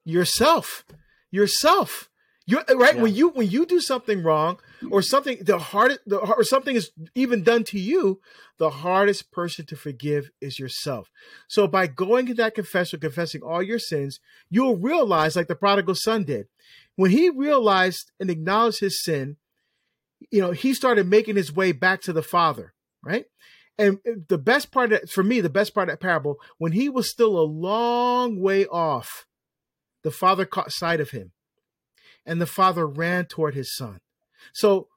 Yourself. 0.05 0.85
Yourself. 1.31 2.11
You 2.47 2.59
eh, 2.69 2.75
right 2.75 2.97
yeah. 2.97 3.03
when 3.03 3.15
you 3.15 3.29
when 3.29 3.49
you 3.49 3.65
do 3.65 3.81
something 3.81 4.25
wrong 4.25 4.59
or 4.91 5.03
something 5.03 5.39
the 5.41 5.59
hardest 5.59 6.01
the, 6.05 6.17
or 6.17 6.43
something 6.43 6.75
is 6.75 6.91
even 7.15 7.45
done 7.45 7.63
to 7.65 7.79
you, 7.79 8.21
the 8.59 8.71
hardest 8.71 9.31
person 9.31 9.67
to 9.67 9.77
forgive 9.77 10.31
is 10.41 10.59
yourself. 10.59 11.11
So 11.47 11.69
by 11.69 11.87
going 11.87 12.27
to 12.27 12.35
that 12.35 12.57
confession, 12.57 12.99
confessing 12.99 13.43
all 13.43 13.63
your 13.63 13.79
sins, 13.79 14.19
you'll 14.51 14.77
realize 14.77 15.37
like 15.37 15.47
the 15.47 15.55
prodigal 15.55 15.95
son 15.95 16.25
did. 16.25 16.49
When 16.97 17.13
he 17.13 17.31
realized 17.31 18.11
and 18.19 18.31
acknowledged 18.31 18.81
his 18.81 19.01
sin, 19.01 19.37
you 20.31 20.41
know, 20.41 20.53
he 20.53 20.75
started 20.75 21.09
making 21.09 21.37
his 21.37 21.53
way 21.53 21.73
back 21.73 22.01
to 22.03 22.13
the 22.13 22.23
father, 22.23 22.73
right? 23.03 23.25
And 23.79 23.99
the 24.29 24.39
best 24.39 24.71
part 24.71 24.93
of, 24.93 25.09
for 25.11 25.23
me, 25.23 25.41
the 25.41 25.49
best 25.49 25.75
part 25.75 25.89
of 25.89 25.95
that 25.95 26.03
parable, 26.03 26.37
when 26.59 26.73
he 26.73 26.89
was 26.89 27.09
still 27.09 27.39
a 27.39 27.43
long 27.43 28.39
way 28.39 28.67
off, 28.67 29.27
the 30.03 30.11
father 30.11 30.45
caught 30.45 30.73
sight 30.73 31.01
of 31.01 31.11
him 31.11 31.33
and 32.27 32.41
the 32.41 32.47
father 32.47 32.87
ran 32.87 33.25
toward 33.25 33.55
his 33.55 33.75
son. 33.75 34.01
So 34.53 34.89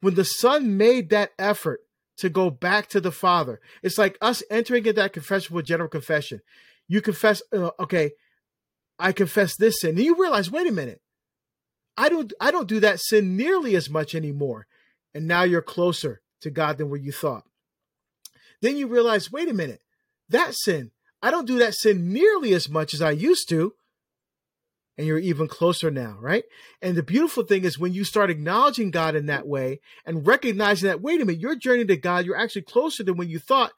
when 0.00 0.14
the 0.14 0.24
son 0.24 0.76
made 0.76 1.10
that 1.10 1.32
effort 1.38 1.80
to 2.18 2.28
go 2.28 2.50
back 2.50 2.88
to 2.88 3.00
the 3.00 3.12
father, 3.12 3.60
it's 3.82 3.98
like 3.98 4.18
us 4.20 4.42
entering 4.50 4.86
into 4.86 4.94
that 4.94 5.12
confession 5.12 5.54
with 5.54 5.66
general 5.66 5.88
confession. 5.88 6.40
You 6.88 7.00
confess, 7.00 7.42
uh, 7.52 7.70
okay, 7.80 8.12
I 8.98 9.12
confess 9.12 9.56
this 9.56 9.80
sin. 9.80 9.90
And 9.90 10.04
you 10.04 10.20
realize, 10.20 10.50
wait 10.50 10.66
a 10.66 10.72
minute, 10.72 11.00
I 11.96 12.08
don't, 12.08 12.32
I 12.40 12.50
don't 12.50 12.68
do 12.68 12.80
that 12.80 13.00
sin 13.00 13.36
nearly 13.36 13.74
as 13.76 13.88
much 13.88 14.14
anymore. 14.14 14.66
And 15.14 15.26
now 15.26 15.44
you're 15.44 15.62
closer 15.62 16.20
to 16.42 16.50
God 16.50 16.78
than 16.78 16.90
where 16.90 17.00
you 17.00 17.12
thought. 17.12 17.44
Then 18.60 18.76
you 18.76 18.86
realize, 18.86 19.32
wait 19.32 19.48
a 19.48 19.54
minute, 19.54 19.80
that 20.28 20.54
sin, 20.54 20.90
I 21.22 21.30
don't 21.30 21.46
do 21.46 21.58
that 21.58 21.74
sin 21.74 22.12
nearly 22.12 22.52
as 22.52 22.68
much 22.68 22.92
as 22.92 23.00
I 23.00 23.10
used 23.12 23.48
to 23.50 23.74
and 24.98 25.06
you're 25.06 25.18
even 25.18 25.46
closer 25.46 25.90
now, 25.90 26.16
right? 26.20 26.44
And 26.80 26.96
the 26.96 27.02
beautiful 27.02 27.44
thing 27.44 27.64
is 27.64 27.78
when 27.78 27.92
you 27.92 28.04
start 28.04 28.30
acknowledging 28.30 28.90
God 28.90 29.14
in 29.14 29.26
that 29.26 29.46
way 29.46 29.80
and 30.06 30.26
recognizing 30.26 30.88
that, 30.88 31.02
wait 31.02 31.20
a 31.20 31.24
minute, 31.24 31.40
your 31.40 31.54
journey 31.54 31.84
to 31.84 31.96
God, 31.96 32.24
you're 32.24 32.38
actually 32.38 32.62
closer 32.62 33.02
than 33.02 33.16
when 33.16 33.28
you 33.28 33.38
thought, 33.38 33.72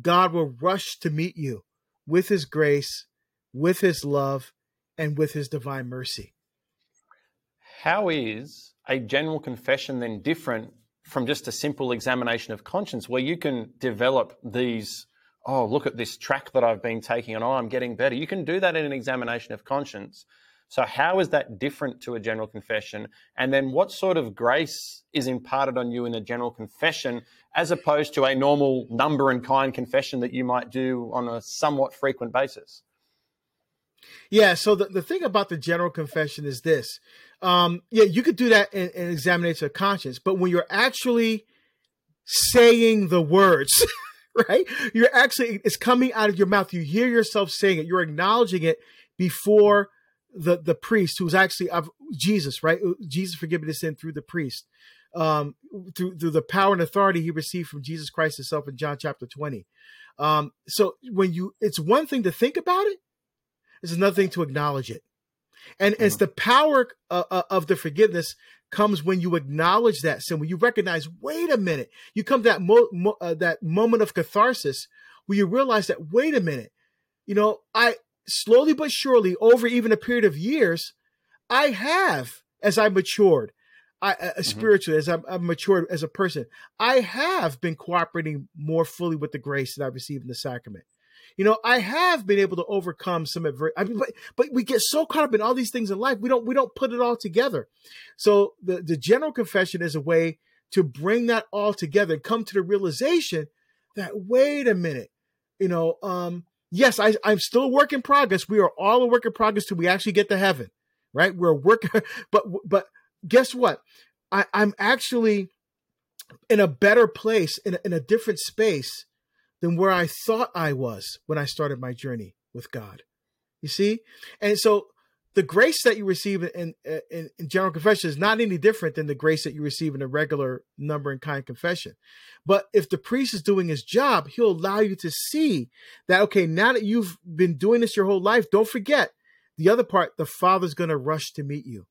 God 0.00 0.32
will 0.32 0.54
rush 0.60 0.98
to 1.00 1.10
meet 1.10 1.36
you 1.36 1.64
with 2.06 2.28
his 2.28 2.44
grace, 2.46 3.06
with 3.52 3.80
his 3.80 4.04
love, 4.04 4.52
and 4.96 5.18
with 5.18 5.32
his 5.32 5.48
divine 5.48 5.88
mercy. 5.88 6.33
How 7.82 8.08
is 8.08 8.72
a 8.88 8.98
general 8.98 9.40
confession 9.40 10.00
then 10.00 10.22
different 10.22 10.72
from 11.02 11.26
just 11.26 11.48
a 11.48 11.52
simple 11.52 11.92
examination 11.92 12.54
of 12.54 12.64
conscience 12.64 13.08
where 13.08 13.22
you 13.22 13.36
can 13.36 13.72
develop 13.78 14.38
these? 14.42 15.06
Oh, 15.46 15.66
look 15.66 15.86
at 15.86 15.96
this 15.96 16.16
track 16.16 16.52
that 16.52 16.64
I've 16.64 16.82
been 16.82 17.00
taking, 17.02 17.34
and 17.34 17.44
oh, 17.44 17.52
I'm 17.52 17.68
getting 17.68 17.96
better. 17.96 18.14
You 18.14 18.26
can 18.26 18.44
do 18.44 18.60
that 18.60 18.76
in 18.76 18.86
an 18.86 18.92
examination 18.92 19.52
of 19.52 19.64
conscience 19.64 20.24
So, 20.68 20.82
how 20.82 21.20
is 21.20 21.28
that 21.28 21.58
different 21.58 22.00
to 22.02 22.14
a 22.14 22.20
general 22.20 22.48
confession? 22.48 23.08
And 23.36 23.52
then, 23.52 23.70
what 23.72 23.92
sort 23.92 24.16
of 24.16 24.34
grace 24.34 25.02
is 25.12 25.26
imparted 25.26 25.76
on 25.76 25.90
you 25.90 26.06
in 26.06 26.14
a 26.14 26.20
general 26.20 26.50
confession 26.50 27.22
as 27.54 27.70
opposed 27.70 28.14
to 28.14 28.24
a 28.24 28.34
normal 28.34 28.86
number 28.90 29.30
and 29.30 29.44
kind 29.44 29.72
confession 29.72 30.20
that 30.20 30.32
you 30.32 30.44
might 30.44 30.70
do 30.70 31.10
on 31.12 31.28
a 31.28 31.40
somewhat 31.40 31.94
frequent 31.94 32.32
basis? 32.32 32.82
Yeah. 34.30 34.54
So, 34.54 34.74
the, 34.74 34.86
the 34.86 35.02
thing 35.02 35.22
about 35.22 35.48
the 35.48 35.56
general 35.56 35.90
confession 35.90 36.44
is 36.44 36.62
this 36.62 36.98
um, 37.42 37.82
yeah, 37.90 38.04
you 38.04 38.22
could 38.22 38.36
do 38.36 38.48
that 38.50 38.72
and, 38.72 38.90
in 38.90 39.10
examination 39.10 39.66
of 39.66 39.72
conscience, 39.72 40.18
but 40.18 40.38
when 40.38 40.50
you're 40.50 40.66
actually 40.70 41.44
saying 42.24 43.08
the 43.08 43.22
words, 43.22 43.84
right? 44.48 44.66
You're 44.92 45.14
actually, 45.14 45.60
it's 45.64 45.76
coming 45.76 46.12
out 46.12 46.28
of 46.28 46.36
your 46.36 46.46
mouth. 46.46 46.72
You 46.72 46.82
hear 46.82 47.08
yourself 47.08 47.50
saying 47.50 47.78
it. 47.78 47.86
You're 47.86 48.02
acknowledging 48.02 48.62
it 48.62 48.78
before 49.16 49.90
the, 50.34 50.58
the 50.60 50.74
priest 50.74 51.16
who's 51.18 51.34
actually 51.34 51.70
of 51.70 51.90
Jesus, 52.12 52.62
right? 52.62 52.80
Jesus 53.06 53.36
forgiving 53.36 53.68
his 53.68 53.80
sin 53.80 53.94
through 53.94 54.12
the 54.12 54.22
priest, 54.22 54.66
um, 55.14 55.54
through, 55.96 56.18
through 56.18 56.30
the 56.30 56.42
power 56.42 56.72
and 56.72 56.82
authority 56.82 57.22
he 57.22 57.30
received 57.30 57.68
from 57.68 57.82
Jesus 57.82 58.10
Christ 58.10 58.38
himself 58.38 58.66
in 58.68 58.76
John 58.76 58.96
chapter 58.98 59.26
20. 59.26 59.66
Um, 60.18 60.52
so 60.66 60.94
when 61.12 61.32
you, 61.32 61.54
it's 61.60 61.78
one 61.78 62.06
thing 62.06 62.22
to 62.24 62.32
think 62.32 62.56
about 62.56 62.86
it. 62.86 62.98
It's 63.82 63.92
another 63.92 64.16
thing 64.16 64.30
to 64.30 64.42
acknowledge 64.42 64.90
it. 64.90 65.02
And 65.78 65.94
mm-hmm. 65.94 66.04
it's 66.04 66.16
the 66.16 66.28
power 66.28 66.88
uh, 67.10 67.24
uh, 67.30 67.42
of 67.50 67.66
the 67.66 67.76
forgiveness 67.76 68.36
comes 68.70 69.04
when 69.04 69.20
you 69.20 69.36
acknowledge 69.36 70.00
that 70.00 70.22
sin, 70.22 70.40
when 70.40 70.48
you 70.48 70.56
recognize, 70.56 71.08
wait 71.20 71.50
a 71.50 71.56
minute, 71.56 71.90
you 72.14 72.24
come 72.24 72.42
to 72.42 72.48
that 72.48 72.62
mo- 72.62 72.88
mo- 72.92 73.16
uh, 73.20 73.34
that 73.34 73.62
moment 73.62 74.02
of 74.02 74.14
catharsis 74.14 74.88
where 75.26 75.38
you 75.38 75.46
realize 75.46 75.86
that, 75.86 76.12
wait 76.12 76.34
a 76.34 76.40
minute, 76.40 76.72
you 77.26 77.34
know, 77.34 77.60
I 77.74 77.96
slowly 78.26 78.74
but 78.74 78.90
surely 78.90 79.36
over 79.40 79.66
even 79.66 79.92
a 79.92 79.96
period 79.96 80.24
of 80.24 80.36
years, 80.36 80.92
I 81.48 81.66
have, 81.66 82.42
as 82.62 82.78
I 82.78 82.88
matured, 82.88 83.52
I 84.02 84.12
uh, 84.12 84.14
mm-hmm. 84.14 84.42
spiritually, 84.42 84.98
as 84.98 85.08
I'm, 85.08 85.24
I'm 85.28 85.46
matured 85.46 85.86
as 85.88 86.02
a 86.02 86.08
person, 86.08 86.46
I 86.78 87.00
have 87.00 87.60
been 87.60 87.76
cooperating 87.76 88.48
more 88.56 88.84
fully 88.84 89.16
with 89.16 89.32
the 89.32 89.38
grace 89.38 89.76
that 89.76 89.84
I 89.84 89.88
received 89.88 90.22
in 90.22 90.28
the 90.28 90.34
sacrament 90.34 90.84
you 91.36 91.44
know, 91.44 91.58
I 91.64 91.80
have 91.80 92.26
been 92.26 92.38
able 92.38 92.56
to 92.56 92.64
overcome 92.66 93.26
some 93.26 93.44
adversity. 93.46 93.74
I 93.76 93.84
mean, 93.84 93.98
but, 93.98 94.12
but 94.36 94.48
we 94.52 94.62
get 94.62 94.80
so 94.80 95.04
caught 95.04 95.24
up 95.24 95.34
in 95.34 95.40
all 95.40 95.54
these 95.54 95.70
things 95.70 95.90
in 95.90 95.98
life, 95.98 96.18
we 96.18 96.28
don't 96.28 96.46
we 96.46 96.54
don't 96.54 96.74
put 96.74 96.92
it 96.92 97.00
all 97.00 97.16
together. 97.16 97.68
So 98.16 98.54
the 98.62 98.82
the 98.82 98.96
general 98.96 99.32
confession 99.32 99.82
is 99.82 99.94
a 99.94 100.00
way 100.00 100.38
to 100.72 100.82
bring 100.82 101.26
that 101.26 101.46
all 101.52 101.74
together 101.74 102.14
and 102.14 102.22
come 102.22 102.44
to 102.44 102.54
the 102.54 102.62
realization 102.62 103.46
that 103.96 104.12
wait 104.14 104.66
a 104.66 104.74
minute, 104.74 105.10
you 105.58 105.68
know, 105.68 105.94
um, 106.02 106.44
yes, 106.70 106.98
I, 106.98 107.14
I'm 107.22 107.38
still 107.38 107.62
a 107.62 107.68
work 107.68 107.92
in 107.92 108.02
progress. 108.02 108.48
We 108.48 108.58
are 108.58 108.72
all 108.76 109.02
a 109.02 109.06
work 109.06 109.24
in 109.24 109.32
progress 109.32 109.66
till 109.66 109.76
we 109.76 109.86
actually 109.86 110.12
get 110.12 110.28
to 110.30 110.36
heaven, 110.36 110.70
right? 111.12 111.34
We're 111.34 111.50
a 111.50 111.54
work, 111.54 111.82
but 112.30 112.44
but 112.64 112.86
guess 113.26 113.54
what? 113.54 113.80
I, 114.32 114.46
I'm 114.52 114.74
actually 114.78 115.48
in 116.48 116.60
a 116.60 116.66
better 116.66 117.06
place, 117.06 117.58
in 117.58 117.74
a, 117.74 117.78
in 117.84 117.92
a 117.92 118.00
different 118.00 118.40
space 118.40 119.06
than 119.64 119.76
where 119.76 119.90
I 119.90 120.06
thought 120.26 120.50
I 120.54 120.74
was 120.74 121.20
when 121.24 121.38
I 121.38 121.46
started 121.46 121.80
my 121.80 121.94
journey 121.94 122.34
with 122.52 122.70
God. 122.70 123.02
You 123.62 123.68
see? 123.70 124.00
And 124.38 124.58
so 124.58 124.88
the 125.32 125.42
grace 125.42 125.82
that 125.84 125.96
you 125.96 126.04
receive 126.04 126.42
in, 126.42 126.74
in, 126.84 127.30
in, 127.38 127.48
general 127.48 127.72
confession 127.72 128.10
is 128.10 128.18
not 128.18 128.42
any 128.42 128.58
different 128.58 128.94
than 128.94 129.06
the 129.06 129.14
grace 129.14 129.42
that 129.44 129.54
you 129.54 129.62
receive 129.62 129.94
in 129.94 130.02
a 130.02 130.06
regular 130.06 130.64
number 130.76 131.10
and 131.10 131.22
kind 131.22 131.46
confession. 131.46 131.94
But 132.44 132.66
if 132.74 132.90
the 132.90 132.98
priest 132.98 133.32
is 133.32 133.40
doing 133.40 133.68
his 133.68 133.82
job, 133.82 134.28
he'll 134.28 134.50
allow 134.50 134.80
you 134.80 134.96
to 134.96 135.10
see 135.10 135.70
that, 136.08 136.20
okay, 136.24 136.46
now 136.46 136.74
that 136.74 136.84
you've 136.84 137.16
been 137.24 137.56
doing 137.56 137.80
this 137.80 137.96
your 137.96 138.04
whole 138.04 138.20
life, 138.20 138.50
don't 138.50 138.68
forget 138.68 139.12
the 139.56 139.70
other 139.70 139.82
part, 139.82 140.18
the 140.18 140.26
Father's 140.26 140.74
going 140.74 140.90
to 140.90 140.96
rush 140.98 141.32
to 141.32 141.42
meet 141.42 141.64
you 141.64 141.86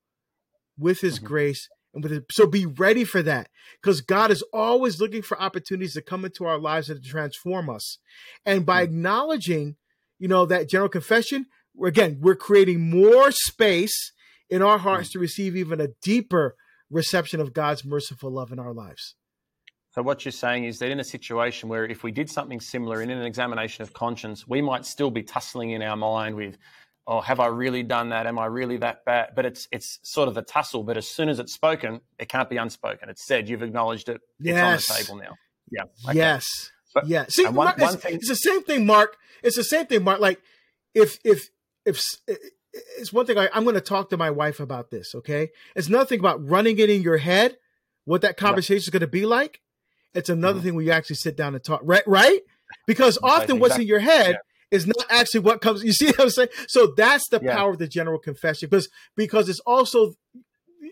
with 0.78 1.00
his 1.00 1.16
mm-hmm. 1.16 1.26
grace 1.26 1.68
and 1.94 2.02
with 2.02 2.12
it. 2.12 2.24
So 2.30 2.46
be 2.46 2.66
ready 2.66 3.04
for 3.04 3.22
that 3.22 3.48
because 3.80 4.00
God 4.00 4.30
is 4.30 4.42
always 4.52 5.00
looking 5.00 5.22
for 5.22 5.40
opportunities 5.40 5.94
to 5.94 6.02
come 6.02 6.24
into 6.24 6.44
our 6.44 6.58
lives 6.58 6.90
and 6.90 7.02
to 7.02 7.08
transform 7.08 7.70
us. 7.70 7.98
And 8.44 8.66
by 8.66 8.84
mm-hmm. 8.84 8.94
acknowledging, 8.94 9.76
you 10.18 10.28
know, 10.28 10.46
that 10.46 10.68
general 10.68 10.88
confession, 10.88 11.46
again, 11.84 12.18
we're 12.20 12.34
creating 12.34 12.90
more 12.90 13.30
space 13.30 14.12
in 14.50 14.62
our 14.62 14.78
hearts 14.78 15.08
mm-hmm. 15.08 15.18
to 15.18 15.22
receive 15.22 15.56
even 15.56 15.80
a 15.80 15.88
deeper 16.02 16.56
reception 16.90 17.40
of 17.40 17.52
God's 17.52 17.84
merciful 17.84 18.30
love 18.30 18.52
in 18.52 18.58
our 18.58 18.72
lives. 18.72 19.14
So 19.94 20.02
what 20.02 20.24
you're 20.24 20.32
saying 20.32 20.64
is 20.64 20.80
that 20.80 20.90
in 20.90 20.98
a 20.98 21.04
situation 21.04 21.68
where 21.68 21.86
if 21.86 22.02
we 22.02 22.10
did 22.10 22.28
something 22.28 22.60
similar 22.60 23.00
in 23.00 23.10
an 23.10 23.22
examination 23.22 23.82
of 23.82 23.92
conscience, 23.92 24.46
we 24.46 24.60
might 24.60 24.84
still 24.84 25.10
be 25.10 25.22
tussling 25.22 25.70
in 25.70 25.82
our 25.82 25.96
mind 25.96 26.34
with 26.34 26.58
oh, 27.06 27.20
have 27.20 27.40
I 27.40 27.46
really 27.46 27.82
done 27.82 28.10
that? 28.10 28.26
Am 28.26 28.38
I 28.38 28.46
really 28.46 28.78
that 28.78 29.04
bad? 29.04 29.30
But 29.34 29.46
it's 29.46 29.68
it's 29.70 29.98
sort 30.02 30.28
of 30.28 30.36
a 30.36 30.42
tussle. 30.42 30.82
But 30.82 30.96
as 30.96 31.08
soon 31.08 31.28
as 31.28 31.38
it's 31.38 31.52
spoken, 31.52 32.00
it 32.18 32.28
can't 32.28 32.48
be 32.48 32.56
unspoken. 32.56 33.08
It's 33.08 33.26
said. 33.26 33.48
You've 33.48 33.62
acknowledged 33.62 34.08
it. 34.08 34.20
Yes. 34.40 34.82
It's 34.82 34.90
on 34.90 34.96
the 34.96 35.04
table 35.04 35.30
now. 35.30 35.36
Yeah. 35.70 36.08
Okay. 36.10 36.18
Yes. 36.18 36.46
But, 36.94 37.08
yeah. 37.08 37.26
See, 37.28 37.44
one, 37.44 37.54
Mark, 37.54 37.78
one 37.78 37.94
it's, 37.94 38.02
thing... 38.02 38.14
it's 38.14 38.28
the 38.28 38.36
same 38.36 38.62
thing, 38.62 38.86
Mark. 38.86 39.16
It's 39.42 39.56
the 39.56 39.64
same 39.64 39.86
thing, 39.86 40.04
Mark. 40.04 40.20
Like 40.20 40.40
if 40.94 41.18
if 41.24 41.50
if 41.84 42.02
it's 42.98 43.12
one 43.12 43.26
thing 43.26 43.38
I, 43.38 43.48
am 43.52 43.64
going 43.64 43.74
to 43.74 43.80
talk 43.80 44.10
to 44.10 44.16
my 44.16 44.30
wife 44.30 44.60
about 44.60 44.90
this. 44.90 45.14
Okay, 45.14 45.50
it's 45.74 45.88
nothing 45.88 46.20
about 46.20 46.46
running 46.46 46.78
it 46.78 46.90
in 46.90 47.02
your 47.02 47.18
head 47.18 47.56
what 48.04 48.20
that 48.20 48.36
conversation 48.36 48.78
is 48.78 48.90
going 48.90 49.00
to 49.00 49.06
be 49.06 49.24
like. 49.24 49.60
It's 50.14 50.28
another 50.28 50.58
mm-hmm. 50.58 50.64
thing 50.64 50.74
when 50.76 50.86
you 50.86 50.92
actually 50.92 51.16
sit 51.16 51.36
down 51.36 51.54
and 51.54 51.64
talk. 51.64 51.80
Right, 51.82 52.06
right? 52.06 52.40
Because 52.86 53.18
often 53.22 53.58
what's 53.58 53.76
in 53.76 53.86
your 53.86 53.98
head 53.98 54.32
yeah 54.32 54.38
is 54.74 54.86
not 54.86 55.06
actually 55.08 55.40
what 55.40 55.60
comes. 55.60 55.82
You 55.82 55.92
see 55.92 56.06
what 56.08 56.20
I'm 56.20 56.30
saying? 56.30 56.48
So 56.68 56.92
that's 56.96 57.28
the 57.28 57.40
yeah. 57.42 57.56
power 57.56 57.70
of 57.70 57.78
the 57.78 57.88
general 57.88 58.18
confession 58.18 58.68
because 58.68 58.88
because 59.16 59.48
it's 59.48 59.60
also 59.60 60.14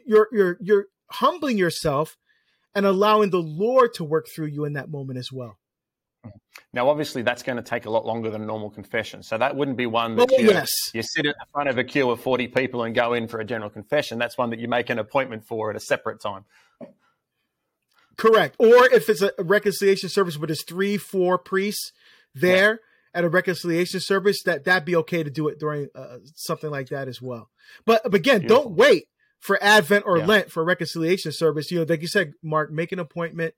you're 0.06 0.28
you're 0.32 0.56
you're 0.60 0.86
humbling 1.10 1.58
yourself 1.58 2.16
and 2.74 2.86
allowing 2.86 3.30
the 3.30 3.42
Lord 3.42 3.92
to 3.94 4.04
work 4.04 4.26
through 4.34 4.46
you 4.46 4.64
in 4.64 4.74
that 4.74 4.90
moment 4.90 5.18
as 5.18 5.30
well. 5.30 5.58
Mm-hmm. 6.24 6.38
Now, 6.72 6.88
obviously, 6.88 7.22
that's 7.22 7.42
going 7.42 7.56
to 7.56 7.62
take 7.62 7.86
a 7.86 7.90
lot 7.90 8.06
longer 8.06 8.30
than 8.30 8.46
normal 8.46 8.70
confession. 8.70 9.22
So 9.22 9.36
that 9.36 9.56
wouldn't 9.56 9.76
be 9.76 9.86
one 9.86 10.16
that 10.16 10.30
oh, 10.32 10.38
you, 10.38 10.50
yes. 10.50 10.68
you 10.94 11.02
sit 11.02 11.26
in 11.26 11.34
the 11.38 11.46
front 11.52 11.68
of 11.68 11.76
a 11.76 11.84
queue 11.84 12.10
of 12.10 12.20
40 12.20 12.48
people 12.48 12.84
and 12.84 12.94
go 12.94 13.12
in 13.12 13.26
for 13.28 13.40
a 13.40 13.44
general 13.44 13.70
confession. 13.70 14.18
That's 14.18 14.38
one 14.38 14.50
that 14.50 14.58
you 14.58 14.68
make 14.68 14.88
an 14.88 14.98
appointment 14.98 15.44
for 15.44 15.70
at 15.70 15.76
a 15.76 15.80
separate 15.80 16.20
time. 16.20 16.44
Correct. 18.16 18.56
Or 18.58 18.86
if 18.86 19.08
it's 19.08 19.22
a 19.22 19.32
reconciliation 19.38 20.08
service 20.08 20.38
where 20.38 20.46
there's 20.46 20.64
three, 20.64 20.96
four 20.96 21.38
priests 21.38 21.92
there, 22.34 22.80
at 23.14 23.24
a 23.24 23.28
reconciliation 23.28 24.00
service, 24.00 24.42
that 24.44 24.64
that'd 24.64 24.84
be 24.84 24.96
okay 24.96 25.22
to 25.22 25.30
do 25.30 25.48
it 25.48 25.58
during 25.58 25.88
uh, 25.94 26.18
something 26.34 26.70
like 26.70 26.88
that 26.88 27.08
as 27.08 27.20
well. 27.20 27.50
But, 27.84 28.02
but 28.04 28.14
again, 28.14 28.40
Beautiful. 28.40 28.64
don't 28.64 28.76
wait 28.76 29.06
for 29.38 29.62
Advent 29.62 30.04
or 30.06 30.18
yeah. 30.18 30.26
Lent 30.26 30.50
for 30.50 30.62
a 30.62 30.64
reconciliation 30.64 31.32
service. 31.32 31.70
You 31.70 31.80
know, 31.80 31.86
like 31.88 32.00
you 32.00 32.08
said, 32.08 32.32
Mark, 32.42 32.70
make 32.70 32.92
an 32.92 32.98
appointment. 32.98 33.54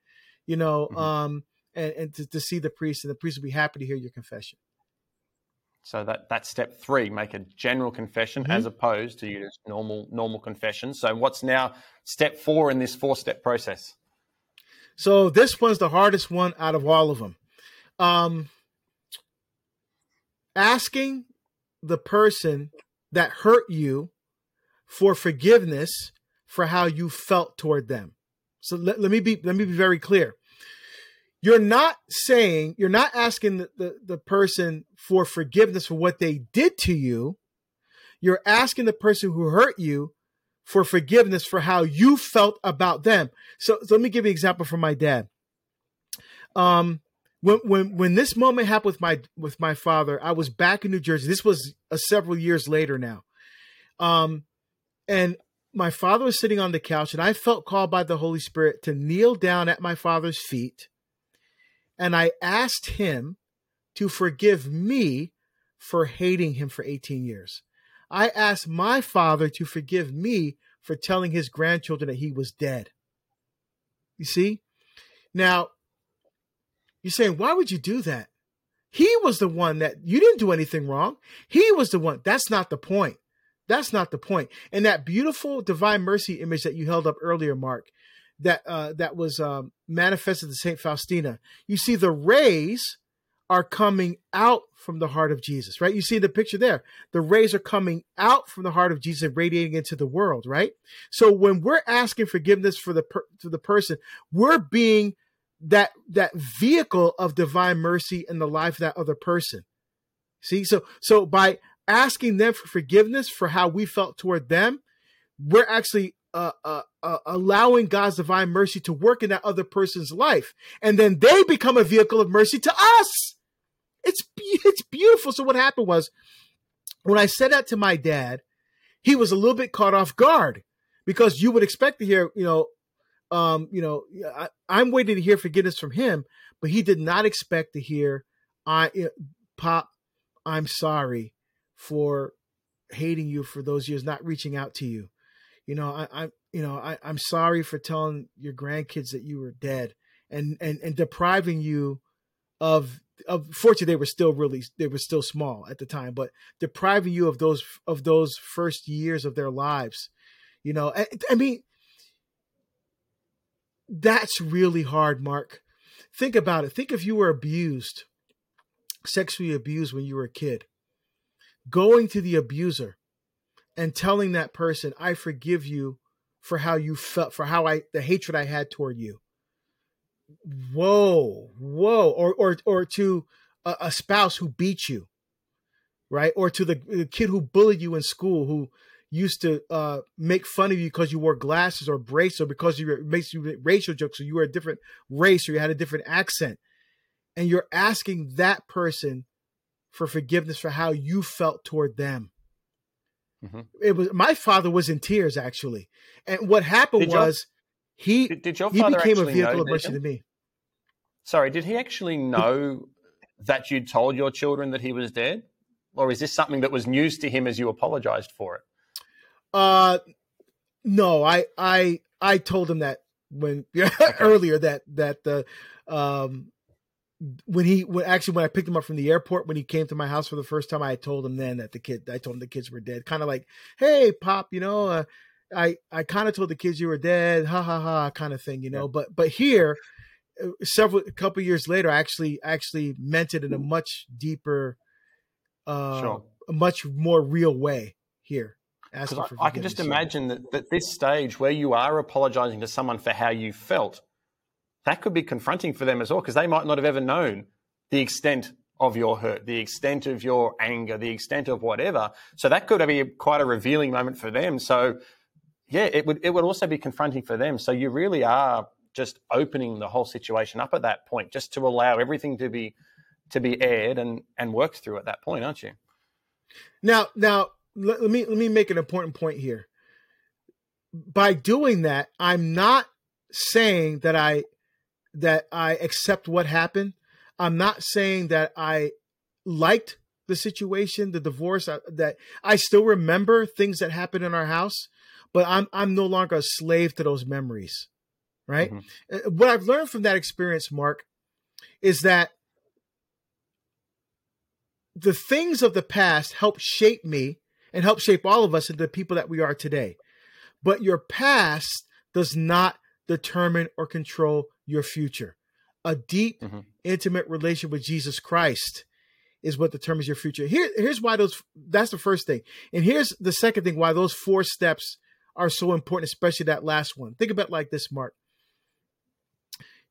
You 0.47 0.57
know, 0.57 0.89
mm-hmm. 0.91 0.99
um, 0.99 1.45
and, 1.75 1.93
and 1.93 2.15
to, 2.15 2.27
to 2.27 2.41
see 2.41 2.59
the 2.59 2.71
priest, 2.71 3.05
and 3.05 3.11
the 3.11 3.15
priest 3.15 3.39
will 3.39 3.45
be 3.45 3.51
happy 3.51 3.81
to 3.81 3.87
hear 3.87 3.97
your 3.97 4.11
confession. 4.11 4.59
So 5.83 6.03
that 6.05 6.29
that's 6.29 6.49
step 6.49 6.81
three: 6.81 7.11
make 7.11 7.35
a 7.35 7.41
general 7.57 7.91
confession 7.91 8.43
mm-hmm. 8.43 8.53
as 8.53 8.67
opposed 8.67 9.21
to 9.21 9.27
your 9.27 9.51
normal 9.69 10.09
normal 10.11 10.41
confession. 10.41 10.95
So 10.95 11.15
what's 11.15 11.43
now 11.43 11.75
step 12.05 12.39
four 12.39 12.71
in 12.71 12.79
this 12.79 12.95
four 12.95 13.17
step 13.17 13.43
process? 13.43 13.95
So 14.97 15.29
this 15.29 15.61
one's 15.61 15.79
the 15.79 15.89
hardest 15.89 16.31
one 16.31 16.55
out 16.59 16.75
of 16.75 16.87
all 16.87 17.11
of 17.11 17.19
them. 17.19 17.37
Um, 17.99 18.49
asking 20.57 21.25
the 21.83 21.99
person 21.99 22.71
that 23.13 23.31
hurt 23.43 23.65
you 23.69 24.11
for 24.87 25.15
forgiveness 25.15 26.13
for 26.47 26.67
how 26.67 26.87
you 26.87 27.11
felt 27.11 27.59
toward 27.59 27.89
them. 27.89 28.13
So 28.61 28.77
let, 28.77 29.01
let 29.01 29.11
me 29.11 29.21
be 29.21 29.41
let 29.43 29.57
me 29.57 29.65
be 29.65 29.73
very 29.73 29.99
clear. 29.99 30.35
You're 31.43 31.59
not 31.59 31.97
saying 32.09 32.75
you're 32.79 32.89
not 32.89 33.15
asking 33.15 33.59
the, 33.59 33.69
the, 33.77 33.97
the 34.05 34.19
person 34.19 34.85
for 34.97 35.25
forgiveness 35.25 35.87
for 35.87 35.95
what 35.95 36.19
they 36.19 36.43
did 36.53 36.79
to 36.79 36.95
you. 36.95 37.37
You're 38.21 38.41
asking 38.47 38.87
the 38.87 38.95
person 38.95 39.33
who 39.33 39.49
hurt 39.49 39.79
you 39.79 40.15
for 40.65 40.83
forgiveness 40.85 41.45
for 41.45 41.61
how 41.61 41.83
you 41.83 42.17
felt 42.17 42.59
about 42.65 43.03
them. 43.03 43.29
So, 43.59 43.79
so 43.83 43.95
let 43.95 44.01
me 44.01 44.09
give 44.09 44.25
you 44.25 44.31
an 44.31 44.33
example 44.33 44.65
from 44.65 44.81
my 44.81 44.95
dad. 44.95 45.29
Um, 46.57 47.01
when 47.45 47.59
when 47.65 47.97
when 47.99 48.15
this 48.15 48.37
moment 48.37 48.69
happened 48.69 48.95
with 48.95 49.01
my 49.03 49.21
with 49.37 49.61
my 49.61 49.75
father, 49.75 50.19
I 50.23 50.33
was 50.33 50.49
back 50.49 50.87
in 50.87 50.91
New 50.91 50.99
Jersey. 50.99 51.29
This 51.29 51.45
was 51.45 51.75
uh, 51.91 51.99
several 51.99 52.39
years 52.39 52.69
later 52.69 52.97
now, 52.99 53.25
um, 54.01 54.45
and 55.07 55.37
my 55.75 55.91
father 55.91 56.25
was 56.25 56.41
sitting 56.41 56.59
on 56.59 56.73
the 56.73 56.81
couch, 56.81 57.13
and 57.13 57.23
I 57.23 57.35
felt 57.35 57.67
called 57.67 57.91
by 57.91 58.03
the 58.03 58.17
Holy 58.17 58.41
Spirit 58.41 58.83
to 58.85 58.95
kneel 58.95 59.35
down 59.35 59.69
at 59.69 59.83
my 59.83 59.95
father's 59.95 60.39
feet, 60.39 60.89
and 61.99 62.17
I 62.17 62.33
asked 62.41 62.91
him 62.91 63.37
to 63.97 64.09
forgive 64.09 64.73
me 64.73 65.33
for 65.77 66.07
hating 66.07 66.55
him 66.55 66.71
for 66.71 66.83
18 66.83 67.27
years. 67.27 67.61
I 68.11 68.29
asked 68.29 68.69
my 68.69 69.03
father 69.03 69.51
to 69.51 69.67
forgive 69.67 70.15
me 70.15 70.57
for 70.81 70.97
telling 70.97 71.33
his 71.33 71.51
grandchildren 71.51 72.09
that 72.09 72.17
he 72.17 72.33
was 72.33 72.53
dead. 72.53 72.89
You 74.17 74.25
see? 74.25 74.63
Now, 75.35 75.69
you're 77.05 77.11
saying, 77.11 77.37
why 77.37 77.53
would 77.53 77.71
you 77.71 77.79
do 77.79 78.01
that? 78.03 78.29
He 78.91 79.15
was 79.23 79.39
the 79.39 79.49
one 79.49 79.81
that 79.81 79.97
you 80.05 80.19
didn't 80.21 80.39
do 80.39 80.53
anything 80.53 80.89
wrong. 80.89 81.17
He 81.49 81.71
was 81.73 81.91
the 81.91 81.99
one. 81.99 82.23
That's 82.25 82.49
not 82.49 82.71
the 82.71 82.79
point. 82.79 83.19
That's 83.69 83.93
not 83.93 84.11
the 84.11 84.19
point. 84.19 84.49
And 84.73 84.87
that 84.87 85.05
beautiful 85.05 85.61
divine 85.61 86.01
mercy 86.01 86.41
image 86.41 86.63
that 86.63 86.75
you 86.75 86.87
held 86.87 87.07
up 87.07 87.17
earlier, 87.21 87.55
Mark, 87.55 87.89
that 88.41 88.63
uh, 88.67 88.95
that 88.95 89.17
was 89.17 89.39
um, 89.39 89.73
manifested 89.87 90.49
to 90.49 90.55
Saint 90.55 90.81
Faustina. 90.81 91.41
You 91.67 91.77
see, 91.77 91.95
the 91.95 92.11
rays 92.11 92.99
are 93.51 93.65
coming 93.65 94.17
out 94.33 94.63
from 94.75 94.99
the 94.99 95.09
heart 95.09 95.31
of 95.31 95.43
Jesus, 95.43 95.81
right? 95.81 95.95
You 95.95 96.01
see 96.01 96.19
the 96.19 96.31
picture 96.31 96.57
there. 96.57 96.83
The 97.13 97.21
rays 97.21 97.53
are 97.53 97.59
coming 97.59 98.05
out 98.17 98.49
from 98.49 98.63
the 98.63 98.71
heart 98.71 98.93
of 98.93 99.01
Jesus 99.01 99.23
and 99.23 99.37
radiating 99.37 99.75
into 99.75 99.95
the 99.97 100.07
world, 100.07 100.47
right? 100.47 100.73
So 101.11 101.31
when 101.31 101.61
we're 101.61 101.83
asking 101.87 102.27
forgiveness 102.27 102.79
for 102.79 102.95
the 102.95 103.03
per- 103.03 103.27
to 103.41 103.51
the 103.51 103.59
person, 103.59 103.99
we're 104.33 104.59
being 104.59 105.15
that 105.67 105.91
that 106.09 106.35
vehicle 106.35 107.15
of 107.19 107.35
divine 107.35 107.79
mercy 107.79 108.25
in 108.29 108.39
the 108.39 108.49
life 108.49 108.75
of 108.75 108.81
that 108.81 108.97
other 108.97 109.15
person. 109.15 109.65
See, 110.41 110.65
so 110.65 110.85
so 111.01 111.27
by 111.27 111.59
asking 111.89 112.37
them 112.37 112.53
for 112.53 112.67
forgiveness 112.67 113.29
for 113.29 113.49
how 113.49 113.69
we 113.69 113.87
felt 113.87 114.19
toward 114.19 114.49
them, 114.49 114.81
we're 115.39 115.67
actually 115.69 116.15
uh, 116.35 116.53
uh, 116.65 116.83
uh, 117.03 117.19
allowing 117.27 117.87
God's 117.87 118.17
divine 118.17 118.51
mercy 118.51 118.81
to 118.81 118.93
work 118.93 119.23
in 119.23 119.31
that 119.31 119.45
other 119.45 119.65
person's 119.65 120.13
life, 120.13 120.53
and 120.83 120.99
then 120.99 121.19
they 121.21 121.43
become 121.45 121.77
a 121.77 121.85
vehicle 121.85 122.21
of 122.21 122.29
mercy 122.29 122.59
to 122.59 122.73
us. 122.73 123.37
It's 124.03 124.23
it's 124.37 124.83
beautiful. 124.83 125.33
So 125.33 125.45
what 125.45 125.57
happened 125.57 125.87
was, 125.87 126.11
when 127.05 127.19
I 127.19 127.27
said 127.27 127.53
that 127.53 127.67
to 127.69 127.77
my 127.77 127.97
dad, 127.97 128.41
he 129.03 129.17
was 129.17 129.33
a 129.33 129.37
little 129.37 129.55
bit 129.55 129.73
caught 129.73 129.95
off 129.95 130.17
guard 130.17 130.63
because 131.07 131.41
you 131.41 131.53
would 131.53 131.63
expect 131.63 132.01
to 132.01 132.07
hear, 132.07 132.31
you 132.35 132.45
know, 132.45 132.67
um, 133.31 133.69
you 133.71 133.83
know, 133.83 134.05
I, 134.37 134.49
I'm 134.69 134.91
waiting 134.91 135.17
to 135.17 135.23
hear 135.23 135.37
forgiveness 135.37 135.79
from 135.79 135.93
him, 135.93 136.25
but 136.61 136.71
he 136.71 136.83
did 136.83 136.99
not 136.99 137.25
expect 137.25 137.73
to 137.73 137.81
hear, 137.81 138.25
I, 138.67 138.91
Pop, 139.57 139.89
I'm 140.47 140.67
sorry 140.67 141.33
for 141.77 142.33
hating 142.91 143.29
you 143.29 143.43
for 143.43 143.63
those 143.63 143.89
years, 143.89 144.05
not 144.05 144.25
reaching 144.25 144.57
out 144.57 144.75
to 144.75 144.87
you. 144.87 145.09
You 145.67 145.75
know, 145.75 145.91
I, 145.91 146.09
I 146.13 146.29
you 146.53 146.63
know, 146.63 146.77
I, 146.77 146.99
I'm 147.03 147.19
sorry 147.19 147.63
for 147.63 147.79
telling 147.79 148.29
your 148.39 148.53
grandkids 148.53 149.11
that 149.11 149.23
you 149.25 149.41
were 149.41 149.53
dead 149.53 149.95
and 150.31 150.57
and 150.61 150.79
and 150.81 150.95
depriving 150.95 151.61
you 151.61 152.01
of 152.61 153.01
of 153.29 153.49
fortunately 153.55 153.93
they 153.93 153.97
were 153.97 154.07
still 154.07 154.33
really 154.33 154.63
they 154.79 154.87
were 154.87 154.99
still 154.99 155.23
small 155.23 155.67
at 155.71 155.79
the 155.79 155.87
time, 155.87 156.15
but 156.15 156.31
depriving 156.61 157.13
you 157.13 157.29
of 157.29 157.39
those 157.39 157.63
of 157.87 158.05
those 158.05 158.37
first 158.37 158.89
years 158.89 159.25
of 159.25 159.35
their 159.35 159.51
lives. 159.51 160.11
You 160.63 160.73
know, 160.73 160.93
I, 160.97 161.07
I 161.31 161.35
mean, 161.35 161.63
that's 163.89 164.41
really 164.41 164.83
hard, 164.83 165.23
Mark. 165.23 165.61
Think 166.17 166.37
about 166.37 166.65
it. 166.65 166.71
Think 166.71 166.93
if 166.93 167.05
you 167.05 167.17
were 167.17 167.29
abused, 167.29 168.05
sexually 169.07 169.53
abused 169.53 169.93
when 169.93 170.05
you 170.05 170.17
were 170.17 170.25
a 170.25 170.31
kid 170.31 170.65
going 171.69 172.09
to 172.09 172.21
the 172.21 172.37
abuser 172.37 172.97
and 173.77 173.95
telling 173.95 174.33
that 174.33 174.53
person, 174.53 174.93
I 174.99 175.15
forgive 175.15 175.67
you 175.67 175.99
for 176.41 176.59
how 176.59 176.77
you 176.77 176.95
felt, 176.95 177.33
for 177.33 177.47
how 177.47 177.67
I, 177.67 177.83
the 177.93 178.03
hatred 178.03 178.37
I 178.37 178.45
had 178.45 178.71
toward 178.71 178.99
you. 178.99 179.21
Whoa, 180.73 181.51
whoa. 181.59 182.11
Or, 182.11 182.35
or, 182.35 182.59
or 182.65 182.85
to 182.97 183.25
a, 183.65 183.77
a 183.81 183.91
spouse 183.91 184.37
who 184.37 184.51
beat 184.51 184.89
you, 184.89 185.09
right? 186.11 186.33
Or 186.37 186.51
to 186.51 186.65
the, 186.65 186.81
the, 186.87 187.07
kid 187.07 187.31
who 187.31 187.41
bullied 187.41 187.83
you 187.83 187.95
in 187.95 188.03
school, 188.03 188.47
who 188.47 188.69
used 189.15 189.43
to 189.43 189.61
uh, 189.71 189.99
make 190.19 190.47
fun 190.47 190.73
of 190.73 190.79
you 190.79 190.87
because 190.87 191.13
you 191.13 191.19
wore 191.19 191.37
glasses 191.37 191.89
or 191.89 191.99
braces 191.99 192.41
or 192.41 192.47
because 192.47 192.79
you 192.79 192.87
were, 192.87 193.01
makes 193.05 193.33
you 193.33 193.57
racial 193.63 193.95
jokes 193.95 194.21
or 194.21 194.25
you 194.25 194.35
were 194.35 194.43
a 194.43 194.51
different 194.51 194.79
race 195.09 195.49
or 195.49 195.53
you 195.53 195.59
had 195.59 195.71
a 195.71 195.75
different 195.75 196.05
accent. 196.07 196.59
And 197.37 197.49
you're 197.49 197.67
asking 197.73 198.33
that 198.37 198.67
person 198.69 199.25
for 199.91 200.07
forgiveness 200.07 200.59
for 200.59 200.71
how 200.71 200.91
you 200.91 201.23
felt 201.23 201.65
toward 201.65 201.97
them. 201.97 202.31
Mm-hmm. 203.45 203.61
It 203.83 203.97
was 203.97 204.13
my 204.13 204.35
father 204.35 204.71
was 204.71 204.89
in 204.89 205.01
tears 205.01 205.37
actually, 205.37 205.89
and 206.27 206.49
what 206.49 206.63
happened 206.63 207.03
did 207.03 207.11
was 207.11 207.47
your, 207.99 208.05
he 208.05 208.29
did, 208.29 208.43
did 208.43 208.59
your 208.59 208.71
he 208.71 208.83
became 208.83 209.19
a 209.19 209.25
vehicle 209.25 209.61
of 209.61 209.69
mercy 209.69 209.93
to 209.93 210.01
me. 210.01 210.23
Sorry, 211.25 211.51
did 211.51 211.65
he 211.65 211.77
actually 211.77 212.17
know 212.17 212.87
that 213.41 213.71
you'd 213.71 213.89
told 213.89 214.17
your 214.17 214.31
children 214.31 214.71
that 214.71 214.81
he 214.81 214.93
was 214.93 215.11
dead, 215.11 215.43
or 215.95 216.11
is 216.11 216.21
this 216.21 216.33
something 216.33 216.63
that 216.63 216.73
was 216.73 216.87
news 216.87 217.19
to 217.19 217.29
him 217.29 217.47
as 217.47 217.59
you 217.59 217.69
apologized 217.69 218.33
for 218.37 218.57
it? 218.57 218.63
Uh, 219.55 219.99
no, 220.85 221.23
I 221.23 221.47
I 221.57 222.01
I 222.21 222.39
told 222.39 222.69
him 222.69 222.81
that 222.81 222.99
when 223.31 223.65
earlier 224.21 224.59
that 224.59 224.83
that 224.97 225.23
the 225.25 225.47
um 225.89 226.51
when 227.47 227.65
he 227.65 227.83
when 227.85 228.05
actually 228.05 228.35
when 228.35 228.45
I 228.45 228.49
picked 228.49 228.69
him 228.69 228.77
up 228.77 228.85
from 228.85 228.97
the 228.97 229.11
airport 229.11 229.47
when 229.47 229.57
he 229.57 229.63
came 229.63 229.87
to 229.87 229.95
my 229.95 230.09
house 230.09 230.29
for 230.29 230.37
the 230.37 230.43
first 230.43 230.69
time, 230.69 230.83
I 230.83 230.97
told 230.97 231.25
him 231.25 231.37
then 231.37 231.59
that 231.59 231.73
the 231.73 231.79
kid 231.79 232.11
I 232.11 232.19
told 232.19 232.35
him 232.35 232.41
the 232.41 232.47
kids 232.49 232.71
were 232.71 232.81
dead. 232.81 233.07
Kind 233.07 233.23
of 233.23 233.29
like, 233.29 233.47
hey, 233.79 234.13
pop, 234.13 234.49
you 234.51 234.61
know, 234.61 234.89
uh, 234.89 235.05
I 235.55 235.77
I 235.93 236.03
kind 236.03 236.29
of 236.29 236.35
told 236.35 236.51
the 236.51 236.57
kids 236.57 236.81
you 236.81 236.89
were 236.89 236.99
dead, 236.99 237.47
ha 237.47 237.63
ha 237.63 237.81
ha, 237.81 238.11
kind 238.11 238.33
of 238.33 238.43
thing, 238.43 238.63
you 238.63 238.71
know. 238.71 238.83
Yeah. 238.85 238.93
But 238.93 239.17
but 239.17 239.29
here, 239.29 239.77
uh, 240.43 240.49
several 240.65 241.03
a 241.07 241.13
couple 241.13 241.43
years 241.43 241.69
later, 241.69 241.91
I 241.91 241.99
actually 241.99 242.41
actually 242.43 242.97
meant 242.99 243.35
it 243.35 243.45
in 243.45 243.53
a 243.53 243.59
much 243.59 244.07
deeper, 244.17 244.77
uh, 245.67 246.01
sure. 246.01 246.25
a 246.49 246.53
much 246.53 246.85
more 246.85 247.23
real 247.23 247.57
way 247.57 247.95
here. 248.23 248.57
I, 248.95 249.07
I 249.41 249.51
can 249.51 249.63
just 249.63 249.81
imagine 249.81 250.29
that, 250.29 250.53
that 250.53 250.71
this 250.71 250.93
stage 250.93 251.41
where 251.41 251.51
you 251.51 251.73
are 251.73 251.99
apologizing 251.99 252.61
to 252.61 252.67
someone 252.67 252.99
for 252.99 253.11
how 253.11 253.31
you 253.31 253.53
felt 253.53 254.01
that 254.85 255.01
could 255.01 255.15
be 255.15 255.23
confronting 255.23 255.73
for 255.73 255.85
them 255.85 256.01
as 256.01 256.11
well 256.11 256.21
because 256.21 256.35
they 256.35 256.47
might 256.47 256.67
not 256.67 256.79
have 256.79 256.85
ever 256.85 257.01
known 257.01 257.47
the 257.91 258.01
extent 258.01 258.53
of 258.81 258.97
your 258.97 259.19
hurt, 259.19 259.47
the 259.47 259.59
extent 259.59 260.07
of 260.07 260.23
your 260.23 260.55
anger, 260.61 260.99
the 260.99 261.11
extent 261.11 261.49
of 261.49 261.63
whatever. 261.63 262.11
So 262.37 262.49
that 262.49 262.67
could 262.67 262.87
be 262.87 263.05
quite 263.05 263.41
a 263.41 263.45
revealing 263.45 263.91
moment 263.91 264.19
for 264.19 264.31
them. 264.31 264.59
So 264.59 264.99
yeah, 265.69 265.85
it 265.85 266.07
would 266.07 266.21
it 266.23 266.31
would 266.31 266.45
also 266.45 266.67
be 266.67 266.79
confronting 266.79 267.23
for 267.23 267.37
them. 267.37 267.59
So 267.59 267.73
you 267.73 267.91
really 267.91 268.25
are 268.25 268.69
just 268.93 269.21
opening 269.31 269.79
the 269.79 269.89
whole 269.89 270.05
situation 270.05 270.61
up 270.61 270.75
at 270.75 270.83
that 270.83 271.07
point, 271.07 271.33
just 271.33 271.53
to 271.55 271.67
allow 271.67 271.99
everything 271.99 272.37
to 272.39 272.49
be 272.49 272.75
to 273.31 273.41
be 273.41 273.61
aired 273.63 273.99
and 273.99 274.23
and 274.37 274.53
worked 274.53 274.79
through 274.79 274.99
at 274.99 275.07
that 275.07 275.23
point, 275.23 275.45
aren't 275.45 275.63
you? 275.63 275.73
Now, 276.83 277.07
now 277.17 277.51
let, 277.77 278.03
let 278.03 278.11
me 278.11 278.25
let 278.25 278.39
me 278.39 278.49
make 278.49 278.71
an 278.71 278.79
important 278.79 279.15
point 279.15 279.39
here. 279.39 279.69
By 280.93 281.35
doing 281.35 281.83
that, 281.83 282.09
I'm 282.19 282.55
not 282.55 282.87
saying 283.33 284.01
that 284.01 284.17
I 284.17 284.45
that 285.15 285.47
I 285.53 285.77
accept 285.77 286.29
what 286.29 286.47
happened. 286.47 286.95
I'm 287.39 287.57
not 287.57 287.83
saying 287.83 288.29
that 288.29 288.53
I 288.57 288.93
liked 289.45 289.99
the 290.27 290.37
situation, 290.37 291.13
the 291.13 291.21
divorce, 291.21 291.69
uh, 291.69 291.81
that 291.89 292.17
I 292.43 292.57
still 292.57 292.85
remember 292.85 293.45
things 293.45 293.79
that 293.79 293.91
happened 293.91 294.25
in 294.25 294.35
our 294.35 294.47
house, 294.47 294.89
but 295.33 295.47
I'm 295.47 295.67
I'm 295.73 295.95
no 295.95 296.07
longer 296.07 296.37
a 296.37 296.43
slave 296.43 296.95
to 296.97 297.03
those 297.03 297.27
memories. 297.27 297.89
Right? 298.47 298.71
Mm-hmm. 298.71 299.17
Uh, 299.17 299.31
what 299.31 299.49
I've 299.49 299.65
learned 299.65 299.91
from 299.91 300.03
that 300.03 300.17
experience, 300.17 300.71
Mark, 300.71 301.05
is 301.81 302.01
that 302.01 302.31
the 304.95 305.15
things 305.15 305.63
of 305.63 305.75
the 305.75 305.83
past 305.83 306.35
help 306.35 306.59
shape 306.61 307.05
me 307.05 307.39
and 307.75 307.85
help 307.85 307.99
shape 307.99 308.25
all 308.25 308.45
of 308.45 308.55
us 308.55 308.71
into 308.71 308.83
the 308.83 308.89
people 308.89 309.17
that 309.17 309.29
we 309.29 309.41
are 309.41 309.55
today. 309.55 309.97
But 310.63 310.83
your 310.83 310.97
past 310.97 311.85
does 312.15 312.35
not 312.35 312.77
determine 313.09 313.69
or 313.77 313.87
control 313.87 314.45
your 314.65 314.85
future. 314.85 315.37
A 315.85 315.97
deep, 315.97 316.41
mm-hmm. 316.41 316.61
intimate 316.85 317.29
relationship 317.29 317.73
with 317.73 317.83
Jesus 317.83 318.21
Christ 318.21 318.85
is 319.43 319.59
what 319.59 319.73
determines 319.73 320.07
your 320.07 320.17
future. 320.17 320.47
Here, 320.47 320.71
here's 320.77 321.03
why 321.03 321.17
those 321.17 321.43
that's 321.55 321.91
the 321.91 321.99
first 321.99 322.27
thing. 322.27 322.41
And 322.73 322.85
here's 322.85 323.11
the 323.21 323.33
second 323.33 323.65
thing 323.65 323.77
why 323.77 323.93
those 323.93 324.15
four 324.15 324.45
steps 324.45 324.97
are 325.37 325.51
so 325.51 325.75
important, 325.75 326.11
especially 326.11 326.45
that 326.45 326.65
last 326.65 326.97
one. 326.97 327.15
Think 327.15 327.33
about 327.33 327.51
like 327.51 327.71
this, 327.71 327.93
Mark. 327.93 328.15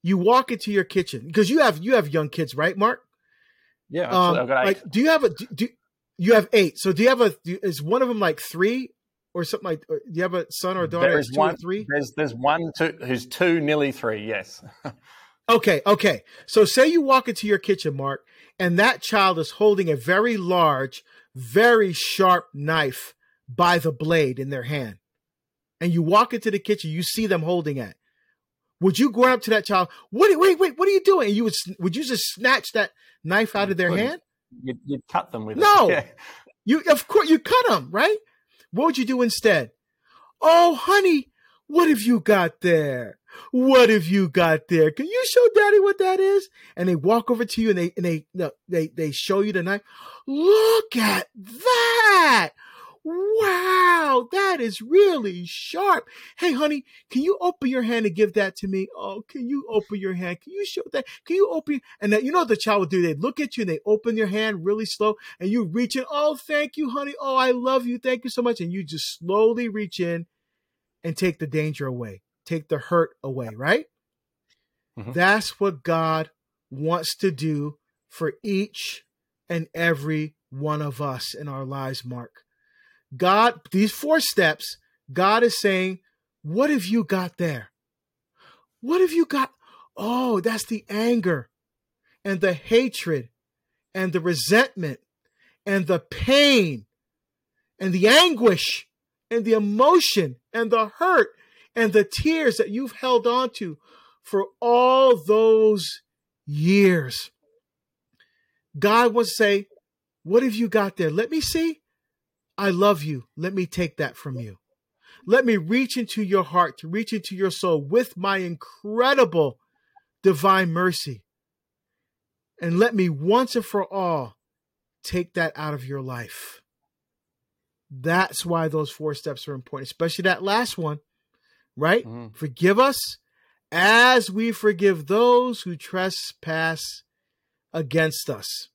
You 0.02 0.18
walk 0.18 0.52
into 0.52 0.72
your 0.72 0.86
kitchen 0.86 1.28
because 1.28 1.50
you 1.50 1.60
have 1.60 1.84
you 1.84 1.96
have 1.96 2.10
young 2.10 2.30
kids, 2.30 2.56
right, 2.56 2.76
Mark? 2.76 3.04
Yeah, 3.90 4.10
um, 4.10 4.48
like 4.48 4.82
do 4.90 5.02
you 5.02 5.10
have 5.10 5.24
a 5.24 5.30
do, 5.30 5.48
do, 5.54 5.68
you 6.26 6.34
have 6.34 6.50
eight? 6.54 6.78
So 6.78 6.94
do 6.94 7.04
you 7.04 7.10
have 7.10 7.22
a 7.22 7.36
is 7.46 7.82
one 7.82 8.02
of 8.02 8.08
them 8.08 8.20
like 8.20 8.40
three 8.40 8.90
or 9.34 9.44
something 9.44 9.66
like. 9.66 9.86
Do 9.88 10.00
you 10.12 10.22
have 10.22 10.34
a 10.34 10.46
son 10.50 10.78
or 10.78 10.84
a 10.84 10.88
daughter? 10.88 11.12
There's 11.12 11.32
one. 11.34 11.58
three. 11.58 11.86
There's 11.88 12.14
there's 12.16 12.34
one 12.34 12.72
two 12.78 12.98
who's 13.04 13.26
two, 13.26 13.60
nearly 13.60 13.92
three. 13.92 14.26
Yes. 14.28 14.64
okay. 15.50 15.82
Okay. 15.86 16.24
So 16.46 16.66
say 16.66 16.88
you 16.88 17.02
walk 17.02 17.28
into 17.28 17.48
your 17.48 17.58
kitchen, 17.58 17.96
Mark, 17.96 18.22
and 18.60 18.78
that 18.80 19.02
child 19.02 19.40
is 19.40 19.52
holding 19.52 19.90
a 19.90 19.96
very 19.96 20.38
large, 20.38 21.04
very 21.36 21.94
sharp 21.94 22.48
knife 22.54 23.14
by 23.48 23.78
the 23.78 23.92
blade 23.92 24.40
in 24.40 24.50
their 24.50 24.64
hand, 24.64 24.98
and 25.82 25.94
you 25.94 26.02
walk 26.02 26.34
into 26.34 26.52
the 26.52 26.60
kitchen, 26.60 26.92
you 26.92 27.04
see 27.04 27.28
them 27.28 27.42
holding 27.42 27.78
it. 27.78 27.96
Would 28.82 29.00
you 29.00 29.12
go 29.12 29.24
up 29.24 29.42
to 29.44 29.50
that 29.52 29.66
child? 29.66 29.88
What? 30.10 30.38
Wait, 30.38 30.60
wait. 30.60 30.78
What 30.78 30.88
are 30.88 30.92
you 30.92 31.04
doing? 31.04 31.28
And 31.28 31.36
you 31.36 31.46
would 31.46 31.54
would 31.80 31.96
you 31.96 32.04
just 32.04 32.24
snatch 32.34 32.72
that 32.74 32.92
knife 33.24 33.56
out 33.56 33.72
of 33.72 33.78
their 33.78 33.96
hand? 33.96 34.20
You'd, 34.62 34.80
you'd 34.86 35.08
cut 35.08 35.32
them 35.32 35.46
with 35.46 35.58
no. 35.58 35.90
it. 35.90 36.06
No. 36.06 36.12
You 36.66 36.82
of 36.92 37.08
course 37.08 37.30
you 37.30 37.40
cut 37.40 37.68
them, 37.68 37.90
right? 37.92 38.18
What 38.72 38.86
would 38.86 38.98
you 38.98 39.06
do 39.06 39.22
instead? 39.22 39.72
Oh, 40.42 40.76
honey, 40.76 41.30
what 41.68 41.90
have 41.90 42.02
you 42.02 42.20
got 42.20 42.62
there? 42.62 43.20
What 43.52 43.90
have 43.90 44.06
you 44.06 44.30
got 44.30 44.68
there? 44.68 44.92
Can 44.92 45.08
you 45.08 45.24
show 45.26 45.48
daddy 45.56 45.80
what 45.80 45.98
that 45.98 46.20
is? 46.20 46.50
And 46.76 46.88
they 46.88 46.96
walk 46.96 47.32
over 47.32 47.46
to 47.46 47.62
you 47.62 47.70
and 47.70 47.78
they, 47.78 47.94
and 47.98 48.06
they, 48.06 48.26
no, 48.34 48.52
they, 48.68 48.88
they 48.88 49.12
show 49.12 49.42
you 49.42 49.54
the 49.54 49.64
knife. 49.64 49.82
Look 50.28 50.96
at 50.96 51.28
that. 51.36 52.52
Wow, 53.04 54.28
that 54.32 54.62
is 54.62 54.82
really 54.82 55.46
sharp. 55.46 56.08
Hey, 56.38 56.54
honey, 56.54 56.86
can 57.10 57.22
you 57.22 57.38
open 57.42 57.70
your 57.70 57.82
hand 57.82 58.06
and 58.06 58.16
give 58.16 58.34
that 58.34 58.56
to 58.58 58.68
me? 58.68 58.88
Oh, 58.96 59.24
can 59.28 59.50
you 59.50 59.66
open 59.70 60.00
your 60.00 60.14
hand? 60.14 60.42
Can 60.42 60.54
you 60.54 60.66
show 60.66 60.84
that? 60.92 61.06
Can 61.26 61.36
you 61.36 61.50
open? 61.52 61.82
And 62.00 62.14
that, 62.14 62.24
you 62.24 62.32
know 62.32 62.40
what 62.40 62.48
the 62.48 62.56
child 62.58 62.80
will 62.80 62.88
do? 62.88 63.02
They 63.02 63.14
look 63.14 63.40
at 63.40 63.58
you 63.58 63.62
and 63.62 63.70
they 63.70 63.80
open 63.86 64.16
your 64.16 64.28
hand 64.28 64.66
really 64.66 64.86
slow 64.86 65.16
and 65.40 65.50
you 65.50 65.66
reach 65.66 65.96
in. 65.96 66.06
Oh, 66.10 66.36
thank 66.36 66.78
you, 66.78 66.90
honey. 66.92 67.14
Oh, 67.20 67.36
I 67.36 67.52
love 67.52 67.86
you. 67.86 67.98
Thank 68.00 68.24
you 68.24 68.30
so 68.30 68.42
much. 68.42 68.62
And 68.62 68.72
you 68.72 68.84
just 68.84 69.20
slowly 69.20 69.68
reach 69.68 70.00
in 70.00 70.28
and 71.04 71.18
take 71.18 71.40
the 71.40 71.48
danger 71.48 71.86
away, 71.86 72.22
take 72.46 72.70
the 72.70 72.78
hurt 72.78 73.12
away, 73.24 73.50
right? 73.56 73.86
Mm-hmm. 74.98 75.12
That's 75.12 75.60
what 75.60 75.84
God 75.84 76.30
wants 76.70 77.16
to 77.18 77.32
do 77.32 77.78
for 78.10 78.34
each 78.44 79.04
and 79.50 79.68
every 79.74 80.36
one 80.50 80.82
of 80.82 81.02
us 81.02 81.34
in 81.34 81.48
our 81.48 81.66
lives, 81.66 82.06
Mark. 82.06 82.43
God, 83.16 83.62
these 83.72 83.92
four 83.92 84.20
steps, 84.20 84.78
God 85.12 85.44
is 85.44 85.60
saying, 85.60 86.00
What 86.42 86.70
have 86.70 86.86
you 86.86 87.04
got 87.04 87.38
there? 87.38 87.70
What 88.82 89.02
have 89.02 89.12
you 89.12 89.26
got? 89.26 89.52
Oh, 89.96 90.40
that's 90.40 90.66
the 90.66 90.86
anger 90.90 91.50
and 92.26 92.42
the 92.42 92.54
hatred 92.54 93.30
and 93.94 94.12
the 94.12 94.20
resentment 94.20 95.00
and 95.66 95.88
the 95.88 96.00
pain 96.00 96.86
and 97.80 97.94
the 97.94 98.08
anguish 98.08 98.88
and 99.30 99.46
the 99.46 99.54
emotion 99.54 100.38
and 100.52 100.72
the 100.72 100.88
hurt 100.98 101.30
and 101.76 101.94
the 101.94 102.04
tears 102.04 102.58
that 102.58 102.70
you've 102.70 102.94
held 102.94 103.28
on 103.28 103.50
to 103.58 103.78
for 104.22 104.46
all 104.60 105.22
those 105.24 106.02
years. 106.46 107.32
God 108.78 109.14
would 109.14 109.28
say, 109.28 109.68
What 110.24 110.44
have 110.44 110.56
you 110.56 110.68
got 110.68 110.98
there? 110.98 111.12
Let 111.12 111.30
me 111.30 111.42
see. 111.42 111.83
I 112.58 112.70
love 112.70 113.04
you. 113.04 113.26
Let 113.36 113.54
me 113.54 113.66
take 113.66 113.98
that 113.98 114.16
from 114.16 114.40
you. 114.40 114.58
Let 115.26 115.46
me 115.46 115.58
reach 115.58 115.98
into 115.98 116.22
your 116.22 116.44
heart, 116.44 116.78
to 116.80 116.88
reach 116.88 117.14
into 117.14 117.36
your 117.36 117.52
soul 117.52 117.82
with 117.82 118.18
my 118.18 118.38
incredible 118.38 119.58
divine 120.22 120.72
mercy. 120.72 121.24
And 122.62 122.80
let 122.80 122.94
me 122.96 123.10
once 123.10 123.56
and 123.56 123.66
for 123.66 123.92
all 123.92 124.36
take 125.04 125.34
that 125.34 125.54
out 125.56 125.74
of 125.74 125.86
your 125.86 126.02
life. 126.02 126.62
That's 127.92 128.46
why 128.46 128.68
those 128.68 128.90
four 128.90 129.14
steps 129.14 129.48
are 129.48 129.54
important, 129.54 129.88
especially 129.88 130.24
that 130.24 130.44
last 130.44 130.78
one, 130.78 131.00
right? 131.76 132.06
Mm-hmm. 132.06 132.34
Forgive 132.34 132.80
us 132.80 133.18
as 133.72 134.32
we 134.32 134.52
forgive 134.52 135.08
those 135.08 135.62
who 135.62 135.76
trespass 135.76 137.04
against 137.72 138.30
us. 138.30 138.70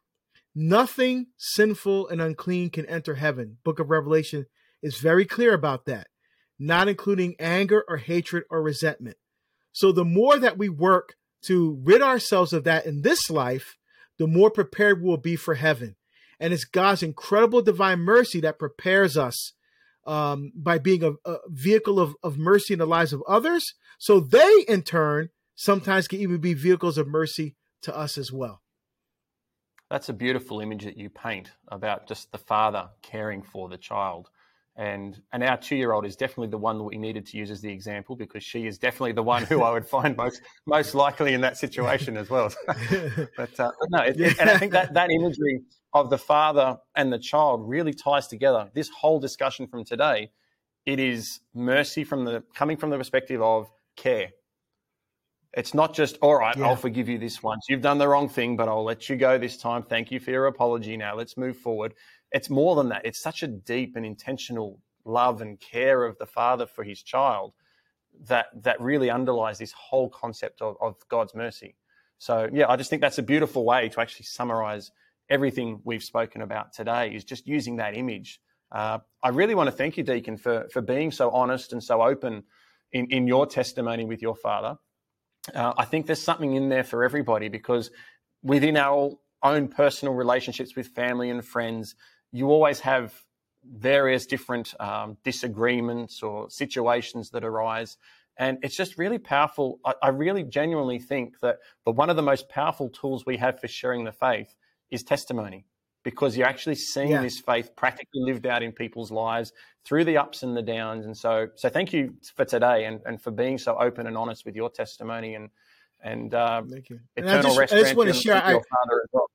Nothing 0.61 1.27
sinful 1.37 2.09
and 2.09 2.21
unclean 2.21 2.71
can 2.71 2.85
enter 2.87 3.15
heaven. 3.15 3.59
Book 3.63 3.79
of 3.79 3.91
Revelation 3.91 4.47
is 4.83 4.99
very 4.99 5.25
clear 5.25 5.55
about 5.55 5.85
that, 5.85 6.09
not 6.59 6.89
including 6.89 7.37
anger 7.39 7.85
or 7.89 7.99
hatred 7.99 8.43
or 8.51 8.61
resentment. 8.61 9.19
So 9.71 9.93
the 9.93 10.05
more 10.05 10.37
that 10.37 10.59
we 10.59 10.69
work 10.69 11.15
to 11.43 11.81
rid 11.85 12.03
ourselves 12.03 12.53
of 12.53 12.65
that 12.65 12.87
in 12.87 13.03
this 13.03 13.31
life, 13.31 13.77
the 14.19 14.27
more 14.27 14.51
prepared 14.51 15.01
we'll 15.01 15.17
be 15.17 15.37
for 15.37 15.55
heaven. 15.55 15.95
And 16.41 16.53
it's 16.53 16.65
God's 16.65 17.05
incredible 17.05 17.63
divine 17.63 18.01
mercy 18.01 18.41
that 18.41 18.59
prepares 18.59 19.17
us 19.17 19.53
um, 20.09 20.51
by 20.57 20.79
being 20.79 21.05
a, 21.05 21.13
a 21.25 21.37
vehicle 21.47 22.01
of, 22.01 22.17
of 22.25 22.37
mercy 22.37 22.73
in 22.73 22.81
the 22.81 22.85
lives 22.85 23.13
of 23.13 23.23
others. 23.29 23.65
So 24.01 24.19
they, 24.19 24.65
in 24.67 24.83
turn, 24.83 25.29
sometimes 25.55 26.09
can 26.09 26.19
even 26.19 26.41
be 26.41 26.55
vehicles 26.55 26.99
of 26.99 27.07
mercy 27.07 27.55
to 27.83 27.97
us 27.97 28.19
as 28.19 28.33
well. 28.33 28.61
That's 29.91 30.09
a 30.11 30.13
beautiful 30.13 30.61
image 30.61 30.85
that 30.85 30.97
you 30.97 31.09
paint 31.09 31.51
about 31.69 32.07
just 32.07 32.31
the 32.31 32.39
father 32.39 32.89
caring 33.03 33.43
for 33.43 33.69
the 33.69 33.79
child. 33.79 34.29
And 34.77 35.21
and 35.33 35.43
our 35.43 35.57
two 35.57 35.75
year 35.75 35.93
old 35.93 36.07
is 36.07 36.15
definitely 36.15 36.49
the 36.49 36.59
one 36.59 36.79
that 36.79 36.85
we 36.85 36.99
needed 36.99 37.27
to 37.27 37.37
use 37.37 37.51
as 37.51 37.61
the 37.61 37.71
example 37.71 38.15
because 38.15 38.45
she 38.45 38.67
is 38.67 38.79
definitely 38.79 39.13
the 39.13 39.25
one 39.25 39.43
who 39.45 39.63
I 39.63 39.73
would 39.73 39.87
find 39.87 40.17
most 40.17 40.41
most 40.67 40.95
likely 40.95 41.35
in 41.35 41.41
that 41.41 41.57
situation 41.57 42.17
as 42.17 42.31
well. 42.31 42.53
but, 42.67 43.59
uh, 43.59 43.73
but, 43.81 43.91
no, 43.91 44.03
it, 44.03 44.21
it, 44.21 44.39
and 44.39 44.49
I 44.49 44.57
think 44.57 44.73
that 44.73 44.95
that 44.95 45.11
imagery 45.11 45.63
of 45.93 46.11
the 46.11 46.19
father 46.19 46.79
and 46.95 47.13
the 47.13 47.19
child 47.19 47.69
really 47.69 47.93
ties 47.93 48.29
together. 48.29 48.71
This 48.73 48.89
whole 48.89 49.19
discussion 49.19 49.67
from 49.67 49.85
today, 49.85 50.31
it 50.87 51.01
is 51.01 51.41
mercy 51.55 52.05
from 52.05 52.25
the 52.25 52.45
coming 52.55 52.77
from 52.77 52.91
the 52.91 52.99
perspective 52.99 53.43
of 53.43 53.69
care. 53.97 54.31
It's 55.59 55.75
not 55.75 55.93
just, 55.93 56.19
all 56.23 56.37
right, 56.37 56.57
yeah. 56.57 56.67
I'll 56.67 56.77
forgive 56.77 57.09
you 57.09 57.19
this 57.19 57.43
once. 57.43 57.67
You've 57.69 57.83
done 57.83 57.99
the 57.99 58.07
wrong 58.07 58.29
thing, 58.29 58.57
but 58.57 58.69
I'll 58.69 58.85
let 58.85 59.09
you 59.09 59.17
go 59.17 59.39
this 59.39 59.57
time. 59.57 59.83
Thank 59.83 60.13
you 60.13 60.21
for 60.21 60.31
your 60.31 60.47
apology. 60.47 60.97
Now 60.97 61.17
let's 61.17 61.37
move 61.37 61.57
forward. 61.57 61.95
It's 62.31 62.49
more 62.49 62.77
than 62.77 62.89
that. 62.91 63.05
It's 63.05 63.21
such 63.21 63.43
a 63.43 63.49
deep 63.49 63.97
and 63.97 64.07
intentional 64.07 64.81
love 65.05 65.41
and 65.41 65.59
care 65.59 66.05
of 66.05 66.17
the 66.19 66.27
father 66.27 66.65
for 66.65 66.85
his 66.85 67.03
child 67.03 67.55
that 68.29 68.47
that 68.63 68.81
really 68.81 69.11
underlies 69.11 69.59
this 69.59 69.73
whole 69.73 70.09
concept 70.09 70.63
of, 70.63 70.77
of 70.81 70.95
God's 71.09 71.35
mercy. 71.35 71.75
So 72.19 72.49
yeah, 72.53 72.67
I 72.69 72.77
just 72.77 72.89
think 72.89 73.03
that's 73.03 73.19
a 73.19 73.23
beautiful 73.25 73.65
way 73.65 73.89
to 73.89 74.01
actually 74.01 74.27
summarize 74.27 74.93
everything 75.29 75.81
we've 75.83 76.05
spoken 76.05 76.43
about 76.43 76.73
today 76.73 77.13
is 77.13 77.25
just 77.25 77.49
using 77.49 77.77
that 77.77 77.97
image. 77.97 78.41
Uh, 78.71 78.99
I 79.25 79.31
really 79.31 79.57
want 79.57 79.67
to 79.67 79.73
thank 79.73 79.97
you, 79.97 80.05
Deacon, 80.05 80.37
for, 80.37 80.69
for 80.73 80.83
being 80.83 81.11
so 81.11 81.31
honest 81.31 81.73
and 81.73 81.83
so 81.83 82.01
open 82.01 82.45
in, 82.93 83.07
in 83.11 83.27
your 83.27 83.45
testimony 83.45 84.05
with 84.05 84.23
your 84.23 84.37
father. 84.37 84.79
Uh, 85.55 85.75
I 85.77 85.85
think 85.85 86.07
there's 86.07 86.23
something 86.23 86.55
in 86.55 86.69
there 86.69 86.85
for 86.85 87.05
everybody 87.05 87.49
because 87.49 87.91
within 88.43 88.77
our 88.77 89.13
own 89.43 89.69
personal 89.69 90.15
relationships 90.15 90.75
with 90.77 90.89
family 90.89 91.31
and 91.31 91.45
friends, 91.45 91.95
you 92.33 92.51
always 92.51 92.81
have 92.81 93.15
various 93.65 94.27
different 94.27 94.75
um, 94.81 95.17
disagreements 95.25 96.23
or 96.23 96.49
situations 96.51 97.31
that 97.31 97.45
arise. 97.45 97.97
And 98.39 98.59
it's 98.63 98.77
just 98.77 98.99
really 98.99 99.19
powerful. 99.19 99.79
I, 99.85 99.95
I 100.03 100.09
really 100.09 100.45
genuinely 100.45 100.99
think 100.99 101.41
that 101.41 101.59
the, 101.85 101.91
one 101.93 102.11
of 102.11 102.17
the 102.17 102.23
most 102.23 102.49
powerful 102.49 102.89
tools 102.89 103.27
we 103.27 103.37
have 103.39 103.61
for 103.61 103.69
sharing 103.69 104.05
the 104.05 104.13
faith 104.13 104.55
is 104.91 105.03
testimony 105.03 105.65
because 106.05 106.37
you're 106.37 106.47
actually 106.47 106.77
seeing 106.77 107.11
yeah. 107.11 107.23
this 107.23 107.41
faith 107.41 107.75
practically 107.77 108.23
lived 108.23 108.47
out 108.47 108.63
in 108.63 108.73
people's 108.73 109.11
lives 109.11 109.53
through 109.85 110.05
the 110.05 110.17
ups 110.17 110.43
and 110.43 110.57
the 110.57 110.63
downs. 110.63 111.07
And 111.07 111.17
so, 111.17 111.49
so 111.57 111.69
thank 111.69 111.93
you 111.93 112.15
for 112.35 112.45
today 112.45 112.85
and, 112.85 113.01
and 113.05 113.21
for 113.21 113.31
being 113.31 113.59
so 113.59 113.77
open 113.79 114.07
and 114.07 114.17
honest 114.17 114.45
with 114.45 114.55
your 114.55 114.71
testimony 114.71 115.35
and 115.35 115.51
and 116.03 116.33
uh, 116.33 116.63
thank 116.69 116.91
you. 116.91 117.01
Eternal 117.17 117.37
and 117.37 117.39
I 117.39 117.43
just, 117.43 117.59
rest 117.59 117.73
I 117.73 117.81
just 117.81 117.97
want 117.97 118.09
to 118.09 118.15
share. 118.15 118.37
I, 118.37 118.61
well. 119.13 119.31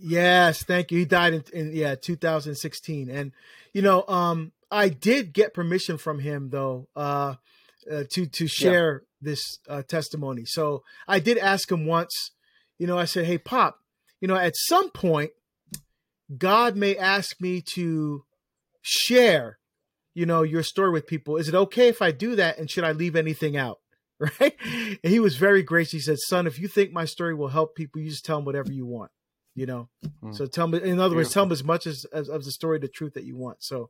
Yes, 0.00 0.64
thank 0.64 0.90
you. 0.90 0.98
He 0.98 1.04
died 1.04 1.34
in, 1.34 1.44
in 1.52 1.72
yeah 1.72 1.94
2016, 1.94 3.08
and 3.08 3.32
you 3.72 3.82
know, 3.82 4.04
um, 4.08 4.52
I 4.70 4.88
did 4.88 5.32
get 5.32 5.54
permission 5.54 5.98
from 5.98 6.18
him 6.18 6.50
though 6.50 6.88
uh, 6.96 7.36
uh 7.90 8.04
to 8.10 8.26
to 8.26 8.48
share 8.48 9.02
yeah. 9.02 9.30
this 9.30 9.58
uh, 9.68 9.82
testimony. 9.82 10.44
So 10.46 10.82
I 11.06 11.20
did 11.20 11.38
ask 11.38 11.70
him 11.70 11.86
once. 11.86 12.32
You 12.78 12.86
know, 12.86 12.98
I 12.98 13.04
said, 13.04 13.26
"Hey, 13.26 13.38
Pop, 13.38 13.78
you 14.20 14.26
know, 14.26 14.36
at 14.36 14.54
some 14.56 14.90
point, 14.90 15.30
God 16.36 16.76
may 16.76 16.96
ask 16.96 17.40
me 17.40 17.62
to 17.74 18.24
share, 18.82 19.58
you 20.14 20.26
know, 20.26 20.42
your 20.42 20.62
story 20.62 20.90
with 20.90 21.06
people. 21.06 21.36
Is 21.36 21.48
it 21.48 21.54
okay 21.54 21.88
if 21.88 22.02
I 22.02 22.12
do 22.12 22.36
that? 22.36 22.58
And 22.58 22.70
should 22.70 22.84
I 22.84 22.92
leave 22.92 23.16
anything 23.16 23.56
out? 23.56 23.78
Right. 24.38 24.54
And 25.02 25.10
he 25.10 25.18
was 25.18 25.36
very 25.36 25.62
gracious. 25.62 25.92
He 25.92 26.00
said, 26.00 26.18
Son, 26.18 26.46
if 26.46 26.58
you 26.58 26.68
think 26.68 26.92
my 26.92 27.06
story 27.06 27.34
will 27.34 27.48
help 27.48 27.74
people, 27.74 28.02
you 28.02 28.10
just 28.10 28.22
tell 28.22 28.36
them 28.36 28.44
whatever 28.44 28.70
you 28.70 28.84
want, 28.84 29.10
you 29.54 29.64
know? 29.64 29.88
Mm. 30.22 30.36
So 30.36 30.44
tell 30.44 30.66
me, 30.66 30.78
in 30.82 31.00
other 31.00 31.16
words, 31.16 31.32
tell 31.32 31.44
them 31.46 31.52
as 31.52 31.64
much 31.64 31.86
as, 31.86 32.04
as 32.12 32.28
of 32.28 32.44
the 32.44 32.52
story, 32.52 32.78
the 32.78 32.86
truth 32.86 33.14
that 33.14 33.24
you 33.24 33.38
want. 33.38 33.62
So, 33.62 33.88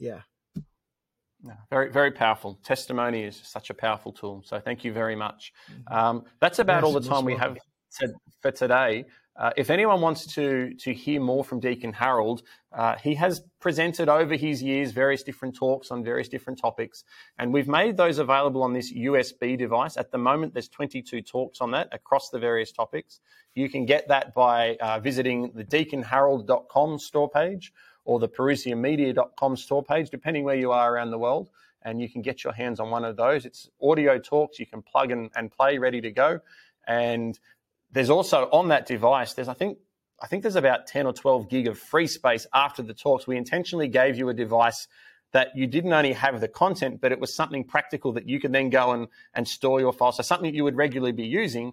yeah. 0.00 0.22
very, 1.70 1.92
very 1.92 2.10
powerful. 2.10 2.58
Testimony 2.64 3.22
is 3.22 3.40
such 3.44 3.70
a 3.70 3.74
powerful 3.74 4.10
tool. 4.10 4.42
So 4.44 4.58
thank 4.58 4.82
you 4.82 4.92
very 4.92 5.14
much. 5.14 5.52
Mm-hmm. 5.70 5.94
Um, 5.94 6.24
that's 6.40 6.58
about 6.58 6.78
yes, 6.78 6.84
all 6.84 6.92
the 6.98 7.08
time 7.08 7.24
we 7.24 7.36
have 7.36 7.56
for 8.40 8.50
today. 8.50 9.04
Uh, 9.36 9.50
if 9.56 9.70
anyone 9.70 10.00
wants 10.00 10.26
to 10.26 10.74
to 10.74 10.92
hear 10.92 11.20
more 11.20 11.42
from 11.42 11.58
Deacon 11.58 11.92
Harold, 11.92 12.42
uh, 12.72 12.96
he 12.96 13.14
has 13.14 13.42
presented 13.60 14.08
over 14.08 14.34
his 14.36 14.62
years 14.62 14.92
various 14.92 15.22
different 15.22 15.54
talks 15.54 15.90
on 15.90 16.04
various 16.04 16.28
different 16.28 16.58
topics, 16.58 17.04
and 17.38 17.52
we've 17.52 17.68
made 17.68 17.96
those 17.96 18.18
available 18.18 18.62
on 18.62 18.72
this 18.72 18.92
USB 18.92 19.56
device. 19.56 19.96
At 19.96 20.10
the 20.10 20.18
moment, 20.18 20.52
there's 20.52 20.68
22 20.68 21.22
talks 21.22 21.60
on 21.60 21.70
that 21.70 21.88
across 21.92 22.28
the 22.28 22.38
various 22.38 22.72
topics. 22.72 23.20
You 23.54 23.68
can 23.68 23.86
get 23.86 24.08
that 24.08 24.34
by 24.34 24.76
uh, 24.76 25.00
visiting 25.00 25.50
the 25.54 25.64
deaconharold.com 25.64 26.98
store 26.98 27.30
page 27.30 27.72
or 28.04 28.18
the 28.18 28.28
parousiamedia.com 28.28 29.56
store 29.56 29.82
page, 29.82 30.10
depending 30.10 30.44
where 30.44 30.56
you 30.56 30.72
are 30.72 30.92
around 30.92 31.10
the 31.10 31.18
world. 31.18 31.50
And 31.84 32.00
you 32.00 32.08
can 32.08 32.22
get 32.22 32.44
your 32.44 32.52
hands 32.52 32.78
on 32.78 32.90
one 32.90 33.04
of 33.04 33.16
those. 33.16 33.44
It's 33.44 33.68
audio 33.82 34.18
talks 34.18 34.60
you 34.60 34.66
can 34.66 34.82
plug 34.82 35.10
and, 35.10 35.30
and 35.34 35.50
play 35.50 35.78
ready 35.78 36.00
to 36.00 36.12
go. 36.12 36.40
And 36.86 37.38
there's 37.92 38.10
also 38.10 38.48
on 38.52 38.68
that 38.68 38.86
device, 38.86 39.34
there's 39.34 39.48
I 39.48 39.54
think 39.54 39.78
I 40.22 40.26
think 40.26 40.42
there's 40.42 40.56
about 40.56 40.86
10 40.86 41.06
or 41.06 41.12
12 41.12 41.48
gig 41.48 41.66
of 41.66 41.78
free 41.78 42.06
space 42.06 42.46
after 42.54 42.82
the 42.82 42.94
talks. 42.94 43.26
We 43.26 43.36
intentionally 43.36 43.88
gave 43.88 44.16
you 44.16 44.28
a 44.28 44.34
device 44.34 44.86
that 45.32 45.48
you 45.56 45.66
didn't 45.66 45.92
only 45.92 46.12
have 46.12 46.40
the 46.40 46.46
content, 46.46 47.00
but 47.00 47.10
it 47.10 47.18
was 47.18 47.34
something 47.34 47.64
practical 47.64 48.12
that 48.12 48.28
you 48.28 48.38
could 48.38 48.52
then 48.52 48.70
go 48.70 48.92
and, 48.92 49.08
and 49.34 49.48
store 49.48 49.80
your 49.80 49.92
files. 49.92 50.18
So 50.18 50.22
something 50.22 50.50
that 50.50 50.56
you 50.56 50.62
would 50.62 50.76
regularly 50.76 51.12
be 51.12 51.24
using 51.24 51.72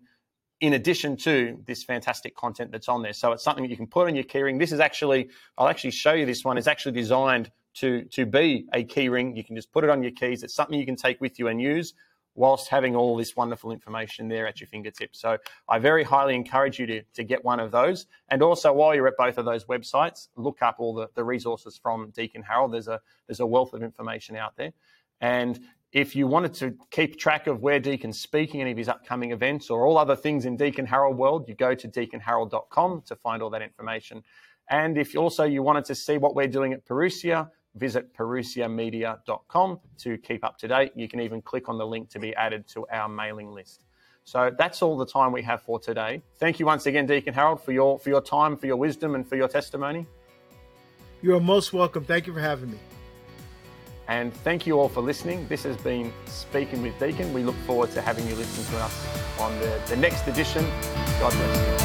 in 0.62 0.74
addition 0.74 1.16
to 1.16 1.62
this 1.68 1.84
fantastic 1.84 2.36
content 2.36 2.72
that's 2.72 2.90
on 2.90 3.02
there. 3.02 3.14
So 3.14 3.32
it's 3.34 3.44
something 3.44 3.64
that 3.64 3.70
you 3.70 3.78
can 3.78 3.88
put 3.88 4.08
on 4.08 4.16
your 4.16 4.24
keyring. 4.24 4.60
This 4.60 4.72
is 4.72 4.80
actually, 4.80 5.30
I'll 5.58 5.68
actually 5.68 5.92
show 5.92 6.14
you 6.14 6.26
this 6.26 6.44
one. 6.44 6.58
It's 6.58 6.68
actually 6.68 6.94
designed 6.94 7.52
to, 7.76 8.04
to 8.06 8.26
be 8.26 8.66
a 8.74 8.84
keyring. 8.84 9.38
You 9.38 9.44
can 9.44 9.56
just 9.56 9.72
put 9.72 9.84
it 9.84 9.90
on 9.90 10.04
your 10.04 10.12
keys. 10.12 10.44
It's 10.44 10.56
something 10.56 10.78
you 10.78 10.86
can 10.86 10.96
take 10.96 11.22
with 11.22 11.38
you 11.38 11.48
and 11.50 11.62
use 11.62 11.94
whilst 12.40 12.70
having 12.70 12.96
all 12.96 13.18
this 13.18 13.36
wonderful 13.36 13.70
information 13.70 14.30
there 14.30 14.48
at 14.48 14.62
your 14.62 14.68
fingertips. 14.68 15.20
So 15.20 15.38
I 15.68 15.78
very 15.78 16.06
highly 16.06 16.36
encourage 16.36 16.80
you 16.80 16.86
to, 16.86 17.04
to 17.16 17.24
get 17.26 17.44
one 17.44 17.60
of 17.60 17.70
those. 17.70 18.06
And 18.30 18.42
also 18.42 18.72
while 18.72 18.96
you're 18.96 19.10
at 19.10 19.18
both 19.18 19.38
of 19.38 19.44
those 19.44 19.66
websites, 19.66 20.30
look 20.38 20.62
up 20.62 20.78
all 20.80 20.94
the, 20.94 21.10
the 21.16 21.24
resources 21.24 21.78
from 21.78 22.12
Deacon 22.12 22.42
Harold. 22.42 22.72
There's 22.72 22.88
a 22.88 23.02
there's 23.28 23.42
a 23.42 23.46
wealth 23.46 23.74
of 23.74 23.84
information 23.84 24.38
out 24.38 24.56
there. 24.56 24.72
And 25.20 25.60
if 25.92 26.16
you 26.16 26.28
wanted 26.28 26.54
to 26.56 26.78
keep 26.92 27.20
track 27.20 27.48
of 27.48 27.60
where 27.60 27.78
Deacon's 27.82 28.22
speaking, 28.22 28.62
any 28.62 28.72
of 28.72 28.78
his 28.78 28.88
upcoming 28.88 29.32
events, 29.32 29.70
or 29.70 29.86
all 29.86 29.98
other 29.98 30.16
things 30.16 30.46
in 30.46 30.56
Deacon 30.56 30.86
Harold 30.86 31.18
world, 31.18 31.50
you 31.50 31.56
go 31.56 31.76
to 31.76 31.90
deaconharold.com 31.90 33.02
to 33.06 33.16
find 33.18 33.44
all 33.44 33.50
that 33.50 33.62
information. 33.62 34.24
And 34.70 34.98
if 34.98 35.14
also 35.18 35.44
you 35.44 35.62
wanted 35.62 35.84
to 35.86 35.96
see 35.96 36.18
what 36.18 36.36
we're 36.36 36.48
doing 36.48 36.72
at 36.72 36.86
Parousia, 36.86 37.50
visit 37.76 38.16
parousiamedia.com 38.16 39.80
to 40.00 40.18
keep 40.18 40.44
up 40.44 40.58
to 40.58 40.68
date. 40.68 40.92
You 40.96 41.08
can 41.08 41.20
even 41.20 41.42
click 41.42 41.70
on 41.70 41.78
the 41.78 41.86
link 41.86 42.10
to 42.10 42.20
be 42.20 42.36
added 42.36 42.68
to 42.70 42.86
our 42.92 43.08
mailing 43.08 43.52
list. 43.54 43.86
So 44.24 44.52
that's 44.58 44.82
all 44.82 44.98
the 44.98 45.06
time 45.06 45.32
we 45.32 45.42
have 45.44 45.62
for 45.62 45.80
today. 45.80 46.22
Thank 46.38 46.60
you 46.60 46.66
once 46.66 46.86
again, 46.86 47.06
Deacon 47.06 47.34
Harold, 47.34 47.62
for 47.64 47.72
your 47.72 47.98
for 47.98 48.10
your 48.10 48.22
time, 48.22 48.58
for 48.58 48.68
your 48.68 48.78
wisdom, 48.78 49.16
and 49.16 49.28
for 49.28 49.36
your 49.36 49.48
testimony. 49.48 50.06
You 51.22 51.36
are 51.36 51.40
most 51.40 51.74
welcome. 51.74 52.04
Thank 52.04 52.28
you 52.28 52.34
for 52.34 52.40
having 52.40 52.72
me. 52.72 52.78
And 54.08 54.34
thank 54.34 54.66
you 54.66 54.80
all 54.80 54.90
for 54.90 55.02
listening. 55.02 55.48
This 55.48 55.64
has 55.64 55.78
been 55.78 56.12
Speaking 56.26 56.82
with 56.82 56.98
Deacon. 57.00 57.32
We 57.34 57.44
look 57.44 57.56
forward 57.68 57.92
to 57.92 58.02
having 58.02 58.28
you 58.28 58.36
listen 58.36 58.66
to 58.74 58.80
us 58.82 59.40
on 59.40 59.58
the, 59.60 59.80
the 59.88 59.98
next 59.98 60.28
edition. 60.28 60.66
God 61.20 61.32
bless 61.32 61.68
you. 61.68 61.79